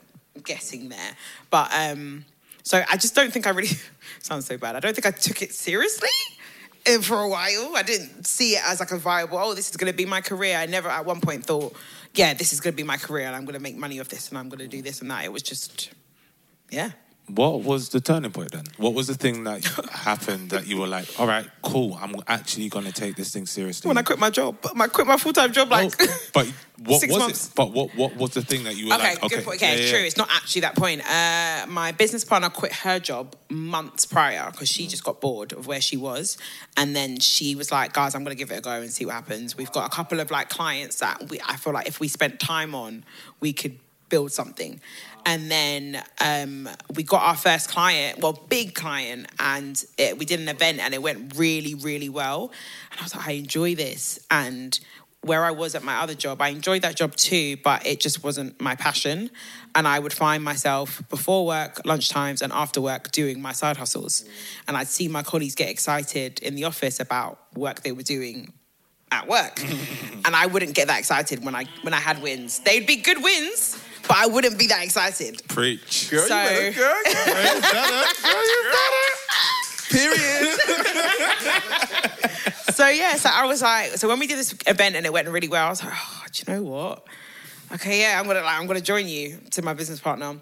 getting 0.44 0.90
there. 0.90 1.18
But 1.50 1.72
um, 1.74 2.26
so 2.64 2.84
I 2.90 2.98
just 2.98 3.16
don't 3.16 3.32
think 3.32 3.48
I 3.48 3.52
really 3.52 3.70
sounds 4.22 4.46
so 4.46 4.58
bad. 4.58 4.76
I 4.76 4.80
don't 4.80 4.94
think 4.94 5.06
I 5.06 5.12
took 5.12 5.42
it 5.42 5.54
seriously 5.54 6.10
for 7.02 7.20
a 7.22 7.30
while. 7.30 7.76
I 7.76 7.84
didn't 7.84 8.26
see 8.26 8.54
it 8.54 8.64
as 8.66 8.80
like 8.80 8.92
a 8.92 8.98
viable. 8.98 9.38
Oh, 9.38 9.54
this 9.54 9.70
is 9.70 9.78
going 9.78 9.92
to 9.92 9.98
be 9.98 10.06
my 10.06 10.22
career. 10.22 10.58
I 10.58 10.66
never 10.66 10.90
at 10.90 11.06
one 11.06 11.22
point 11.22 11.46
thought, 11.46 11.76
yeah, 12.14 12.34
this 12.34 12.54
is 12.54 12.62
going 12.62 12.74
to 12.74 12.78
be 12.78 12.84
my 12.84 12.98
career, 12.98 13.28
and 13.28 13.36
I'm 13.36 13.46
going 13.46 13.56
to 13.56 13.62
make 13.62 13.76
money 13.76 14.00
off 14.00 14.08
this, 14.08 14.30
and 14.30 14.38
I'm 14.38 14.50
going 14.50 14.60
to 14.60 14.68
do 14.68 14.82
this 14.82 15.02
and 15.02 15.12
that. 15.12 15.26
It 15.26 15.32
was 15.32 15.44
just, 15.44 15.92
yeah, 16.70 16.92
What 17.28 17.64
was 17.64 17.90
the 17.90 18.00
turning 18.00 18.32
point 18.32 18.52
then? 18.52 18.66
What 18.78 18.94
was 18.94 19.08
the 19.08 19.16
thing 19.16 19.46
that 19.46 19.66
happened 19.92 20.52
that 20.52 20.68
you 20.68 20.78
were 20.78 20.86
like, 20.86 21.08
all 21.20 21.26
right, 21.26 21.48
cool, 21.64 21.98
I'm 22.00 22.14
actually 22.28 22.70
going 22.70 22.86
to 22.86 22.92
take 22.92 23.16
this 23.16 23.34
thing 23.34 23.48
seriously? 23.48 23.88
When 23.88 23.98
I 23.98 24.04
quit 24.04 24.20
my 24.20 24.30
job, 24.30 24.58
I 24.80 24.88
quit 24.88 25.08
my 25.08 25.18
full 25.18 25.34
time 25.34 25.52
job 25.52 25.72
like. 25.72 25.98
But 26.34 26.46
what 26.78 27.02
was 27.02 27.18
months. 27.18 27.48
it? 27.48 27.56
But 27.56 27.72
what 27.72 27.96
what 27.96 28.16
was 28.16 28.32
the 28.36 28.44
thing 28.44 28.64
that 28.66 28.76
you 28.78 28.90
were 28.90 28.94
Okay, 28.94 29.04
like? 29.16 29.24
Okay, 29.24 29.36
good 29.38 29.46
point. 29.46 29.58
Okay, 29.60 29.76
yeah, 29.76 29.84
yeah, 29.86 29.90
true. 29.90 30.00
yeah. 30.02 30.06
It's 30.06 30.18
not 30.18 30.30
actually 30.32 30.62
that 30.62 30.76
point. 30.76 31.02
Uh, 31.10 31.66
my 31.68 31.92
business 31.94 32.24
partner 32.24 32.50
quit 32.50 32.72
her 32.74 33.00
job 33.00 33.36
months 33.50 34.06
prior 34.06 34.52
because 34.52 34.70
Mm. 34.70 34.76
she 34.76 34.88
just 34.88 35.04
got 35.04 35.20
bored 35.20 35.52
of 35.54 35.66
where 35.66 35.82
she 35.82 35.98
was, 35.98 36.38
and 36.78 36.96
then 36.96 37.20
she 37.20 37.56
was 37.56 37.72
like, 37.72 37.94
"Guys, 37.94 38.14
I'm 38.14 38.24
going 38.24 38.38
to 38.38 38.40
give 38.40 38.52
it 38.52 38.60
a 38.60 38.62
go 38.62 38.70
and 38.82 38.92
see 38.94 39.04
what 39.06 39.16
happens." 39.16 39.58
We've 39.58 39.72
got 39.72 39.88
a 39.88 39.90
couple 39.96 40.20
of 40.20 40.30
like 40.30 40.50
clients 40.50 40.98
that 41.00 41.28
we, 41.32 41.40
I 41.44 41.56
feel 41.56 41.74
like 41.74 41.88
if 41.88 42.00
we 42.00 42.08
spent 42.08 42.40
time 42.40 42.76
on, 42.76 43.04
we 43.40 43.52
could 43.52 43.80
build 44.10 44.32
something. 44.32 44.80
And 45.26 45.50
then 45.50 46.04
um, 46.24 46.70
we 46.94 47.04
got 47.04 47.24
our 47.24 47.36
first 47.36 47.70
client, 47.70 48.20
well, 48.20 48.34
big 48.48 48.76
client, 48.76 49.28
and 49.40 49.84
it, 49.98 50.18
we 50.18 50.26
did 50.26 50.40
an 50.40 50.48
event 50.48 50.80
and 50.80 50.94
it 50.94 51.02
went 51.02 51.36
really, 51.36 51.74
really 51.74 52.10
well. 52.10 52.52
And 52.92 53.00
I 53.00 53.04
was 53.04 53.16
like, 53.16 53.28
I 53.28 53.32
enjoy 53.32 53.74
this. 53.74 54.20
And 54.30 54.80
where 55.22 55.44
I 55.44 55.50
was 55.50 55.74
at 55.74 55.84
my 55.84 55.96
other 55.98 56.14
job, 56.14 56.42
I 56.42 56.50
enjoyed 56.50 56.84
that 56.84 56.96
job 56.96 57.16
too, 57.16 57.58
but 57.64 57.86
it 57.86 58.00
just 58.00 58.24
wasn't 58.24 58.62
my 58.62 58.76
passion. 58.76 59.32
And 59.74 59.88
I 59.88 59.98
would 59.98 60.14
find 60.14 60.44
myself 60.44 61.02
before 61.10 61.48
work, 61.48 61.82
lunchtimes, 61.84 62.44
and 62.44 62.54
after 62.54 62.80
work 62.80 63.12
doing 63.12 63.42
my 63.42 63.52
side 63.52 63.78
hustles. 63.78 64.26
And 64.68 64.78
I'd 64.78 64.88
see 64.88 65.08
my 65.08 65.24
colleagues 65.24 65.56
get 65.56 65.70
excited 65.70 66.40
in 66.40 66.54
the 66.54 66.66
office 66.66 67.00
about 67.00 67.40
work 67.56 67.82
they 67.82 67.92
were 67.92 68.04
doing 68.04 68.54
at 69.12 69.28
work. 69.28 69.64
and 70.26 70.36
I 70.36 70.46
wouldn't 70.46 70.76
get 70.76 70.88
that 70.88 71.00
excited 71.00 71.44
when 71.44 71.56
I 71.56 71.66
when 71.82 71.94
I 71.94 72.00
had 72.00 72.22
wins. 72.22 72.60
They'd 72.60 72.86
be 72.86 72.98
good 72.98 73.24
wins, 73.24 73.84
but 74.08 74.18
I 74.18 74.28
wouldn't 74.28 74.58
be 74.60 74.68
that 74.68 74.84
excited. 74.84 75.42
Preach. 75.48 76.10
Girl, 76.12 76.22
you 76.22 76.28
So- 76.28 76.36
better- 76.36 76.72
girl, 76.72 76.96
you 77.06 77.14
better, 77.14 77.62
girl, 78.24 78.46
you 78.46 78.64
better. 78.72 79.12
Period. 79.88 80.60
so 82.74 82.88
yeah, 82.90 83.16
so 83.16 83.30
I 83.32 83.46
was 83.46 83.62
like, 83.62 83.92
so 83.98 84.08
when 84.08 84.20
we 84.20 84.28
did 84.28 84.38
this 84.38 84.54
event 84.68 84.96
and 84.96 85.06
it 85.06 85.14
went 85.14 85.28
really 85.30 85.48
well, 85.48 85.68
I 85.68 85.70
was 85.70 85.84
like, 85.84 85.94
oh, 85.96 86.24
do 86.32 86.44
you 86.46 86.54
know 86.56 86.62
what? 86.64 87.04
Okay, 87.74 88.02
yeah, 88.02 88.20
I'm 88.20 88.28
gonna 88.28 88.42
like, 88.42 88.60
I'm 88.60 88.68
gonna 88.68 88.82
join 88.82 89.08
you 89.08 89.40
to 89.52 89.62
my 89.62 89.74
business 89.74 90.00
partner. 90.00 90.36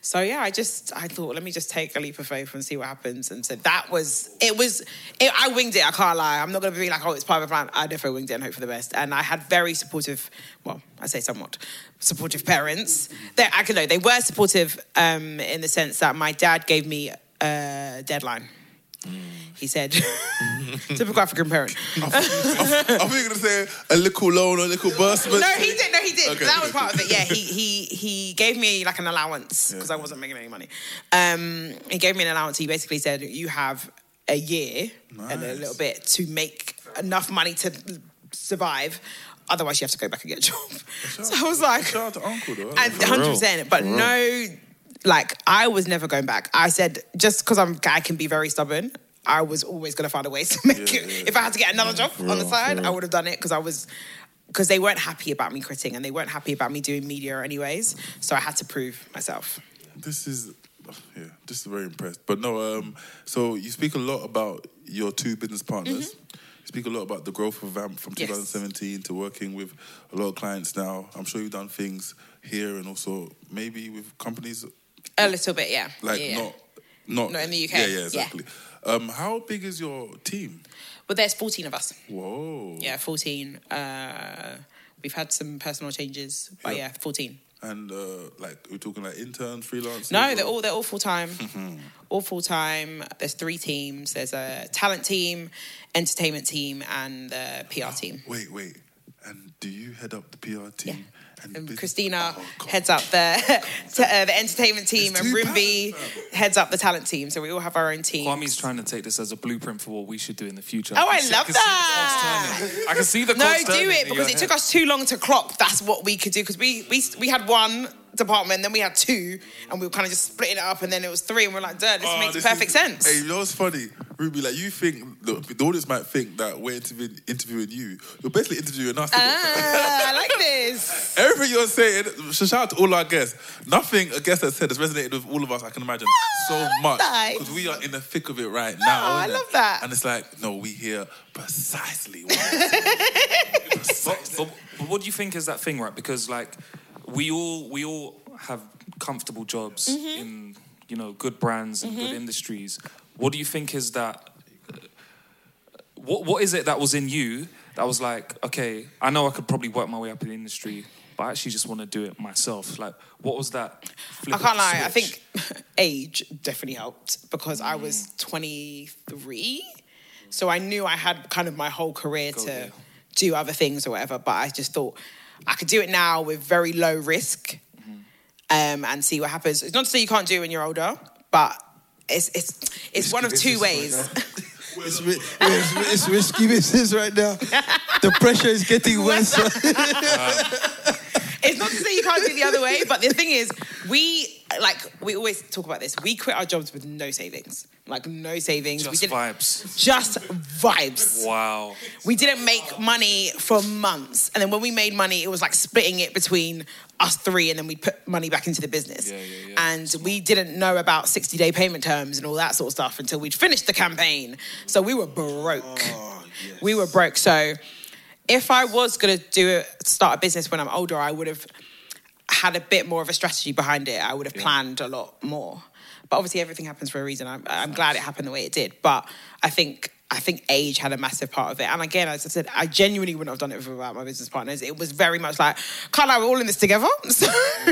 So 0.00 0.20
yeah, 0.20 0.40
I 0.40 0.50
just 0.50 0.92
I 0.94 1.08
thought 1.08 1.34
let 1.34 1.42
me 1.42 1.50
just 1.50 1.70
take 1.70 1.96
a 1.96 2.00
leap 2.00 2.18
of 2.18 2.26
faith 2.26 2.54
and 2.54 2.64
see 2.64 2.76
what 2.76 2.86
happens. 2.86 3.30
And 3.30 3.44
so 3.44 3.56
that 3.56 3.90
was 3.90 4.30
it 4.40 4.56
was 4.56 4.80
it, 5.20 5.32
I 5.38 5.48
winged 5.48 5.76
it. 5.76 5.86
I 5.86 5.90
can't 5.90 6.16
lie. 6.16 6.40
I'm 6.40 6.52
not 6.52 6.62
gonna 6.62 6.76
be 6.76 6.90
like 6.90 7.04
oh 7.04 7.12
it's 7.12 7.24
part 7.24 7.42
of 7.42 7.48
a 7.48 7.52
plan. 7.52 7.70
I 7.74 7.86
definitely 7.86 8.16
winged 8.18 8.30
it 8.30 8.34
and 8.34 8.44
hope 8.44 8.54
for 8.54 8.60
the 8.60 8.66
best. 8.66 8.94
And 8.94 9.14
I 9.14 9.22
had 9.22 9.42
very 9.44 9.74
supportive. 9.74 10.30
Well, 10.64 10.80
I 11.00 11.06
say 11.06 11.20
somewhat 11.20 11.58
supportive 11.98 12.44
parents. 12.44 13.08
They 13.36 13.46
I 13.52 13.62
can 13.64 13.76
know 13.76 13.86
they 13.86 13.98
were 13.98 14.20
supportive 14.20 14.78
um, 14.96 15.40
in 15.40 15.60
the 15.60 15.68
sense 15.68 15.98
that 16.00 16.16
my 16.16 16.32
dad 16.32 16.66
gave 16.66 16.86
me 16.86 17.12
a 17.40 18.02
deadline. 18.04 18.48
He 19.56 19.66
said, 19.68 19.92
typical 20.88 21.20
African 21.20 21.48
parent. 21.48 21.74
I 21.96 22.00
thought 22.00 23.10
you 23.10 23.22
were 23.22 23.28
gonna 23.28 23.34
say 23.36 23.66
a 23.90 23.96
little 23.96 24.30
loan 24.32 24.58
or 24.58 24.64
a 24.64 24.68
little 24.68 24.90
bus, 24.90 25.26
burst. 25.26 25.40
No, 25.40 25.46
he 25.52 25.72
did. 25.72 25.92
No, 25.92 25.98
he 26.00 26.12
did. 26.12 26.28
Okay, 26.30 26.44
that 26.44 26.60
was 26.62 26.72
part 26.72 26.94
of 26.94 27.00
it. 27.00 27.10
Yeah, 27.10 27.24
he 27.24 27.34
he 27.58 27.84
he 27.84 28.32
gave 28.34 28.56
me 28.56 28.84
like 28.84 28.98
an 28.98 29.06
allowance 29.06 29.72
because 29.72 29.90
I 29.90 29.96
wasn't 29.96 30.20
making 30.20 30.36
any 30.36 30.48
money. 30.48 30.68
Um, 31.12 31.72
he 31.90 31.98
gave 31.98 32.16
me 32.16 32.24
an 32.24 32.30
allowance. 32.32 32.58
He 32.58 32.66
basically 32.66 32.98
said, 32.98 33.22
"You 33.22 33.48
have 33.48 33.90
a 34.28 34.36
year 34.36 34.90
and 35.10 35.42
a 35.42 35.48
Nice. 35.48 35.58
little 35.58 35.74
bit 35.76 36.04
to 36.06 36.26
make 36.26 36.76
enough 36.98 37.30
money 37.30 37.54
to 37.54 37.72
survive. 38.32 39.00
Otherwise, 39.48 39.80
you 39.80 39.84
have 39.86 39.92
to 39.92 39.98
go 39.98 40.08
back 40.08 40.22
and 40.24 40.28
get 40.30 40.38
a 40.38 40.42
job." 40.42 40.58
So 41.22 41.46
I 41.46 41.48
was 41.48 41.60
like, 41.60 41.86
Shout 41.86 42.02
out 42.08 42.14
to 42.14 42.26
Uncle 42.26 42.54
though. 42.56 42.74
and 42.76 42.92
hundred 43.02 43.28
percent. 43.30 43.70
But 43.70 43.84
no, 43.84 44.46
like 45.04 45.38
I 45.46 45.68
was 45.68 45.86
never 45.86 46.06
going 46.06 46.26
back. 46.26 46.50
I 46.54 46.68
said 46.68 46.98
just 47.16 47.44
because 47.44 47.58
I'm 47.58 47.78
I 47.88 48.00
can 48.00 48.16
be 48.16 48.26
very 48.26 48.48
stubborn. 48.48 48.92
I 49.26 49.42
was 49.42 49.62
always 49.62 49.94
going 49.94 50.04
to 50.04 50.10
find 50.10 50.26
a 50.26 50.30
way 50.30 50.44
to 50.54 50.58
make 50.64 50.94
it. 50.94 51.28
If 51.28 51.36
I 51.36 51.42
had 51.42 51.52
to 51.52 51.58
get 51.58 51.72
another 51.72 51.92
job 51.92 52.12
on 52.20 52.38
the 52.38 52.44
side, 52.44 52.80
I 52.80 52.90
would 52.90 53.02
have 53.02 53.10
done 53.10 53.26
it 53.26 53.36
because 53.36 53.52
I 53.52 53.58
was 53.58 53.86
because 54.46 54.68
they 54.68 54.78
weren't 54.78 54.98
happy 54.98 55.30
about 55.30 55.52
me 55.52 55.60
quitting 55.60 55.94
and 55.94 56.04
they 56.04 56.10
weren't 56.10 56.30
happy 56.30 56.52
about 56.52 56.72
me 56.72 56.80
doing 56.80 57.06
media 57.06 57.42
anyways. 57.42 57.96
So 58.20 58.34
I 58.34 58.40
had 58.40 58.56
to 58.56 58.64
prove 58.64 59.08
myself. 59.14 59.60
This 59.94 60.26
is 60.26 60.52
yeah, 61.16 61.24
just 61.46 61.66
very 61.66 61.84
impressed. 61.84 62.24
But 62.26 62.40
no, 62.40 62.78
um, 62.78 62.96
so 63.24 63.54
you 63.56 63.70
speak 63.70 63.94
a 63.94 63.98
lot 63.98 64.24
about 64.24 64.66
your 64.86 65.12
two 65.12 65.36
business 65.36 65.62
partners. 65.62 66.14
You 66.32 66.66
speak 66.66 66.86
a 66.86 66.90
lot 66.90 67.02
about 67.02 67.24
the 67.24 67.32
growth 67.32 67.62
of 67.62 67.70
VAMP 67.70 67.98
from 67.98 68.14
Yes. 68.16 68.28
2017 68.28 69.02
to 69.02 69.14
working 69.14 69.54
with 69.54 69.74
a 70.12 70.16
lot 70.16 70.28
of 70.28 70.34
clients 70.34 70.76
now. 70.76 71.10
I'm 71.14 71.24
sure 71.24 71.40
you've 71.40 71.50
done 71.50 71.68
things 71.68 72.14
here 72.42 72.76
and 72.76 72.86
also 72.86 73.30
maybe 73.50 73.90
with 73.90 74.16
companies 74.18 74.64
A 75.18 75.28
little 75.28 75.54
bit, 75.54 75.70
yeah. 75.70 75.90
like 76.02 76.20
yeah, 76.20 76.26
yeah. 76.26 76.36
not 76.42 76.54
not 77.06 77.32
Not 77.32 77.42
in 77.44 77.50
the 77.50 77.64
UK. 77.64 77.72
Yeah, 77.72 77.86
yeah, 77.86 77.96
Yeah. 77.98 78.04
exactly. 78.04 78.44
Um, 78.84 79.08
how 79.08 79.40
big 79.40 79.64
is 79.64 79.80
your 79.80 80.08
team? 80.24 80.60
Well, 81.08 81.16
there's 81.16 81.34
14 81.34 81.66
of 81.66 81.74
us. 81.74 81.92
Whoa. 82.08 82.76
Yeah, 82.78 82.96
14. 82.98 83.56
Uh, 83.70 84.56
we've 85.02 85.14
had 85.14 85.32
some 85.32 85.58
personal 85.58 85.90
changes, 85.90 86.50
but 86.62 86.76
yeah, 86.76 86.92
14. 87.00 87.38
And 87.60 87.90
uh, 87.90 88.30
like 88.38 88.68
we're 88.70 88.78
talking 88.78 89.02
like 89.02 89.18
interns, 89.18 89.66
freelancers. 89.66 90.12
No, 90.12 90.34
they're 90.34 90.44
all 90.44 90.60
they're 90.62 90.70
all 90.72 90.84
full 90.84 91.00
time. 91.00 91.30
all 92.08 92.20
full 92.20 92.40
time. 92.40 93.02
There's 93.18 93.34
three 93.34 93.58
teams. 93.58 94.12
There's 94.12 94.32
a 94.32 94.68
talent 94.70 95.04
team, 95.04 95.50
entertainment 95.94 96.46
team, 96.46 96.84
and 96.88 97.30
the 97.30 97.66
PR 97.70 97.92
team. 97.92 98.22
Wait, 98.28 98.52
wait. 98.52 98.76
And 99.24 99.52
do 99.58 99.68
you 99.68 99.90
head 99.92 100.14
up 100.14 100.30
the 100.30 100.38
PR 100.38 100.68
team? 100.70 100.94
And 100.94 101.04
And 101.42 101.76
Christina 101.78 102.34
Oh, 102.36 102.66
heads 102.66 102.90
up 102.90 103.00
the 103.10 103.36
t- 103.94 104.02
uh, 104.02 104.24
the 104.24 104.38
entertainment 104.38 104.88
team, 104.88 105.14
and 105.16 105.24
two 105.26 105.34
Rimby 105.34 105.94
heads 106.32 106.56
up 106.56 106.70
the 106.70 106.76
talent 106.78 107.06
team. 107.06 107.30
So 107.30 107.40
we 107.40 107.50
all 107.50 107.60
have 107.60 107.76
our 107.76 107.92
own 107.92 108.02
team. 108.02 108.26
Kwame's 108.26 108.56
trying 108.56 108.76
to 108.76 108.82
take 108.82 109.04
this 109.04 109.18
as 109.18 109.32
a 109.32 109.36
blueprint 109.36 109.80
for 109.80 109.90
what 109.92 110.06
we 110.06 110.18
should 110.18 110.36
do 110.36 110.46
in 110.46 110.54
the 110.54 110.62
future. 110.62 110.94
Oh, 110.96 111.08
I 111.08 111.18
can 111.18 111.22
see- 111.22 111.32
love 111.32 111.46
can 111.46 111.54
see 111.54 111.60
the 111.64 111.64
that. 111.64 112.86
I 112.88 112.94
can 112.94 113.04
see 113.04 113.24
the 113.24 113.34
no, 113.34 113.54
do 113.66 113.90
it 113.90 114.08
because 114.08 114.26
it 114.28 114.32
head. 114.32 114.38
took 114.38 114.50
us 114.52 114.70
too 114.70 114.86
long 114.86 115.04
to 115.06 115.16
clock. 115.16 115.56
That's 115.58 115.80
what 115.82 116.04
we 116.04 116.16
could 116.16 116.32
do 116.32 116.42
because 116.42 116.58
we 116.58 116.86
we 116.90 117.02
we 117.18 117.28
had 117.28 117.46
one 117.48 117.88
department, 118.18 118.62
then 118.62 118.72
we 118.72 118.80
had 118.80 118.94
two, 118.94 119.38
and 119.70 119.80
we 119.80 119.86
were 119.86 119.90
kind 119.90 120.04
of 120.04 120.10
just 120.10 120.32
splitting 120.32 120.56
it 120.58 120.62
up, 120.62 120.82
and 120.82 120.92
then 120.92 121.04
it 121.04 121.10
was 121.10 121.22
three, 121.22 121.44
and 121.46 121.54
we're 121.54 121.60
like, 121.60 121.78
dude, 121.78 122.00
this 122.00 122.04
Oh, 122.04 122.18
makes 122.20 122.34
this 122.34 122.44
perfect 122.44 122.66
is- 122.66 122.72
sense. 122.72 123.06
Hey, 123.10 123.22
you 123.22 123.28
know 123.28 123.38
what's 123.38 123.52
funny? 123.54 123.86
Ruby, 124.18 124.40
like 124.40 124.56
you 124.56 124.68
think, 124.70 125.22
the, 125.22 125.34
the 125.34 125.64
audience 125.64 125.86
might 125.88 126.04
think 126.04 126.38
that 126.38 126.60
we're 126.60 126.74
interviewing, 126.74 127.20
interviewing 127.28 127.68
you. 127.70 127.98
You're 128.20 128.30
basically 128.30 128.58
interviewing 128.58 128.98
us. 128.98 129.10
Ah, 129.14 130.08
I 130.08 130.12
like 130.12 130.32
this. 130.38 131.16
Everything 131.16 131.52
you're 131.54 131.66
saying, 131.68 132.04
shout 132.32 132.52
out 132.52 132.70
to 132.70 132.76
all 132.76 132.92
our 132.94 133.04
guests. 133.04 133.36
Nothing 133.68 134.10
a 134.12 134.20
guest 134.20 134.42
has 134.42 134.56
said 134.56 134.70
has 134.70 134.78
resonated 134.78 135.12
with 135.12 135.30
all 135.30 135.42
of 135.44 135.52
us, 135.52 135.62
I 135.62 135.70
can 135.70 135.82
imagine, 135.82 136.08
so 136.48 136.54
ah, 136.56 136.68
much. 136.82 136.98
that. 136.98 137.30
Because 137.38 137.54
we 137.54 137.68
are 137.68 137.80
in 137.80 137.92
the 137.92 138.00
thick 138.00 138.28
of 138.28 138.40
it 138.40 138.48
right 138.48 138.76
now. 138.78 139.12
Oh, 139.12 139.16
I 139.18 139.28
innit? 139.28 139.32
love 139.34 139.52
that. 139.52 139.80
And 139.84 139.92
it's 139.92 140.04
like, 140.04 140.24
no, 140.42 140.56
we 140.56 140.70
hear 140.70 141.06
precisely 141.32 142.24
what 142.24 142.38
but, 144.04 144.30
but, 144.36 144.50
but 144.78 144.88
what 144.88 145.00
do 145.02 145.06
you 145.06 145.12
think 145.12 145.36
is 145.36 145.46
that 145.46 145.60
thing, 145.60 145.80
right? 145.80 145.94
Because 145.94 146.28
like 146.28 146.54
we 147.08 147.30
all 147.30 147.68
we 147.68 147.84
all 147.84 148.20
have 148.38 148.60
comfortable 148.98 149.44
jobs 149.44 149.88
Mm-hmm. 149.88 150.20
in 150.20 150.56
you 150.88 150.96
know 150.96 151.12
good 151.12 151.38
brands 151.38 151.82
and 151.84 151.96
good 151.98 152.12
industries. 152.12 152.78
What 153.16 153.32
do 153.32 153.38
you 153.38 153.44
think 153.44 153.74
is 153.74 153.92
that? 153.92 154.30
What 155.96 156.24
what 156.24 156.42
is 156.42 156.54
it 156.54 156.66
that 156.66 156.78
was 156.80 156.94
in 156.94 157.08
you 157.08 157.48
that 157.74 157.86
was 157.86 158.00
like, 158.00 158.42
okay, 158.44 158.86
I 159.00 159.10
know 159.10 159.26
I 159.28 159.30
could 159.30 159.46
probably 159.46 159.68
work 159.68 159.88
my 159.88 159.98
way 159.98 160.10
up 160.10 160.22
in 160.22 160.28
the 160.28 160.34
industry, 160.34 160.84
but 161.16 161.24
I 161.24 161.30
actually 161.30 161.52
just 161.52 161.66
want 161.68 161.80
to 161.80 161.86
do 161.86 162.04
it 162.04 162.18
myself. 162.18 162.78
Like, 162.78 162.94
what 163.20 163.36
was 163.36 163.50
that? 163.50 163.88
I 164.26 164.30
can't 164.38 164.40
the 164.40 164.46
lie. 164.58 164.82
I 164.84 164.88
think 164.88 165.22
age 165.78 166.24
definitely 166.42 166.74
helped 166.74 167.30
because 167.30 167.60
I 167.60 167.74
Mm. 167.76 167.80
was 167.82 168.12
23. 168.18 169.62
So 170.30 170.48
I 170.48 170.58
knew 170.58 170.84
I 170.86 170.96
had 170.96 171.30
kind 171.30 171.48
of 171.48 171.56
my 171.56 171.70
whole 171.70 171.92
career 171.92 172.32
to 172.32 172.46
there. 172.46 172.70
do 173.16 173.34
other 173.34 173.52
things 173.52 173.86
or 173.86 173.90
whatever. 173.90 174.18
But 174.18 174.32
I 174.32 174.48
just 174.50 174.72
thought 174.74 174.98
I 175.46 175.54
could 175.54 175.68
do 175.68 175.80
it 175.80 175.88
now 175.90 176.22
with 176.22 176.40
very 176.40 176.72
low 176.72 176.96
risk 176.96 177.58
Mm-hmm. 177.80 177.92
um, 178.50 178.84
and 178.84 179.04
see 179.04 179.20
what 179.20 179.30
happens. 179.30 179.62
It's 179.62 179.72
not 179.74 179.84
to 179.84 179.90
say 179.90 180.00
you 180.00 180.08
can't 180.08 180.26
do 180.26 180.36
it 180.36 180.40
when 180.40 180.50
you're 180.50 180.62
older, 180.64 180.98
but 181.30 181.62
it's 182.08 182.28
it's 182.34 182.58
it's 182.92 183.12
one 183.12 183.24
of 183.24 183.32
two 183.34 183.58
ways. 183.60 183.96
It's, 184.76 185.00
it's, 185.40 185.76
it's 185.92 186.08
risky 186.08 186.46
business 186.46 186.92
right 186.94 187.14
now. 187.14 187.34
The 188.02 188.12
pressure 188.20 188.48
is 188.48 188.64
getting 188.64 189.04
worse. 189.04 189.34
It's 191.40 191.58
not 191.58 191.70
to 191.70 191.76
say 191.76 191.94
you 191.94 192.02
can't 192.02 192.20
do 192.24 192.32
it 192.32 192.34
the 192.34 192.42
other 192.42 192.60
way, 192.60 192.82
but 192.88 193.00
the 193.00 193.10
thing 193.10 193.30
is, 193.30 193.50
we 193.88 194.42
like 194.60 194.76
we 195.00 195.14
always 195.14 195.40
talk 195.50 195.66
about 195.66 195.78
this. 195.80 195.94
We 196.02 196.16
quit 196.16 196.34
our 196.36 196.44
jobs 196.44 196.72
with 196.72 196.84
no 196.84 197.10
savings, 197.12 197.68
like 197.88 198.06
no 198.06 198.38
savings. 198.38 198.84
just 198.84 198.92
we 198.92 198.98
didn't 198.98 199.18
vibes. 199.18 199.76
just 199.76 200.18
vibes. 200.18 201.26
Wow. 201.26 201.74
We 202.04 202.16
didn't 202.16 202.44
make 202.44 202.78
money 202.78 203.30
for 203.38 203.62
months, 203.62 204.30
and 204.34 204.42
then 204.42 204.50
when 204.50 204.60
we 204.60 204.70
made 204.70 204.94
money, 204.94 205.22
it 205.22 205.30
was 205.30 205.42
like 205.42 205.54
splitting 205.54 206.00
it 206.00 206.14
between 206.14 206.66
us 207.00 207.16
three, 207.16 207.50
and 207.50 207.58
then 207.58 207.66
we 207.66 207.76
put 207.76 208.06
money 208.06 208.28
back 208.28 208.46
into 208.46 208.60
the 208.60 208.68
business. 208.68 209.10
Yeah, 209.10 209.18
yeah, 209.18 209.48
yeah. 209.48 209.72
And 209.72 209.94
we 210.02 210.20
didn't 210.20 210.58
know 210.58 210.76
about 210.76 211.08
sixty-day 211.08 211.52
payment 211.52 211.84
terms 211.84 212.18
and 212.18 212.26
all 212.26 212.34
that 212.34 212.54
sort 212.54 212.68
of 212.68 212.72
stuff 212.72 212.98
until 212.98 213.20
we'd 213.20 213.34
finished 213.34 213.66
the 213.66 213.72
campaign. 213.72 214.36
So 214.66 214.82
we 214.82 214.94
were 214.94 215.06
broke. 215.06 215.64
Oh, 215.64 216.24
We 216.62 216.74
were 216.74 216.86
broke. 216.86 217.16
So 217.16 217.54
if 218.28 218.50
I 218.50 218.64
was 218.64 218.96
gonna 218.96 219.18
do 219.18 219.48
it, 219.48 219.66
start 219.86 220.18
a 220.18 220.20
business 220.20 220.50
when 220.50 220.60
I'm 220.60 220.68
older, 220.68 220.96
I 220.96 221.10
would 221.10 221.26
have 221.26 221.46
had 222.30 222.56
a 222.56 222.60
bit 222.60 222.86
more 222.86 223.00
of 223.00 223.08
a 223.08 223.12
strategy 223.12 223.52
behind 223.52 223.88
it. 223.88 224.02
I 224.02 224.12
would 224.12 224.26
have 224.26 224.34
planned 224.34 224.80
a 224.80 224.88
lot 224.88 225.22
more. 225.22 225.62
But 226.08 226.16
obviously, 226.16 226.40
everything 226.40 226.66
happens 226.66 226.90
for 226.90 227.00
a 227.00 227.04
reason. 227.04 227.26
I'm, 227.26 227.42
I'm 227.46 227.72
glad 227.72 227.96
it 227.96 228.02
happened 228.02 228.26
the 228.26 228.32
way 228.32 228.44
it 228.44 228.52
did. 228.52 228.74
But 228.82 229.08
I 229.42 229.50
think 229.50 229.92
I 230.10 230.20
think 230.20 230.42
age 230.48 230.78
had 230.78 230.94
a 230.94 230.96
massive 230.96 231.30
part 231.30 231.52
of 231.52 231.60
it. 231.60 231.64
And 231.64 231.82
again, 231.82 232.08
as 232.08 232.24
I 232.24 232.30
said, 232.30 232.48
I 232.56 232.64
genuinely 232.66 233.14
wouldn't 233.14 233.30
have 233.30 233.38
done 233.38 233.52
it 233.52 233.58
without 233.66 233.94
my 233.94 234.04
business 234.04 234.30
partners. 234.30 234.62
It 234.62 234.78
was 234.78 234.90
very 234.90 235.18
much 235.18 235.38
like, 235.38 235.58
Carla, 235.92 236.18
we're 236.18 236.24
all 236.24 236.40
in 236.40 236.46
this 236.46 236.56
together. 236.56 236.86
So 237.10 237.26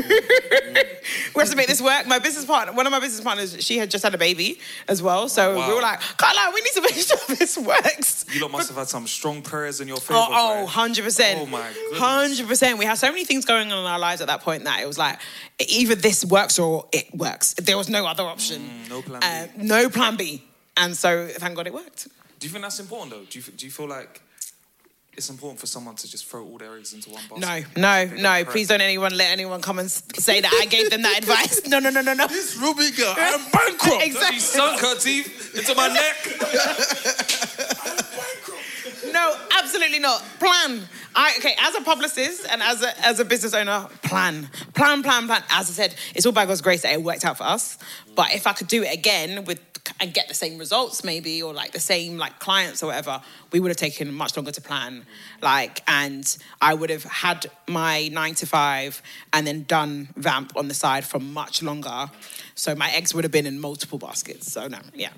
we 1.34 1.40
have 1.40 1.48
to 1.50 1.56
make 1.56 1.66
this 1.68 1.80
work. 1.80 2.06
My 2.06 2.18
business 2.18 2.44
partner, 2.44 2.72
one 2.74 2.86
of 2.86 2.90
my 2.90 3.00
business 3.00 3.22
partners, 3.22 3.56
she 3.64 3.78
had 3.78 3.90
just 3.90 4.04
had 4.04 4.14
a 4.14 4.18
baby 4.18 4.58
as 4.88 5.02
well. 5.02 5.28
So 5.28 5.56
Wow. 5.56 5.68
we 5.68 5.74
were 5.76 5.80
like, 5.80 6.00
Carla, 6.18 6.52
we 6.54 6.60
need 6.60 6.72
to 6.74 6.80
make 6.82 6.94
sure 6.94 7.16
this 7.36 7.56
works. 7.56 8.26
You 8.34 8.40
lot 8.42 8.50
must 8.50 8.68
have 8.68 8.76
had 8.76 8.88
some 8.88 9.06
strong 9.06 9.40
prayers 9.42 9.80
in 9.80 9.88
your 9.88 9.98
favor. 9.98 10.18
Oh, 10.20 10.26
oh, 10.30 10.64
right? 10.64 10.68
100%. 10.92 11.34
Oh 11.38 11.46
my 11.46 11.72
goodness. 11.72 11.98
Hundred 11.98 12.48
percent. 12.48 12.78
We 12.78 12.84
had 12.84 12.98
so 12.98 13.08
many 13.08 13.24
things 13.24 13.44
going 13.44 13.72
on 13.72 13.78
in 13.78 13.84
our 13.86 13.98
lives 13.98 14.20
at 14.20 14.26
that 14.26 14.42
point 14.42 14.64
that 14.64 14.80
it 14.82 14.86
was 14.86 14.98
like 14.98 15.18
either 15.60 15.94
this 15.94 16.24
works 16.24 16.58
or 16.58 16.86
it 16.92 17.14
works. 17.14 17.54
There 17.54 17.78
was 17.78 17.88
no 17.88 18.04
other 18.06 18.24
option. 18.24 18.62
Mm, 18.62 18.90
no 18.90 19.02
plan 19.02 19.20
B. 19.20 19.26
Uh, 19.26 19.46
no 19.64 19.88
plan 19.88 20.16
B. 20.16 20.42
And 20.76 20.94
so 20.96 21.28
thank 21.28 21.56
God 21.56 21.66
it 21.66 21.72
worked. 21.72 22.08
Do 22.38 22.46
you 22.46 22.52
think 22.52 22.62
that's 22.62 22.80
important 22.80 23.10
though? 23.12 23.24
Do 23.28 23.38
you 23.38 23.44
do 23.44 23.66
you 23.66 23.72
feel 23.72 23.88
like 23.88 24.22
it's 25.16 25.30
important 25.30 25.58
for 25.58 25.66
someone 25.66 25.94
to 25.96 26.10
just 26.10 26.26
throw 26.26 26.44
all 26.44 26.58
their 26.58 26.76
eggs 26.76 26.92
into 26.92 27.08
one 27.08 27.22
basket? 27.30 27.78
No, 27.78 28.04
no, 28.06 28.14
no. 28.16 28.44
Please 28.44 28.68
don't 28.68 28.82
anyone 28.82 29.16
let 29.16 29.30
anyone 29.30 29.62
come 29.62 29.78
and 29.78 29.90
say 29.90 30.42
that 30.42 30.52
I 30.62 30.66
gave 30.66 30.90
them 30.90 31.02
that 31.02 31.18
advice. 31.22 31.66
No, 31.66 31.78
no, 31.78 31.88
no, 31.88 32.02
no, 32.02 32.12
no. 32.12 32.26
This 32.26 32.56
Ruby 32.56 32.90
girl, 32.90 33.14
I'm 33.16 33.40
bankrupt. 33.50 34.02
Exactly. 34.06 34.34
She 34.34 34.40
sunk 34.40 34.80
her 34.80 34.94
teeth 34.98 35.54
into 35.56 35.74
my 35.74 35.88
neck. 35.88 36.16
I'm 36.26 37.96
bankrupt. 37.96 39.12
No, 39.12 39.36
absolutely 39.58 39.98
not. 40.00 40.22
Plan. 40.38 40.82
I 41.14 41.32
okay, 41.38 41.54
as 41.58 41.74
a 41.74 41.80
publicist 41.80 42.46
and 42.50 42.62
as 42.62 42.82
a 42.82 43.06
as 43.06 43.18
a 43.20 43.24
business 43.24 43.54
owner, 43.54 43.86
plan. 44.02 44.50
Plan, 44.74 45.02
plan, 45.02 45.26
plan. 45.26 45.42
As 45.50 45.70
I 45.70 45.72
said, 45.72 45.94
it's 46.14 46.26
all 46.26 46.32
by 46.32 46.44
God's 46.44 46.60
grace 46.60 46.82
that 46.82 46.92
it 46.92 47.02
worked 47.02 47.24
out 47.24 47.38
for 47.38 47.44
us. 47.44 47.78
But 48.14 48.34
if 48.34 48.46
I 48.46 48.52
could 48.52 48.68
do 48.68 48.82
it 48.82 48.92
again 48.92 49.46
with 49.46 49.58
and 50.00 50.12
get 50.12 50.28
the 50.28 50.34
same 50.34 50.58
results 50.58 51.04
maybe 51.04 51.42
or 51.42 51.52
like 51.52 51.72
the 51.72 51.80
same 51.80 52.18
like 52.18 52.38
clients 52.38 52.82
or 52.82 52.86
whatever, 52.86 53.20
we 53.52 53.60
would 53.60 53.68
have 53.68 53.76
taken 53.76 54.12
much 54.12 54.36
longer 54.36 54.52
to 54.52 54.60
plan. 54.60 55.04
Like 55.42 55.82
and 55.88 56.36
I 56.60 56.74
would 56.74 56.90
have 56.90 57.04
had 57.04 57.46
my 57.68 58.08
9 58.08 58.34
to 58.36 58.46
5 58.46 59.02
and 59.32 59.46
then 59.46 59.64
done 59.64 60.08
vamp 60.16 60.56
on 60.56 60.68
the 60.68 60.74
side 60.74 61.04
for 61.04 61.18
much 61.18 61.62
longer. 61.62 62.10
So 62.54 62.74
my 62.74 62.90
eggs 62.90 63.14
would 63.14 63.24
have 63.24 63.32
been 63.32 63.46
in 63.46 63.60
multiple 63.60 63.98
baskets. 63.98 64.52
So 64.52 64.68
no, 64.68 64.78
yeah. 64.94 65.10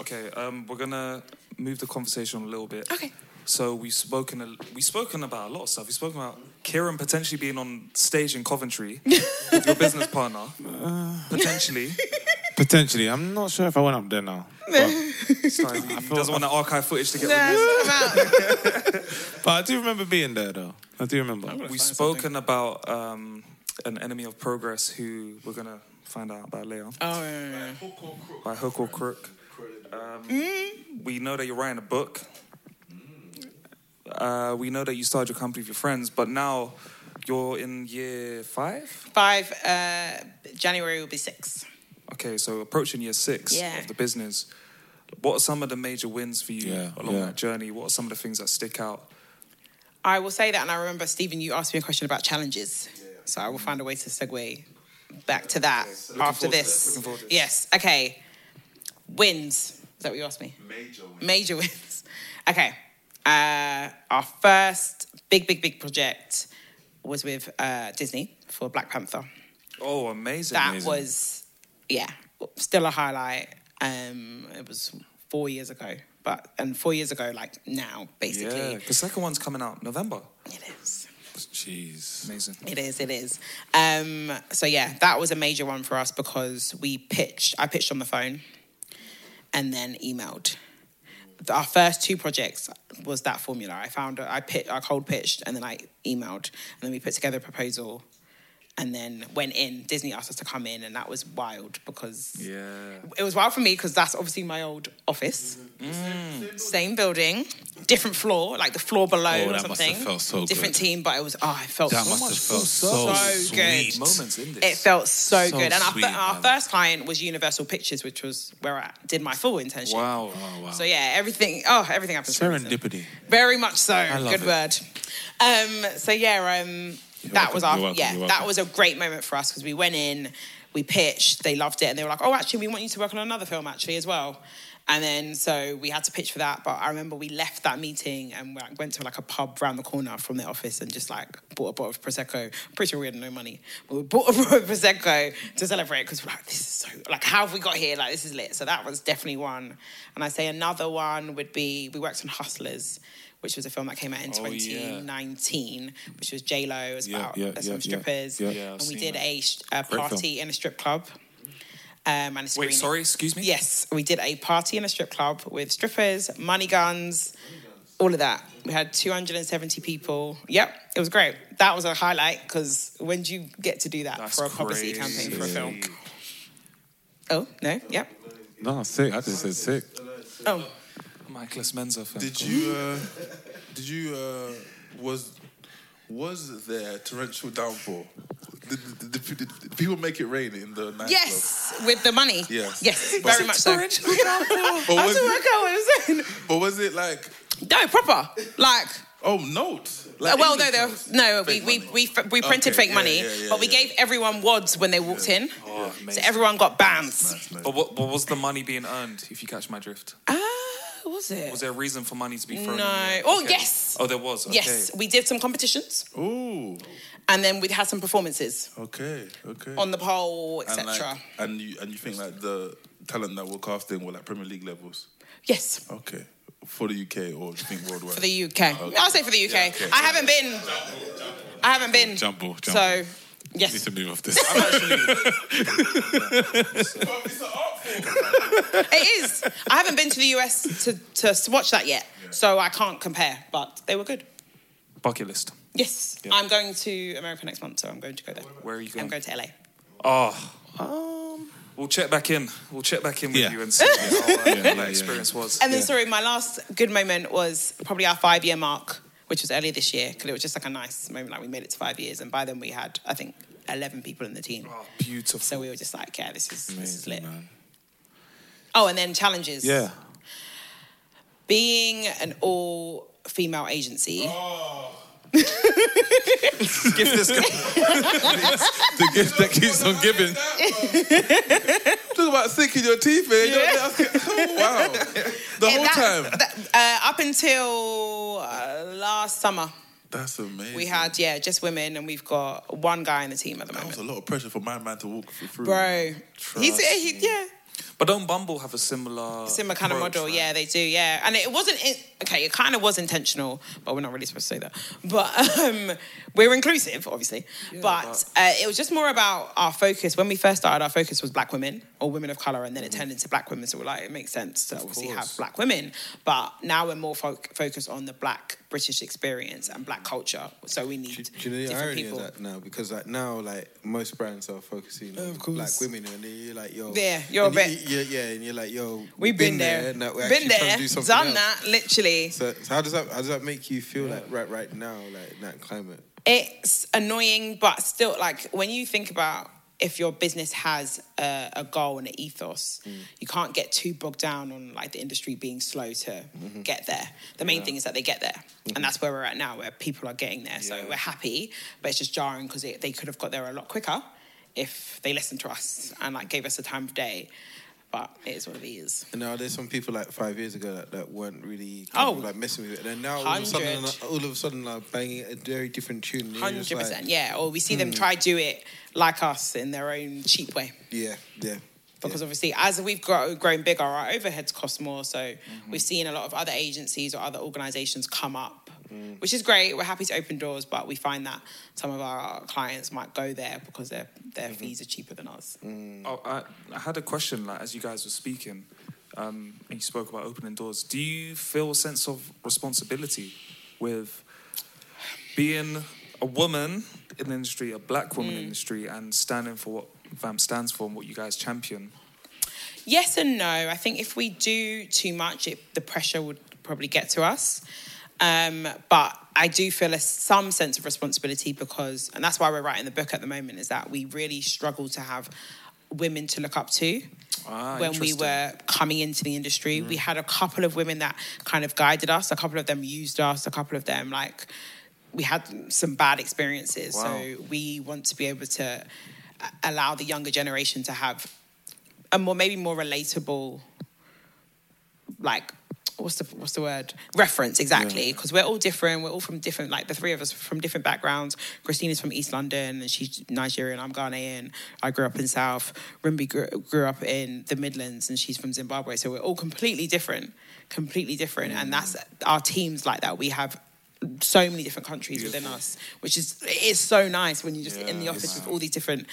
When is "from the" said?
140.18-140.44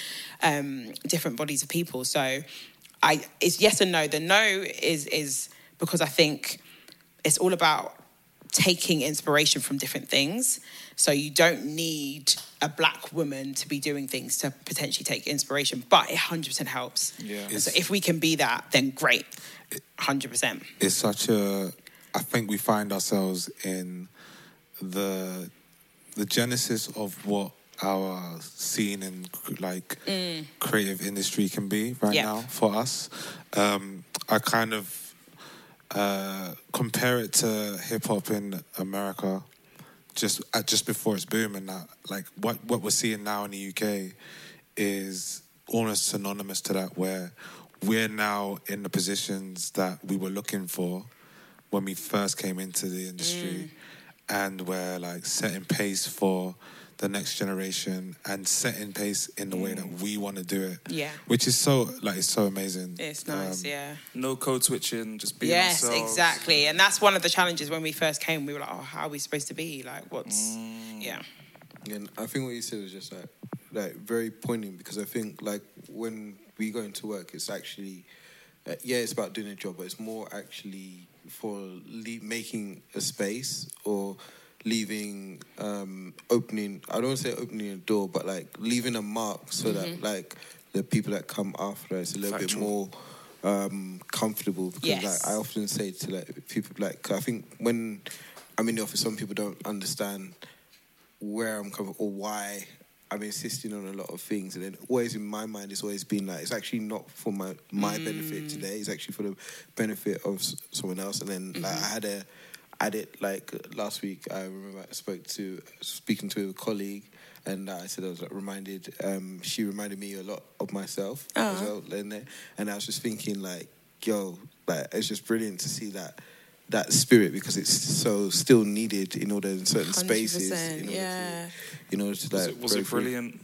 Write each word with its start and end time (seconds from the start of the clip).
um 0.43 0.91
different 1.07 1.37
bodies 1.37 1.63
of 1.63 1.69
people. 1.69 2.03
So 2.03 2.41
i 3.03 3.23
it's 3.39 3.61
yes 3.61 3.81
and 3.81 3.91
no. 3.91 4.07
The 4.07 4.19
no 4.19 4.43
is 4.43 5.05
is 5.07 5.49
because 5.81 5.99
i 5.99 6.05
think 6.05 6.59
it's 7.25 7.37
all 7.37 7.53
about 7.53 7.95
taking 8.51 9.01
inspiration 9.01 9.61
from 9.61 9.77
different 9.77 10.09
things. 10.09 10.59
So 10.97 11.11
you 11.13 11.31
don't 11.31 11.63
need 11.65 12.33
a 12.61 12.67
black 12.67 13.13
woman 13.13 13.53
to 13.53 13.65
be 13.67 13.79
doing 13.79 14.09
things 14.09 14.37
to 14.39 14.51
potentially 14.65 15.05
take 15.05 15.25
inspiration, 15.25 15.83
but 15.89 16.11
it 16.11 16.17
100% 16.17 16.67
helps. 16.67 17.13
Yeah. 17.17 17.47
So 17.59 17.71
if 17.75 17.89
we 17.89 18.01
can 18.01 18.19
be 18.19 18.35
that, 18.35 18.65
then 18.71 18.89
great. 18.89 19.25
100%. 19.99 20.63
it's 20.81 20.95
such 20.95 21.29
a 21.29 21.71
I 22.13 22.19
think 22.19 22.49
we 22.49 22.57
find 22.57 22.91
ourselves 22.91 23.49
in 23.63 24.09
the 24.81 25.49
the 26.17 26.25
genesis 26.25 26.89
of 26.97 27.25
what 27.25 27.51
our 27.81 28.37
scene 28.41 29.01
and 29.01 29.29
like 29.61 29.97
creative 30.59 31.07
industry 31.07 31.47
can 31.47 31.69
be 31.69 31.95
right 32.01 32.13
Yeah. 32.15 32.23
now 32.23 32.37
for 32.49 32.75
us. 32.75 33.09
Um, 33.53 34.03
I 34.27 34.39
kind 34.39 34.73
of 34.73 35.10
uh, 35.95 36.53
compare 36.71 37.19
it 37.19 37.33
to 37.33 37.77
hip 37.83 38.05
hop 38.05 38.29
in 38.29 38.63
America, 38.77 39.43
just 40.15 40.41
uh, 40.53 40.61
just 40.61 40.85
before 40.85 41.15
it's 41.15 41.25
booming. 41.25 41.65
That 41.65 41.87
like 42.09 42.25
what 42.39 42.63
what 42.65 42.81
we're 42.81 42.91
seeing 42.91 43.23
now 43.23 43.45
in 43.45 43.51
the 43.51 43.69
UK 43.69 44.13
is 44.77 45.43
almost 45.67 46.07
synonymous 46.07 46.61
to 46.61 46.73
that, 46.73 46.97
where 46.97 47.31
we're 47.83 48.07
now 48.07 48.59
in 48.67 48.83
the 48.83 48.89
positions 48.89 49.71
that 49.71 49.99
we 50.05 50.15
were 50.15 50.29
looking 50.29 50.67
for 50.67 51.03
when 51.71 51.85
we 51.85 51.93
first 51.93 52.37
came 52.37 52.59
into 52.59 52.87
the 52.87 53.07
industry, 53.07 53.71
and 54.29 54.61
we're 54.61 54.99
like 54.99 55.25
setting 55.25 55.65
pace 55.65 56.07
for 56.07 56.55
the 57.01 57.09
next 57.09 57.37
generation 57.39 58.15
and 58.25 58.47
setting 58.47 58.93
pace 58.93 59.27
in 59.29 59.49
the 59.49 59.57
way 59.57 59.73
that 59.73 59.87
we 60.01 60.17
want 60.17 60.37
to 60.37 60.43
do 60.43 60.61
it. 60.61 60.77
Yeah. 60.87 61.09
Which 61.25 61.47
is 61.47 61.57
so 61.57 61.89
like 62.03 62.17
it's 62.17 62.29
so 62.29 62.45
amazing. 62.45 62.95
It's 62.99 63.27
nice, 63.27 63.65
Um, 63.65 63.69
yeah. 63.71 63.95
No 64.13 64.35
code 64.35 64.63
switching, 64.63 65.17
just 65.17 65.39
being 65.39 65.49
yes, 65.51 65.83
ourselves. 65.83 66.11
exactly. 66.11 66.67
And 66.67 66.79
that's 66.79 67.01
one 67.01 67.15
of 67.15 67.23
the 67.23 67.29
challenges 67.29 67.71
when 67.71 67.81
we 67.81 67.91
first 67.91 68.21
came. 68.21 68.45
We 68.45 68.53
were 68.53 68.59
like, 68.59 68.69
oh, 68.71 68.77
how 68.83 69.07
are 69.07 69.09
we 69.09 69.17
supposed 69.17 69.47
to 69.47 69.55
be? 69.55 69.81
Like, 69.81 70.11
what's. 70.13 70.55
Yeah. 70.99 71.23
And 71.89 72.07
I 72.19 72.27
think 72.27 72.45
what 72.45 72.53
you 72.53 72.61
said 72.61 72.83
was 72.83 72.91
just 72.91 73.11
like, 73.11 73.25
like 73.73 73.95
very 73.95 74.29
poignant 74.29 74.77
because 74.77 74.99
I 74.99 75.03
think 75.05 75.41
like 75.41 75.63
when 75.89 76.35
we 76.59 76.69
go 76.69 76.81
into 76.81 77.07
work, 77.07 77.31
it's 77.33 77.49
actually, 77.49 78.05
uh, 78.69 78.75
yeah, 78.83 78.97
it's 78.97 79.11
about 79.11 79.33
doing 79.33 79.47
a 79.47 79.55
job, 79.55 79.77
but 79.77 79.87
it's 79.87 79.99
more 79.99 80.27
actually 80.31 81.07
for 81.29 81.55
le- 81.57 82.21
making 82.21 82.83
a 82.93 83.01
space 83.01 83.71
or 83.85 84.17
leaving, 84.65 85.41
um, 85.57 86.13
opening. 86.29 86.81
I 86.89 87.01
don't 87.01 87.17
say 87.17 87.33
opening 87.33 87.71
a 87.71 87.75
door, 87.77 88.07
but 88.07 88.25
like 88.25 88.47
leaving 88.59 88.95
a 88.95 89.01
mark 89.01 89.51
so 89.51 89.71
that 89.73 89.87
Mhm. 89.89 90.01
like 90.03 90.35
the 90.73 90.83
people 90.83 91.13
that 91.13 91.27
come 91.27 91.55
after 91.59 91.97
us 91.97 92.15
a 92.15 92.19
little 92.19 92.37
bit 92.39 92.55
more 92.55 92.89
um, 93.43 93.99
comfortable 94.11 94.69
because 94.69 94.87
Yes. 94.89 95.03
like 95.03 95.31
I 95.31 95.35
often 95.35 95.67
say 95.67 95.91
to 95.91 96.11
like 96.11 96.47
people 96.47 96.75
like 96.77 97.09
I 97.11 97.19
think 97.19 97.45
when 97.57 98.01
I'm 98.57 98.69
in 98.69 98.75
the 98.75 98.83
office, 98.83 98.99
some 98.99 99.17
people 99.17 99.33
don't 99.33 99.57
understand 99.65 100.33
where 101.19 101.57
I'm 101.57 101.71
coming 101.71 101.95
or 101.97 102.09
why 102.09 102.65
I'm 103.09 103.23
insisting 103.23 103.73
on 103.73 103.87
a 103.87 103.93
lot 103.93 104.09
of 104.09 104.21
things, 104.21 104.55
and 104.55 104.63
then 104.63 104.77
always 104.87 105.15
in 105.15 105.25
my 105.25 105.45
mind, 105.45 105.71
it's 105.71 105.83
always 105.83 106.03
been 106.03 106.27
like 106.27 106.41
it's 106.43 106.51
actually 106.53 106.79
not 106.79 107.09
for 107.11 107.33
my 107.33 107.55
my 107.71 107.97
benefit 107.97 108.47
today. 108.47 108.77
It's 108.79 108.89
actually 108.89 109.13
for 109.15 109.23
the 109.23 109.35
benefit 109.75 110.21
of 110.23 110.35
s- 110.35 110.55
someone 110.71 110.99
else. 110.99 111.19
And 111.19 111.29
then 111.29 111.53
like, 111.61 111.65
I 111.73 111.87
had 111.95 112.05
a 112.05 112.23
I 112.81 112.85
had 112.85 112.95
it 112.95 113.21
like 113.21 113.53
last 113.75 114.01
week. 114.01 114.25
I 114.33 114.41
remember 114.41 114.79
I 114.79 114.91
spoke 114.91 115.27
to 115.27 115.61
speaking 115.81 116.29
to 116.29 116.49
a 116.49 116.53
colleague. 116.53 117.03
And 117.45 117.69
I 117.69 117.85
said 117.85 118.03
I 118.05 118.09
was 118.09 118.21
like, 118.21 118.33
reminded. 118.33 118.93
Um, 119.03 119.39
she 119.43 119.63
reminded 119.63 119.99
me 119.99 120.15
a 120.15 120.23
lot 120.23 120.41
of 120.59 120.73
myself 120.73 121.27
as 121.35 121.61
well. 121.61 121.83
In 121.91 122.09
there. 122.09 122.25
And 122.57 122.69
I 122.71 122.75
was 122.75 122.85
just 122.87 123.01
thinking, 123.03 123.41
like, 123.41 123.67
yo, 124.03 124.37
like 124.67 124.87
it's 124.93 125.07
just 125.07 125.27
brilliant 125.27 125.59
to 125.59 125.69
see 125.69 125.91
that 125.91 126.19
that 126.69 126.91
spirit 126.93 127.33
because 127.33 127.57
it's 127.57 127.71
so 127.71 128.29
still 128.29 128.63
needed 128.63 129.15
in 129.15 129.31
order 129.31 129.49
in 129.49 129.65
certain 129.65 129.93
spaces. 129.93 130.51
100%, 130.51 130.79
In 130.79 130.87
order 130.87 130.91
yeah. 130.91 131.45
to, 131.89 131.93
in 131.93 132.01
order 132.01 132.15
to 132.15 132.29
Was 132.31 132.47
like, 132.47 132.55
it, 132.55 132.61
was 132.61 132.75
it 132.75 132.89
brilliant? 132.89 133.41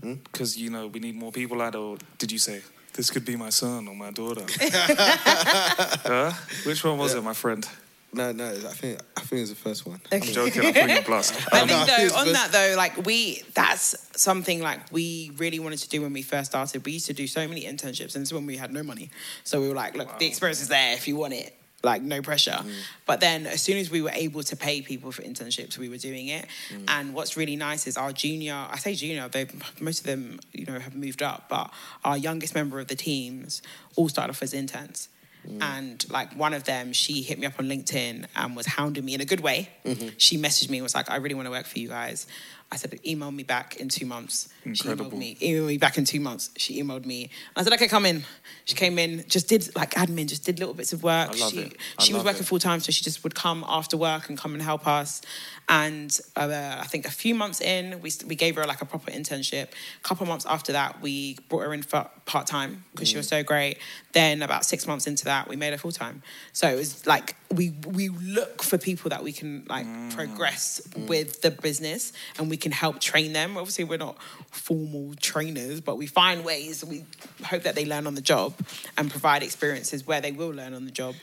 Because, 0.00 0.56
you 0.56 0.70
know, 0.70 0.86
we 0.86 1.00
need 1.00 1.14
more 1.14 1.30
people 1.32 1.60
out, 1.60 1.74
or 1.74 1.98
did 2.18 2.32
you 2.32 2.38
say, 2.38 2.62
this 2.94 3.10
could 3.10 3.24
be 3.24 3.36
my 3.36 3.50
son 3.50 3.86
or 3.86 3.94
my 3.94 4.10
daughter? 4.10 4.46
huh? 4.58 6.32
Which 6.64 6.82
one 6.84 6.98
was 6.98 7.14
it, 7.14 7.22
my 7.22 7.34
friend? 7.34 7.68
No, 8.12 8.32
no, 8.32 8.48
I 8.48 8.72
think 8.72 9.00
I 9.16 9.20
think 9.20 9.38
it 9.38 9.40
was 9.42 9.50
the 9.50 9.56
first 9.56 9.86
one. 9.86 10.00
I'm 10.10 10.22
joking, 10.22 10.64
I'm 10.64 10.72
putting 10.72 11.02
plus. 11.02 11.30
I 11.52 11.66
think 11.66 11.68
though, 12.10 12.16
on 12.16 12.32
that 12.32 12.52
though, 12.52 12.74
like 12.76 13.04
we, 13.04 13.42
that's 13.54 13.96
something 14.18 14.62
like 14.62 14.90
we 14.90 15.30
really 15.36 15.58
wanted 15.58 15.80
to 15.80 15.88
do 15.90 16.00
when 16.00 16.14
we 16.14 16.22
first 16.22 16.50
started. 16.50 16.84
We 16.86 16.92
used 16.92 17.06
to 17.06 17.12
do 17.12 17.26
so 17.26 17.46
many 17.46 17.64
internships, 17.64 18.14
and 18.14 18.22
it's 18.22 18.32
when 18.32 18.46
we 18.46 18.56
had 18.56 18.72
no 18.72 18.82
money. 18.82 19.10
So 19.44 19.60
we 19.60 19.68
were 19.68 19.74
like, 19.74 19.94
look, 19.94 20.18
the 20.18 20.26
experience 20.26 20.62
is 20.62 20.68
there 20.68 20.94
if 20.94 21.06
you 21.06 21.16
want 21.16 21.34
it. 21.34 21.54
Like 21.84 22.02
no 22.02 22.22
pressure. 22.22 22.58
Mm. 22.58 22.72
But 23.06 23.20
then 23.20 23.46
as 23.46 23.62
soon 23.62 23.76
as 23.76 23.88
we 23.88 24.02
were 24.02 24.10
able 24.12 24.42
to 24.42 24.56
pay 24.56 24.82
people 24.82 25.12
for 25.12 25.22
internships, 25.22 25.78
we 25.78 25.88
were 25.88 25.96
doing 25.96 26.26
it. 26.26 26.46
Mm. 26.70 26.84
And 26.88 27.14
what's 27.14 27.36
really 27.36 27.54
nice 27.54 27.86
is 27.86 27.96
our 27.96 28.10
junior, 28.12 28.66
I 28.68 28.78
say 28.78 28.94
junior, 28.94 29.28
they 29.28 29.46
most 29.80 30.00
of 30.00 30.06
them, 30.06 30.40
you 30.52 30.66
know, 30.66 30.80
have 30.80 30.96
moved 30.96 31.22
up, 31.22 31.44
but 31.48 31.70
our 32.04 32.18
youngest 32.18 32.54
member 32.54 32.80
of 32.80 32.88
the 32.88 32.96
teams 32.96 33.62
all 33.94 34.08
started 34.08 34.30
off 34.30 34.42
as 34.42 34.54
interns. 34.54 35.08
Mm. 35.48 35.62
And 35.62 36.10
like 36.10 36.34
one 36.34 36.52
of 36.54 36.64
them, 36.64 36.92
she 36.92 37.22
hit 37.22 37.38
me 37.38 37.46
up 37.46 37.54
on 37.58 37.66
LinkedIn 37.66 38.26
and 38.36 38.56
was 38.56 38.66
hounding 38.66 39.04
me 39.04 39.14
in 39.14 39.20
a 39.20 39.24
good 39.24 39.40
way. 39.40 39.70
Mm-hmm. 39.84 40.08
She 40.18 40.36
messaged 40.36 40.70
me 40.70 40.78
and 40.78 40.82
was 40.82 40.94
like, 40.94 41.10
I 41.10 41.16
really 41.16 41.34
want 41.34 41.46
to 41.46 41.50
work 41.50 41.66
for 41.66 41.78
you 41.78 41.88
guys. 41.88 42.26
I 42.70 42.76
said, 42.76 42.98
email 43.06 43.30
me 43.30 43.44
back 43.44 43.76
in 43.76 43.88
two 43.88 44.04
months. 44.04 44.48
Incredible. 44.64 45.10
She 45.10 45.16
emailed 45.16 45.18
me, 45.18 45.36
email 45.40 45.66
me 45.66 45.78
back 45.78 45.96
in 45.96 46.04
two 46.04 46.20
months. 46.20 46.50
She 46.58 46.82
emailed 46.82 47.06
me. 47.06 47.30
I 47.56 47.62
said, 47.62 47.72
okay, 47.72 47.88
come 47.88 48.04
in. 48.04 48.24
She 48.66 48.74
came 48.74 48.98
in, 48.98 49.24
just 49.26 49.48
did 49.48 49.74
like 49.74 49.92
admin, 49.92 50.28
just 50.28 50.44
did 50.44 50.58
little 50.58 50.74
bits 50.74 50.92
of 50.92 51.02
work. 51.02 51.30
I 51.30 51.38
love 51.38 51.52
she 51.52 51.60
it. 51.60 51.76
I 51.98 52.02
she 52.02 52.12
was 52.12 52.24
working 52.24 52.42
full 52.42 52.58
time, 52.58 52.80
so 52.80 52.92
she 52.92 53.02
just 53.02 53.24
would 53.24 53.34
come 53.34 53.64
after 53.66 53.96
work 53.96 54.28
and 54.28 54.36
come 54.36 54.52
and 54.52 54.62
help 54.62 54.86
us. 54.86 55.22
And 55.70 56.18
uh, 56.36 56.76
I 56.80 56.86
think 56.86 57.06
a 57.06 57.10
few 57.10 57.34
months 57.34 57.62
in, 57.62 58.00
we, 58.02 58.10
we 58.26 58.34
gave 58.34 58.56
her 58.56 58.66
like 58.66 58.82
a 58.82 58.86
proper 58.86 59.10
internship. 59.10 59.68
A 59.68 60.02
couple 60.02 60.26
months 60.26 60.44
after 60.46 60.72
that, 60.72 61.00
we 61.00 61.38
brought 61.48 61.64
her 61.64 61.72
in 61.72 61.82
for 61.82 62.08
part 62.26 62.46
time 62.46 62.84
because 62.92 63.08
she 63.08 63.16
was 63.16 63.26
mm. 63.26 63.30
so 63.30 63.42
great. 63.42 63.78
Then 64.12 64.42
about 64.42 64.66
six 64.66 64.86
months 64.86 65.06
into 65.06 65.24
that, 65.24 65.48
we 65.48 65.56
made 65.56 65.72
her 65.72 65.78
full 65.78 65.92
time. 65.92 66.22
So 66.52 66.68
it 66.68 66.76
was 66.76 67.06
like 67.06 67.34
we 67.50 67.70
we 67.86 68.10
look 68.10 68.62
for 68.62 68.76
people 68.76 69.08
that 69.10 69.24
we 69.24 69.32
can 69.32 69.64
like 69.68 69.86
mm. 69.86 70.14
progress 70.14 70.82
mm. 70.90 71.08
with 71.08 71.40
the 71.40 71.50
business 71.50 72.12
and 72.38 72.50
we 72.50 72.57
can 72.58 72.72
help 72.72 73.00
train 73.00 73.32
them. 73.32 73.56
Obviously, 73.56 73.84
we're 73.84 73.98
not 73.98 74.20
formal 74.50 75.14
trainers, 75.20 75.80
but 75.80 75.96
we 75.96 76.06
find 76.06 76.44
ways. 76.44 76.84
We 76.84 77.04
hope 77.44 77.62
that 77.62 77.74
they 77.74 77.86
learn 77.86 78.06
on 78.06 78.14
the 78.14 78.20
job 78.20 78.54
and 78.96 79.10
provide 79.10 79.42
experiences 79.42 80.06
where 80.06 80.20
they 80.20 80.32
will 80.32 80.50
learn 80.50 80.74
on 80.74 80.84
the 80.84 80.90
job. 80.90 81.14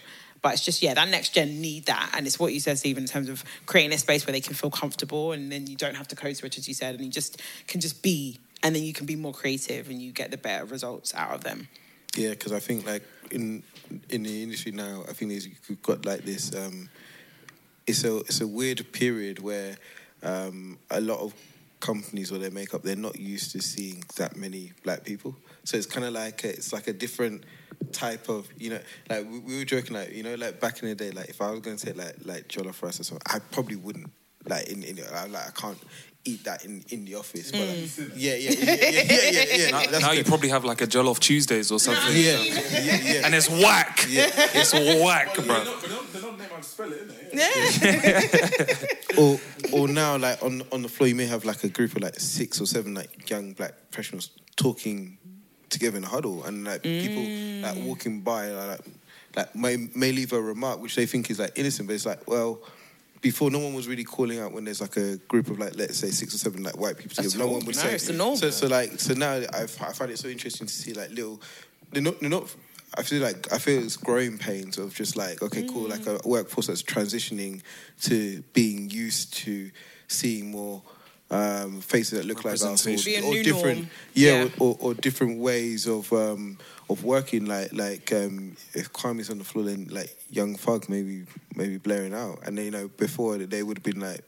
But 0.42 0.54
it's 0.54 0.66
just 0.66 0.82
yeah, 0.84 0.94
that 0.94 1.10
next 1.10 1.34
gen 1.34 1.60
need 1.60 1.88
that, 1.88 2.12
and 2.16 2.28
it's 2.28 2.40
what 2.40 2.54
you 2.54 2.60
said, 2.60 2.78
Stephen, 2.78 3.04
in 3.04 3.10
terms 3.10 3.30
of 3.30 3.44
creating 3.66 3.94
a 3.94 3.98
space 3.98 4.28
where 4.28 4.32
they 4.32 4.42
can 4.42 4.54
feel 4.54 4.70
comfortable, 4.70 5.32
and 5.32 5.52
then 5.52 5.66
you 5.66 5.76
don't 5.76 5.96
have 5.96 6.08
to 6.10 6.16
code 6.16 6.38
switch, 6.38 6.58
as 6.58 6.68
you 6.68 6.74
said, 6.74 6.94
and 6.94 7.04
you 7.04 7.10
just 7.10 7.42
can 7.68 7.82
just 7.82 8.04
be, 8.04 8.40
and 8.62 8.76
then 8.76 8.84
you 8.84 8.94
can 8.94 9.08
be 9.08 9.16
more 9.16 9.34
creative, 9.34 9.90
and 9.90 10.00
you 10.02 10.12
get 10.12 10.30
the 10.30 10.38
better 10.38 10.66
results 10.66 11.16
out 11.16 11.34
of 11.34 11.44
them. 11.44 11.68
Yeah, 12.16 12.30
because 12.30 12.52
I 12.52 12.60
think 12.60 12.86
like 12.86 13.02
in 13.32 13.64
in 14.10 14.24
the 14.24 14.44
industry 14.44 14.72
now, 14.72 15.04
I 15.10 15.14
think 15.14 15.32
you've 15.32 15.82
got 15.82 16.06
like 16.06 16.24
this. 16.26 16.56
Um, 16.56 16.90
it's 17.88 18.04
a 18.04 18.18
it's 18.18 18.42
a 18.42 18.48
weird 18.48 18.92
period 18.92 19.40
where 19.40 19.78
um, 20.24 20.78
a 20.92 21.02
lot 21.02 21.20
of 21.20 21.34
companies 21.80 22.32
or 22.32 22.40
their 22.40 22.52
makeup 22.52 22.82
they're 22.82 22.96
not 22.96 23.20
used 23.20 23.52
to 23.52 23.62
seeing 23.62 24.04
that 24.16 24.36
many 24.36 24.72
black 24.84 25.04
people. 25.04 25.36
So 25.64 25.78
it's 25.78 25.86
kind 25.86 26.06
of 26.06 26.14
like 26.14 26.44
a, 26.44 26.50
it's 26.50 26.74
like 26.74 26.88
a 26.88 26.94
different 26.94 27.44
type 27.92 28.30
of 28.30 28.48
you 28.58 28.72
know 28.72 28.80
like 29.10 29.30
we, 29.30 29.40
we 29.40 29.58
were 29.58 29.66
joking 29.66 29.96
like 29.96 30.12
you 30.12 30.24
know 30.24 30.36
like 30.36 30.60
back 30.60 30.82
in 30.82 30.90
the 30.90 30.96
day 30.96 31.12
like 31.12 31.30
if 31.30 31.42
I 31.42 31.52
was 31.52 31.60
going 31.60 31.78
to 31.78 31.86
say 31.86 31.94
like 31.94 32.16
like 32.24 32.48
jollof 32.48 32.82
rice 32.82 33.00
or 33.00 33.04
something 33.04 33.22
I 33.28 33.40
probably 33.52 33.76
wouldn't 33.76 34.12
like 34.48 34.68
in, 34.68 34.84
in 34.84 35.00
I, 35.14 35.26
like 35.28 35.48
I 35.48 35.52
can't 35.52 35.78
eat 36.26 36.44
that 36.44 36.66
in, 36.66 36.84
in 36.90 37.06
the 37.06 37.16
office 37.16 37.52
but 37.52 37.62
mm. 37.62 38.10
like, 38.10 38.12
yeah, 38.16 38.36
yeah 38.36 38.50
yeah 38.50 38.64
yeah 38.64 38.76
yeah 38.76 39.02
yeah 39.02 39.32
yeah, 39.32 39.56
yeah, 39.56 39.72
Now, 39.72 39.80
that's 39.92 40.02
now 40.02 40.12
you 40.12 40.24
good. 40.24 40.28
probably 40.28 40.50
have 40.50 40.66
like 40.66 40.82
a 40.82 40.88
Jollof 40.88 41.20
Tuesdays 41.20 41.72
or 41.72 41.80
something. 41.80 42.16
Yeah, 42.16 42.42
yeah, 42.42 42.98
yeah. 43.04 43.26
And 43.26 43.36
it's 43.36 43.50
whack. 43.50 44.06
Yeah. 44.10 44.30
It's 44.34 44.74
whack, 44.74 45.38
Well, 45.38 45.46
bro. 45.46 45.64
Or 49.18 49.40
or 49.72 49.88
now 49.88 50.18
like 50.18 50.44
on 50.44 50.62
on 50.72 50.82
the 50.82 50.90
floor 50.90 51.08
you 51.08 51.16
may 51.16 51.26
have 51.26 51.46
like 51.46 51.64
a 51.64 51.70
group 51.70 51.96
of 51.96 52.02
like 52.02 52.20
six 52.20 52.60
or 52.60 52.66
seven 52.66 52.94
like 52.94 53.30
young 53.30 53.54
black 53.54 53.74
professionals 53.92 54.30
talking 54.58 55.18
together 55.70 55.98
in 55.98 56.04
a 56.04 56.08
huddle 56.08 56.44
and 56.44 56.66
like 56.66 56.84
people 56.84 57.24
mm. 57.24 57.62
like 57.62 57.78
walking 57.86 58.22
by 58.22 58.50
like 58.52 58.82
like 59.36 59.56
may 59.56 59.78
may 59.96 60.12
leave 60.12 60.34
a 60.34 60.42
remark 60.42 60.82
which 60.82 60.96
they 60.96 61.06
think 61.06 61.30
is 61.30 61.40
like 61.40 61.58
innocent 61.58 61.88
but 61.88 61.94
it's 61.94 62.06
like 62.06 62.28
well 62.28 62.60
before 63.26 63.50
no 63.50 63.58
one 63.58 63.74
was 63.74 63.88
really 63.88 64.04
calling 64.04 64.38
out 64.40 64.52
when 64.54 64.66
there's 64.66 64.82
like 64.82 64.98
a 64.98 65.18
group 65.28 65.50
of 65.50 65.58
like 65.58 65.76
let's 65.76 65.98
say 65.98 66.12
six 66.12 66.36
or 66.36 66.38
seven 66.38 66.62
like 66.62 66.78
white 66.78 66.96
people 66.96 67.16
That's 67.16 67.32
together 67.34 67.44
no 67.50 67.54
one 67.56 67.66
would 67.66 67.76
No, 67.76 67.82
say 67.82 67.96
it's 67.96 68.06
the 68.06 68.14
norm. 68.14 68.36
so 68.38 68.52
so 68.52 68.68
like 68.68 69.00
so 69.00 69.16
now 69.16 69.32
I, 69.34 69.64
I 69.64 69.66
find 69.66 70.12
it 70.12 70.20
so 70.20 70.28
interesting 70.28 70.68
to 70.68 70.74
see 70.74 70.94
like 70.94 71.10
little 71.10 71.42
they're 71.92 72.04
not 72.04 72.20
they're 72.20 72.30
not 72.30 72.54
I 72.96 73.02
feel 73.02 73.24
like 73.24 73.52
I 73.52 73.58
feel 73.58 73.82
it's 73.84 73.98
growing 73.98 74.38
pains 74.38 74.78
of 74.78 74.94
just 74.94 75.16
like 75.18 75.42
okay 75.42 75.64
cool 75.68 75.90
like 75.90 76.06
a 76.06 76.20
workforce 76.24 76.68
that's 76.68 76.84
transitioning 76.84 77.64
to 78.04 78.44
being 78.54 78.92
used 78.92 79.34
to 79.46 79.72
seeing 80.08 80.52
more 80.52 80.84
um, 81.32 81.82
faces 81.82 82.20
that 82.20 82.26
look 82.28 82.46
like 82.46 82.54
us 82.54 82.64
or, 82.64 82.68
Representation. 82.68 83.22
Be 83.24 83.28
a 83.28 83.40
or 83.40 83.44
different 83.44 83.88
yeah, 84.14 84.44
Yeah. 84.44 84.50
Or, 84.60 84.78
or 84.80 84.94
different 84.94 85.40
ways 85.40 85.88
of 85.88 86.14
um, 86.14 86.60
of 86.90 87.04
working 87.04 87.46
like 87.46 87.74
like 87.74 88.12
um, 88.14 88.56
if 88.74 88.92
Kwame's 88.94 89.30
on 89.30 89.38
the 89.38 89.44
floor 89.44 89.66
then 89.66 89.88
like 89.92 90.16
Young 90.30 90.56
Thug 90.56 90.88
maybe 90.90 91.26
maybe 91.56 91.78
blaring 91.78 92.14
out 92.14 92.40
and 92.46 92.58
then, 92.58 92.66
you 92.66 92.72
know 92.72 92.88
before 92.88 93.38
they 93.38 93.64
would 93.64 93.78
have 93.78 93.84
been 93.84 94.00
like 94.00 94.22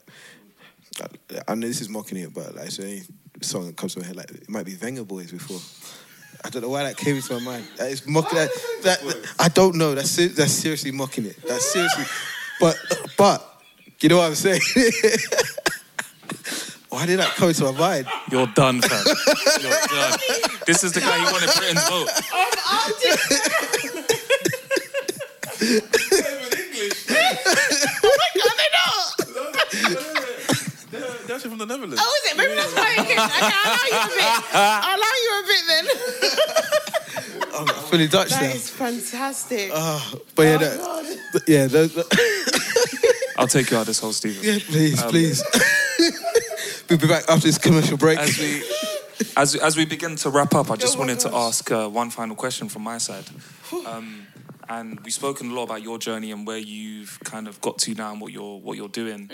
I 1.46 1.54
know 1.54 1.66
this 1.66 1.80
is 1.80 1.88
mocking 1.88 2.18
it 2.18 2.34
but 2.34 2.56
like 2.56 2.66
it's 2.66 2.80
any 2.80 3.02
song 3.40 3.66
that 3.66 3.76
comes 3.76 3.94
to 3.94 4.00
my 4.00 4.06
head 4.06 4.16
like 4.16 4.30
it 4.30 4.48
might 4.48 4.66
be 4.66 4.74
Venga 4.74 5.04
Boys 5.04 5.30
before 5.30 5.60
I 6.44 6.50
don't 6.50 6.62
know 6.62 6.68
why 6.68 6.84
that 6.84 6.96
came 6.96 7.16
into 7.16 7.34
my 7.34 7.40
mind. 7.40 7.66
That 7.78 7.90
is 7.90 8.06
mocking 8.06 8.38
that, 8.38 8.50
that, 8.84 9.34
I 9.40 9.48
don't 9.48 9.74
know. 9.74 9.94
That's 9.94 10.14
that's 10.14 10.52
seriously 10.52 10.92
mocking 10.92 11.26
it. 11.26 11.36
That's 11.46 11.64
seriously, 11.64 12.04
but 12.60 12.76
but 13.16 13.62
you 14.00 14.08
know 14.08 14.18
what 14.18 14.28
I'm 14.28 14.34
saying. 14.36 14.60
why 16.98 17.06
did 17.06 17.20
that 17.20 17.28
come 17.36 17.48
into 17.50 17.62
my 17.64 17.78
mind? 17.78 18.06
You're 18.28 18.48
done, 18.48 18.80
fam. 18.82 19.04
You're 19.62 19.70
done. 19.70 20.18
This 20.66 20.82
is 20.82 20.90
the 20.92 21.00
guy 21.00 21.16
who 21.18 21.30
wanted 21.32 21.50
Britain's 21.56 21.88
vote. 21.88 22.08
Oh, 22.32 22.50
I 22.66 22.92
did. 23.00 24.18
They're, 28.50 28.64
not. 28.74 30.08
they're 31.26 31.36
actually 31.36 31.50
from 31.50 31.58
the 31.58 31.66
Netherlands. 31.66 32.00
Oh, 32.00 32.20
is 32.24 32.32
it? 32.32 32.36
Maybe 32.36 32.54
that's 32.54 32.74
why. 32.74 32.96
Okay, 32.98 33.16
I'll 33.18 33.28
allow 33.68 33.86
you 33.90 33.98
a 33.98 34.08
bit. 34.16 34.46
I'll 34.54 34.96
allow 34.96 35.14
you 35.24 35.32
a 35.38 35.44
bit 35.46 35.62
then. 35.68 35.86
I'm 37.54 37.66
fully 37.90 38.08
Dutch 38.08 38.30
That 38.30 38.42
now. 38.42 38.48
is 38.50 38.70
fantastic. 38.70 39.70
Ah, 39.74 40.14
but 40.34 40.42
yeah, 40.42 40.56
that, 40.58 41.42
yeah, 41.46 41.66
that, 41.66 41.94
that- 41.94 43.32
I'll 43.36 43.46
take 43.48 43.70
you 43.70 43.76
out 43.76 43.82
of 43.82 43.86
this 43.88 44.00
whole 44.00 44.12
Stephen. 44.12 44.42
yeah, 44.42 44.58
please, 44.66 45.02
Um, 45.02 45.10
please. 45.10 45.42
We'll 46.88 46.98
be 46.98 47.06
back 47.08 47.24
after 47.28 47.46
this 47.46 47.58
commercial 47.58 47.96
break. 47.98 48.18
As 48.18 48.38
we 48.38 48.62
as 49.36 49.54
as 49.56 49.76
we 49.76 49.84
begin 49.84 50.16
to 50.16 50.30
wrap 50.30 50.54
up, 50.54 50.70
I 50.70 50.76
just 50.76 50.98
wanted 50.98 51.18
to 51.20 51.34
ask 51.34 51.70
uh, 51.70 51.88
one 51.88 52.10
final 52.10 52.34
question 52.36 52.68
from 52.68 52.82
my 52.82 52.98
side. 52.98 53.24
Um, 53.86 54.26
and 54.68 55.00
we've 55.00 55.12
spoken 55.12 55.50
a 55.50 55.54
lot 55.54 55.64
about 55.64 55.82
your 55.82 55.98
journey 55.98 56.30
and 56.32 56.46
where 56.46 56.58
you've 56.58 57.18
kind 57.24 57.48
of 57.48 57.60
got 57.60 57.78
to 57.80 57.94
now 57.94 58.12
and 58.12 58.20
what 58.20 58.32
you're 58.32 58.58
what 58.58 58.76
you're 58.76 58.88
doing. 58.88 59.30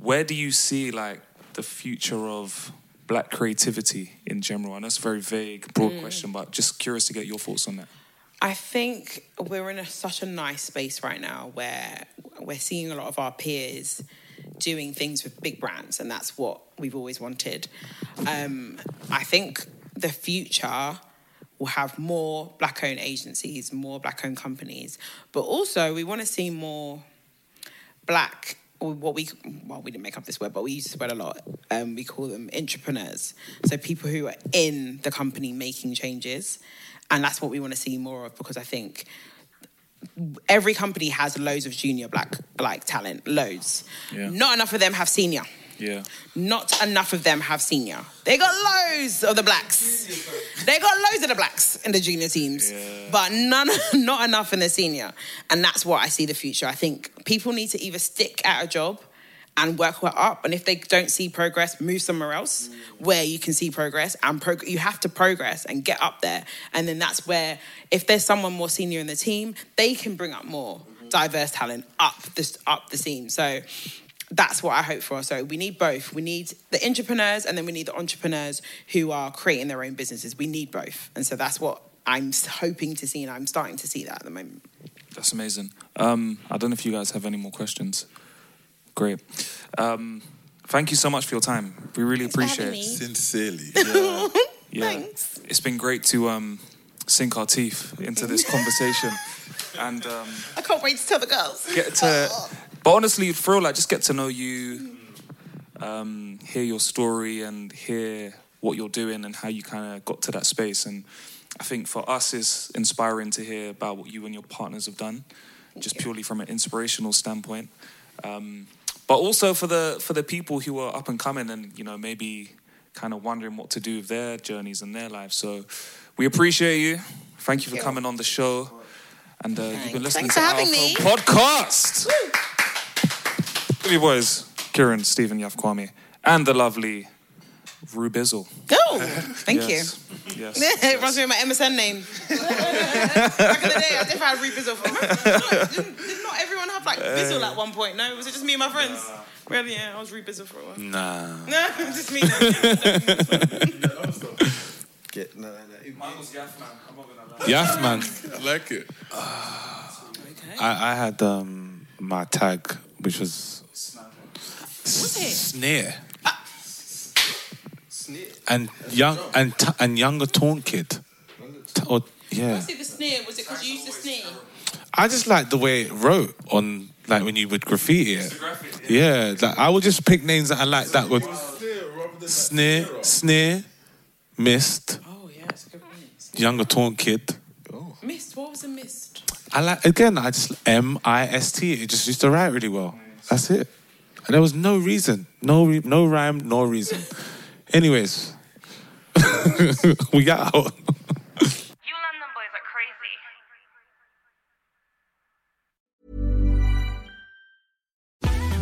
Where 0.00 0.22
do 0.24 0.34
you 0.34 0.52
see 0.52 0.90
like 0.92 1.20
the 1.54 1.62
future 1.62 2.26
of 2.28 2.70
black 3.06 3.30
creativity 3.30 4.12
in 4.26 4.40
general? 4.40 4.74
I 4.74 4.78
know 4.78 4.86
it's 4.86 4.98
a 4.98 5.02
very 5.02 5.20
vague, 5.20 5.72
broad 5.74 5.92
Mm. 5.92 6.00
question, 6.00 6.30
but 6.32 6.52
just 6.52 6.78
curious 6.78 7.06
to 7.06 7.12
get 7.12 7.26
your 7.26 7.38
thoughts 7.38 7.66
on 7.66 7.76
that. 7.76 7.88
I 8.40 8.54
think 8.54 9.24
we're 9.38 9.68
in 9.70 9.78
a, 9.78 9.84
such 9.86 10.22
a 10.22 10.26
nice 10.26 10.62
space 10.62 11.02
right 11.02 11.20
now 11.20 11.50
where 11.54 12.04
we're 12.38 12.58
seeing 12.58 12.90
a 12.90 12.94
lot 12.94 13.08
of 13.08 13.18
our 13.18 13.32
peers 13.32 14.02
doing 14.60 14.94
things 14.94 15.24
with 15.24 15.40
big 15.40 15.60
brands, 15.60 16.00
and 16.00 16.10
that's 16.10 16.38
what 16.38 16.60
we've 16.78 16.94
always 16.94 17.20
wanted. 17.20 17.68
Um, 18.26 18.78
I 19.10 19.24
think 19.24 19.66
the 19.94 20.08
future 20.08 20.98
will 21.58 21.66
have 21.66 21.98
more 21.98 22.52
black 22.58 22.82
owned 22.82 23.00
agencies, 23.00 23.72
more 23.72 24.00
black 24.00 24.24
owned 24.24 24.36
companies, 24.36 24.98
but 25.32 25.40
also 25.40 25.94
we 25.94 26.04
want 26.04 26.20
to 26.20 26.26
see 26.26 26.50
more 26.50 27.02
black 28.06 28.56
what 28.80 29.14
we 29.14 29.28
well 29.66 29.82
we 29.82 29.90
didn't 29.90 30.02
make 30.02 30.16
up 30.16 30.24
this 30.24 30.40
word 30.40 30.54
but 30.54 30.62
we 30.62 30.72
use 30.72 30.84
this 30.84 30.96
word 30.98 31.12
a 31.12 31.14
lot 31.14 31.42
um, 31.70 31.94
we 31.94 32.02
call 32.02 32.26
them 32.26 32.48
intrapreneurs 32.50 33.34
so 33.66 33.76
people 33.76 34.08
who 34.08 34.26
are 34.26 34.34
in 34.52 34.98
the 35.02 35.10
company 35.10 35.52
making 35.52 35.94
changes 35.94 36.58
and 37.10 37.22
that's 37.22 37.42
what 37.42 37.50
we 37.50 37.60
want 37.60 37.72
to 37.74 37.78
see 37.78 37.98
more 37.98 38.24
of 38.24 38.34
because 38.36 38.56
i 38.56 38.62
think 38.62 39.04
every 40.48 40.74
company 40.74 41.08
has 41.10 41.38
loads 41.38 41.66
of 41.66 41.72
junior 41.72 42.08
black 42.08 42.34
like 42.58 42.84
talent 42.84 43.26
loads 43.26 43.84
Yeah. 44.12 44.30
not 44.30 44.54
enough 44.54 44.72
of 44.72 44.80
them 44.80 44.92
have 44.94 45.08
senior 45.08 45.42
Yeah. 45.78 46.02
not 46.34 46.82
enough 46.82 47.12
of 47.12 47.22
them 47.22 47.40
have 47.40 47.60
senior. 47.62 48.00
They 48.24 48.36
got 48.36 48.52
loads 48.70 49.24
of 49.24 49.34
the 49.36 49.42
blacks. 49.42 50.06
They 50.66 50.78
got 50.78 50.94
loads 51.10 51.22
of 51.22 51.28
the 51.30 51.34
blacks 51.34 51.76
in 51.86 51.92
the 51.92 52.00
junior 52.00 52.28
teams, 52.28 52.70
but 53.10 53.32
none, 53.32 53.68
not 53.94 54.24
enough 54.28 54.52
in 54.52 54.58
the 54.60 54.68
senior. 54.68 55.12
And 55.48 55.64
that's 55.64 55.86
what 55.86 56.02
I 56.02 56.08
see 56.08 56.26
the 56.26 56.34
future. 56.34 56.66
I 56.66 56.74
think 56.74 57.24
people 57.24 57.52
need 57.54 57.68
to 57.68 57.80
either 57.80 57.98
stick 57.98 58.42
at 58.44 58.62
a 58.64 58.66
job 58.66 59.00
and 59.56 59.78
work 59.78 60.02
way 60.02 60.10
up, 60.14 60.44
and 60.44 60.54
if 60.54 60.64
they 60.64 60.76
don't 60.76 61.10
see 61.10 61.28
progress, 61.28 61.80
move 61.80 62.00
somewhere 62.02 62.32
else 62.32 62.70
where 62.98 63.22
you 63.22 63.38
can 63.38 63.52
see 63.52 63.70
progress. 63.70 64.16
And 64.22 64.40
prog- 64.40 64.66
you 64.66 64.78
have 64.78 65.00
to 65.00 65.08
progress 65.08 65.64
and 65.64 65.84
get 65.84 66.00
up 66.02 66.22
there. 66.22 66.44
And 66.72 66.88
then 66.88 66.98
that's 66.98 67.26
where, 67.26 67.58
if 67.90 68.06
there's 68.06 68.24
someone 68.24 68.52
more 68.52 68.68
senior 68.68 69.00
in 69.00 69.06
the 69.06 69.16
team, 69.16 69.54
they 69.76 69.94
can 69.94 70.16
bring 70.16 70.32
up 70.32 70.44
more 70.44 70.80
diverse 71.10 71.50
talent 71.50 71.84
up 71.98 72.22
this 72.36 72.56
up 72.66 72.90
the 72.90 72.96
scene. 72.96 73.28
So 73.28 73.60
that's 74.30 74.62
what 74.62 74.72
I 74.72 74.82
hope 74.82 75.02
for. 75.02 75.22
So 75.22 75.44
we 75.44 75.56
need 75.56 75.76
both. 75.78 76.14
We 76.14 76.22
need 76.22 76.52
the 76.70 76.78
intrapreneurs 76.78 77.44
and 77.44 77.58
then 77.58 77.66
we 77.66 77.72
need 77.72 77.86
the 77.86 77.96
entrepreneurs 77.96 78.62
who 78.92 79.10
are 79.10 79.30
creating 79.32 79.68
their 79.68 79.82
own 79.82 79.94
businesses. 79.94 80.38
We 80.38 80.46
need 80.46 80.70
both. 80.70 81.10
And 81.16 81.26
so 81.26 81.36
that's 81.36 81.60
what 81.60 81.82
I'm 82.06 82.32
hoping 82.32 82.94
to 82.96 83.08
see 83.08 83.22
and 83.22 83.30
I'm 83.30 83.46
starting 83.46 83.76
to 83.76 83.88
see 83.88 84.04
that 84.04 84.16
at 84.16 84.24
the 84.24 84.30
moment. 84.30 84.64
That's 85.14 85.32
amazing. 85.32 85.72
Um, 85.96 86.38
I 86.50 86.56
don't 86.56 86.70
know 86.70 86.74
if 86.74 86.86
you 86.86 86.92
guys 86.92 87.10
have 87.10 87.26
any 87.26 87.36
more 87.36 87.50
questions. 87.50 88.06
Great. 88.94 89.20
Um, 89.78 90.22
thank 90.66 90.90
you 90.90 90.96
so 90.96 91.10
much 91.10 91.26
for 91.26 91.34
your 91.34 91.40
time. 91.40 91.90
We 91.96 92.02
really 92.02 92.24
appreciate 92.24 92.74
it. 92.74 92.82
Sincerely. 92.82 93.72
Yeah. 94.72 94.92
yeah. 94.92 95.04
It's 95.48 95.58
been 95.58 95.78
great 95.78 96.04
to 96.04 96.28
um, 96.28 96.60
sink 97.08 97.36
our 97.36 97.44
teeth 97.44 98.00
into 98.00 98.28
this 98.28 98.48
conversation 98.52 99.10
and 99.78 100.06
um, 100.06 100.28
I 100.56 100.62
can't 100.62 100.82
wait 100.82 100.98
to 100.98 101.06
tell 101.06 101.18
the 101.18 101.26
girls. 101.26 101.68
get 101.74 101.94
to. 101.96 102.28
But 102.82 102.94
honestly, 102.94 103.30
for 103.34 103.52
real, 103.52 103.62
like 103.62 103.74
just 103.74 103.90
get 103.90 104.00
to 104.04 104.14
know 104.14 104.28
you, 104.28 104.96
um, 105.80 106.38
hear 106.42 106.62
your 106.62 106.80
story, 106.80 107.42
and 107.42 107.70
hear 107.70 108.32
what 108.60 108.78
you're 108.78 108.88
doing 108.88 109.26
and 109.26 109.36
how 109.36 109.48
you 109.50 109.62
kind 109.62 109.96
of 109.96 110.04
got 110.06 110.22
to 110.22 110.30
that 110.30 110.46
space. 110.46 110.86
And 110.86 111.04
I 111.60 111.64
think 111.64 111.88
for 111.88 112.08
us, 112.08 112.32
it's 112.32 112.70
inspiring 112.70 113.32
to 113.32 113.44
hear 113.44 113.68
about 113.68 113.98
what 113.98 114.10
you 114.10 114.24
and 114.24 114.32
your 114.32 114.44
partners 114.44 114.86
have 114.86 114.96
done, 114.96 115.24
just 115.78 115.98
purely 115.98 116.22
from 116.22 116.40
an 116.40 116.48
inspirational 116.48 117.12
standpoint. 117.12 117.68
Um, 118.24 118.66
but 119.10 119.16
also 119.16 119.54
for 119.54 119.66
the 119.66 119.96
for 120.00 120.12
the 120.12 120.22
people 120.22 120.60
who 120.60 120.78
are 120.78 120.94
up 120.94 121.08
and 121.08 121.18
coming 121.18 121.50
and 121.50 121.76
you 121.76 121.82
know 121.82 121.98
maybe 121.98 122.50
kind 122.94 123.12
of 123.12 123.24
wondering 123.24 123.56
what 123.56 123.68
to 123.68 123.80
do 123.80 123.96
with 123.96 124.06
their 124.06 124.36
journeys 124.36 124.82
and 124.82 124.94
their 124.94 125.08
lives. 125.08 125.34
So 125.34 125.64
we 126.16 126.26
appreciate 126.26 126.78
you. 126.78 126.98
Thank 127.38 127.66
you 127.66 127.76
for 127.76 127.82
coming 127.82 128.06
on 128.06 128.14
the 128.16 128.22
show. 128.22 128.70
And 129.42 129.58
uh, 129.58 129.62
you've 129.62 129.92
been 129.94 130.04
listening 130.04 130.28
Thanks 130.28 130.34
to 130.36 130.40
for 130.40 130.46
having 130.46 130.66
our 130.66 130.72
me. 130.72 130.94
podcast. 130.94 132.06
Give 133.82 133.92
you 133.92 133.98
boys, 133.98 134.44
Kieran, 134.72 135.02
Stephen, 135.02 135.40
Yaf 135.40 135.56
Kwame, 135.56 135.90
and 136.24 136.46
the 136.46 136.54
lovely 136.54 137.08
Rubizzle. 137.86 138.46
Oh, 138.70 138.98
thank 139.46 139.68
Yes. 139.68 139.98
you. 139.98 140.44
Yes. 140.44 140.60
it 140.84 141.00
runs 141.00 141.16
me 141.16 141.26
my 141.26 141.34
MSN 141.36 141.76
name. 141.76 141.96
Back 142.28 143.62
in 143.62 143.68
the 143.68 143.80
day, 143.80 143.96
I 143.98 144.04
definitely 144.04 144.50
had. 144.50 144.64
For 144.76 145.82
did, 145.82 145.96
did 146.06 146.22
not 146.22 146.34
everyone 146.38 146.59
have 146.80 146.86
like 146.86 146.98
Bizzle 146.98 147.42
at 147.42 147.56
one 147.56 147.72
point? 147.72 147.96
No, 147.96 148.16
was 148.16 148.26
it 148.26 148.32
just 148.32 148.44
me 148.44 148.54
and 148.54 148.60
my 148.60 148.68
friends? 148.70 149.08
Really? 149.48 149.72
Yeah, 149.72 149.94
I 149.96 150.00
was 150.00 150.10
Rebizzle 150.10 150.46
for 150.46 150.58
a 150.60 150.64
while. 150.64 150.78
Nah. 150.78 151.36
No, 151.50 151.68
just 151.76 152.12
me. 152.12 152.20
Get, 155.12 155.36
no, 155.36 155.48
no, 155.48 155.54
no. 155.54 155.60
Yaf, 157.46 157.80
man. 157.82 158.00
I 158.32 158.38
like 158.44 158.70
it. 158.70 158.88
I, 159.12 159.88
I 160.60 160.94
had 160.94 161.20
um, 161.22 161.86
my 161.98 162.24
tag, 162.26 162.72
which 163.00 163.18
was 163.18 163.62
What's 163.72 165.16
it? 165.20 165.30
Sneer. 165.30 165.94
And 168.48 168.68
young 168.90 169.18
and 169.34 169.56
t- 169.56 169.72
and 169.78 169.96
younger 169.98 170.26
taunt 170.26 170.64
kid. 170.64 170.88
T- 170.90 170.98
or, 171.88 172.02
yeah. 172.30 172.54
Was 172.54 172.68
it 172.68 172.78
the 172.78 172.84
sneer? 172.84 173.20
Was 173.26 173.38
it 173.38 173.46
because 173.46 173.64
you 173.64 173.74
used 173.74 173.86
to 173.86 173.92
sneer? 173.92 174.24
I 174.94 175.08
just 175.08 175.26
like 175.26 175.50
the 175.50 175.58
way 175.58 175.82
it 175.82 175.92
wrote 175.92 176.34
on 176.50 176.90
like 177.08 177.22
when 177.24 177.36
you 177.36 177.48
would 177.48 177.64
graffiti 177.64 178.14
it. 178.14 178.38
Yeah, 178.88 179.34
like, 179.40 179.58
I 179.58 179.68
would 179.68 179.82
just 179.82 180.04
pick 180.04 180.22
names 180.24 180.48
that 180.48 180.58
I 180.60 180.64
like 180.64 180.88
that 180.88 181.08
would 181.08 181.24
sneer, 182.28 182.86
sneer, 183.02 183.64
mist, 184.36 185.00
Oh 185.06 185.30
yeah, 185.36 185.44
it's 185.48 185.66
a 185.66 185.70
good 185.70 185.82
point. 185.82 186.40
younger 186.40 186.64
taunt 186.64 186.98
kid. 186.98 187.22
Oh. 187.72 187.96
Mist. 188.02 188.36
What 188.36 188.50
was 188.50 188.64
a 188.64 188.68
mist? 188.68 189.22
I 189.52 189.60
like 189.62 189.84
again. 189.84 190.18
I 190.18 190.30
just 190.30 190.52
M 190.68 190.98
I 191.04 191.26
S 191.26 191.52
T. 191.52 191.72
It 191.72 191.90
just 191.90 192.06
used 192.06 192.20
to 192.20 192.30
write 192.30 192.52
really 192.52 192.68
well. 192.68 192.98
That's 193.28 193.50
it. 193.50 193.68
And 194.26 194.34
there 194.34 194.40
was 194.40 194.54
no 194.54 194.78
reason, 194.78 195.26
no 195.42 195.64
re- 195.66 195.82
no 195.84 196.06
rhyme, 196.06 196.38
no 196.38 196.62
reason. 196.64 196.98
Anyways, 197.72 198.34
we 200.12 200.24
got 200.24 200.54
out. 200.54 200.72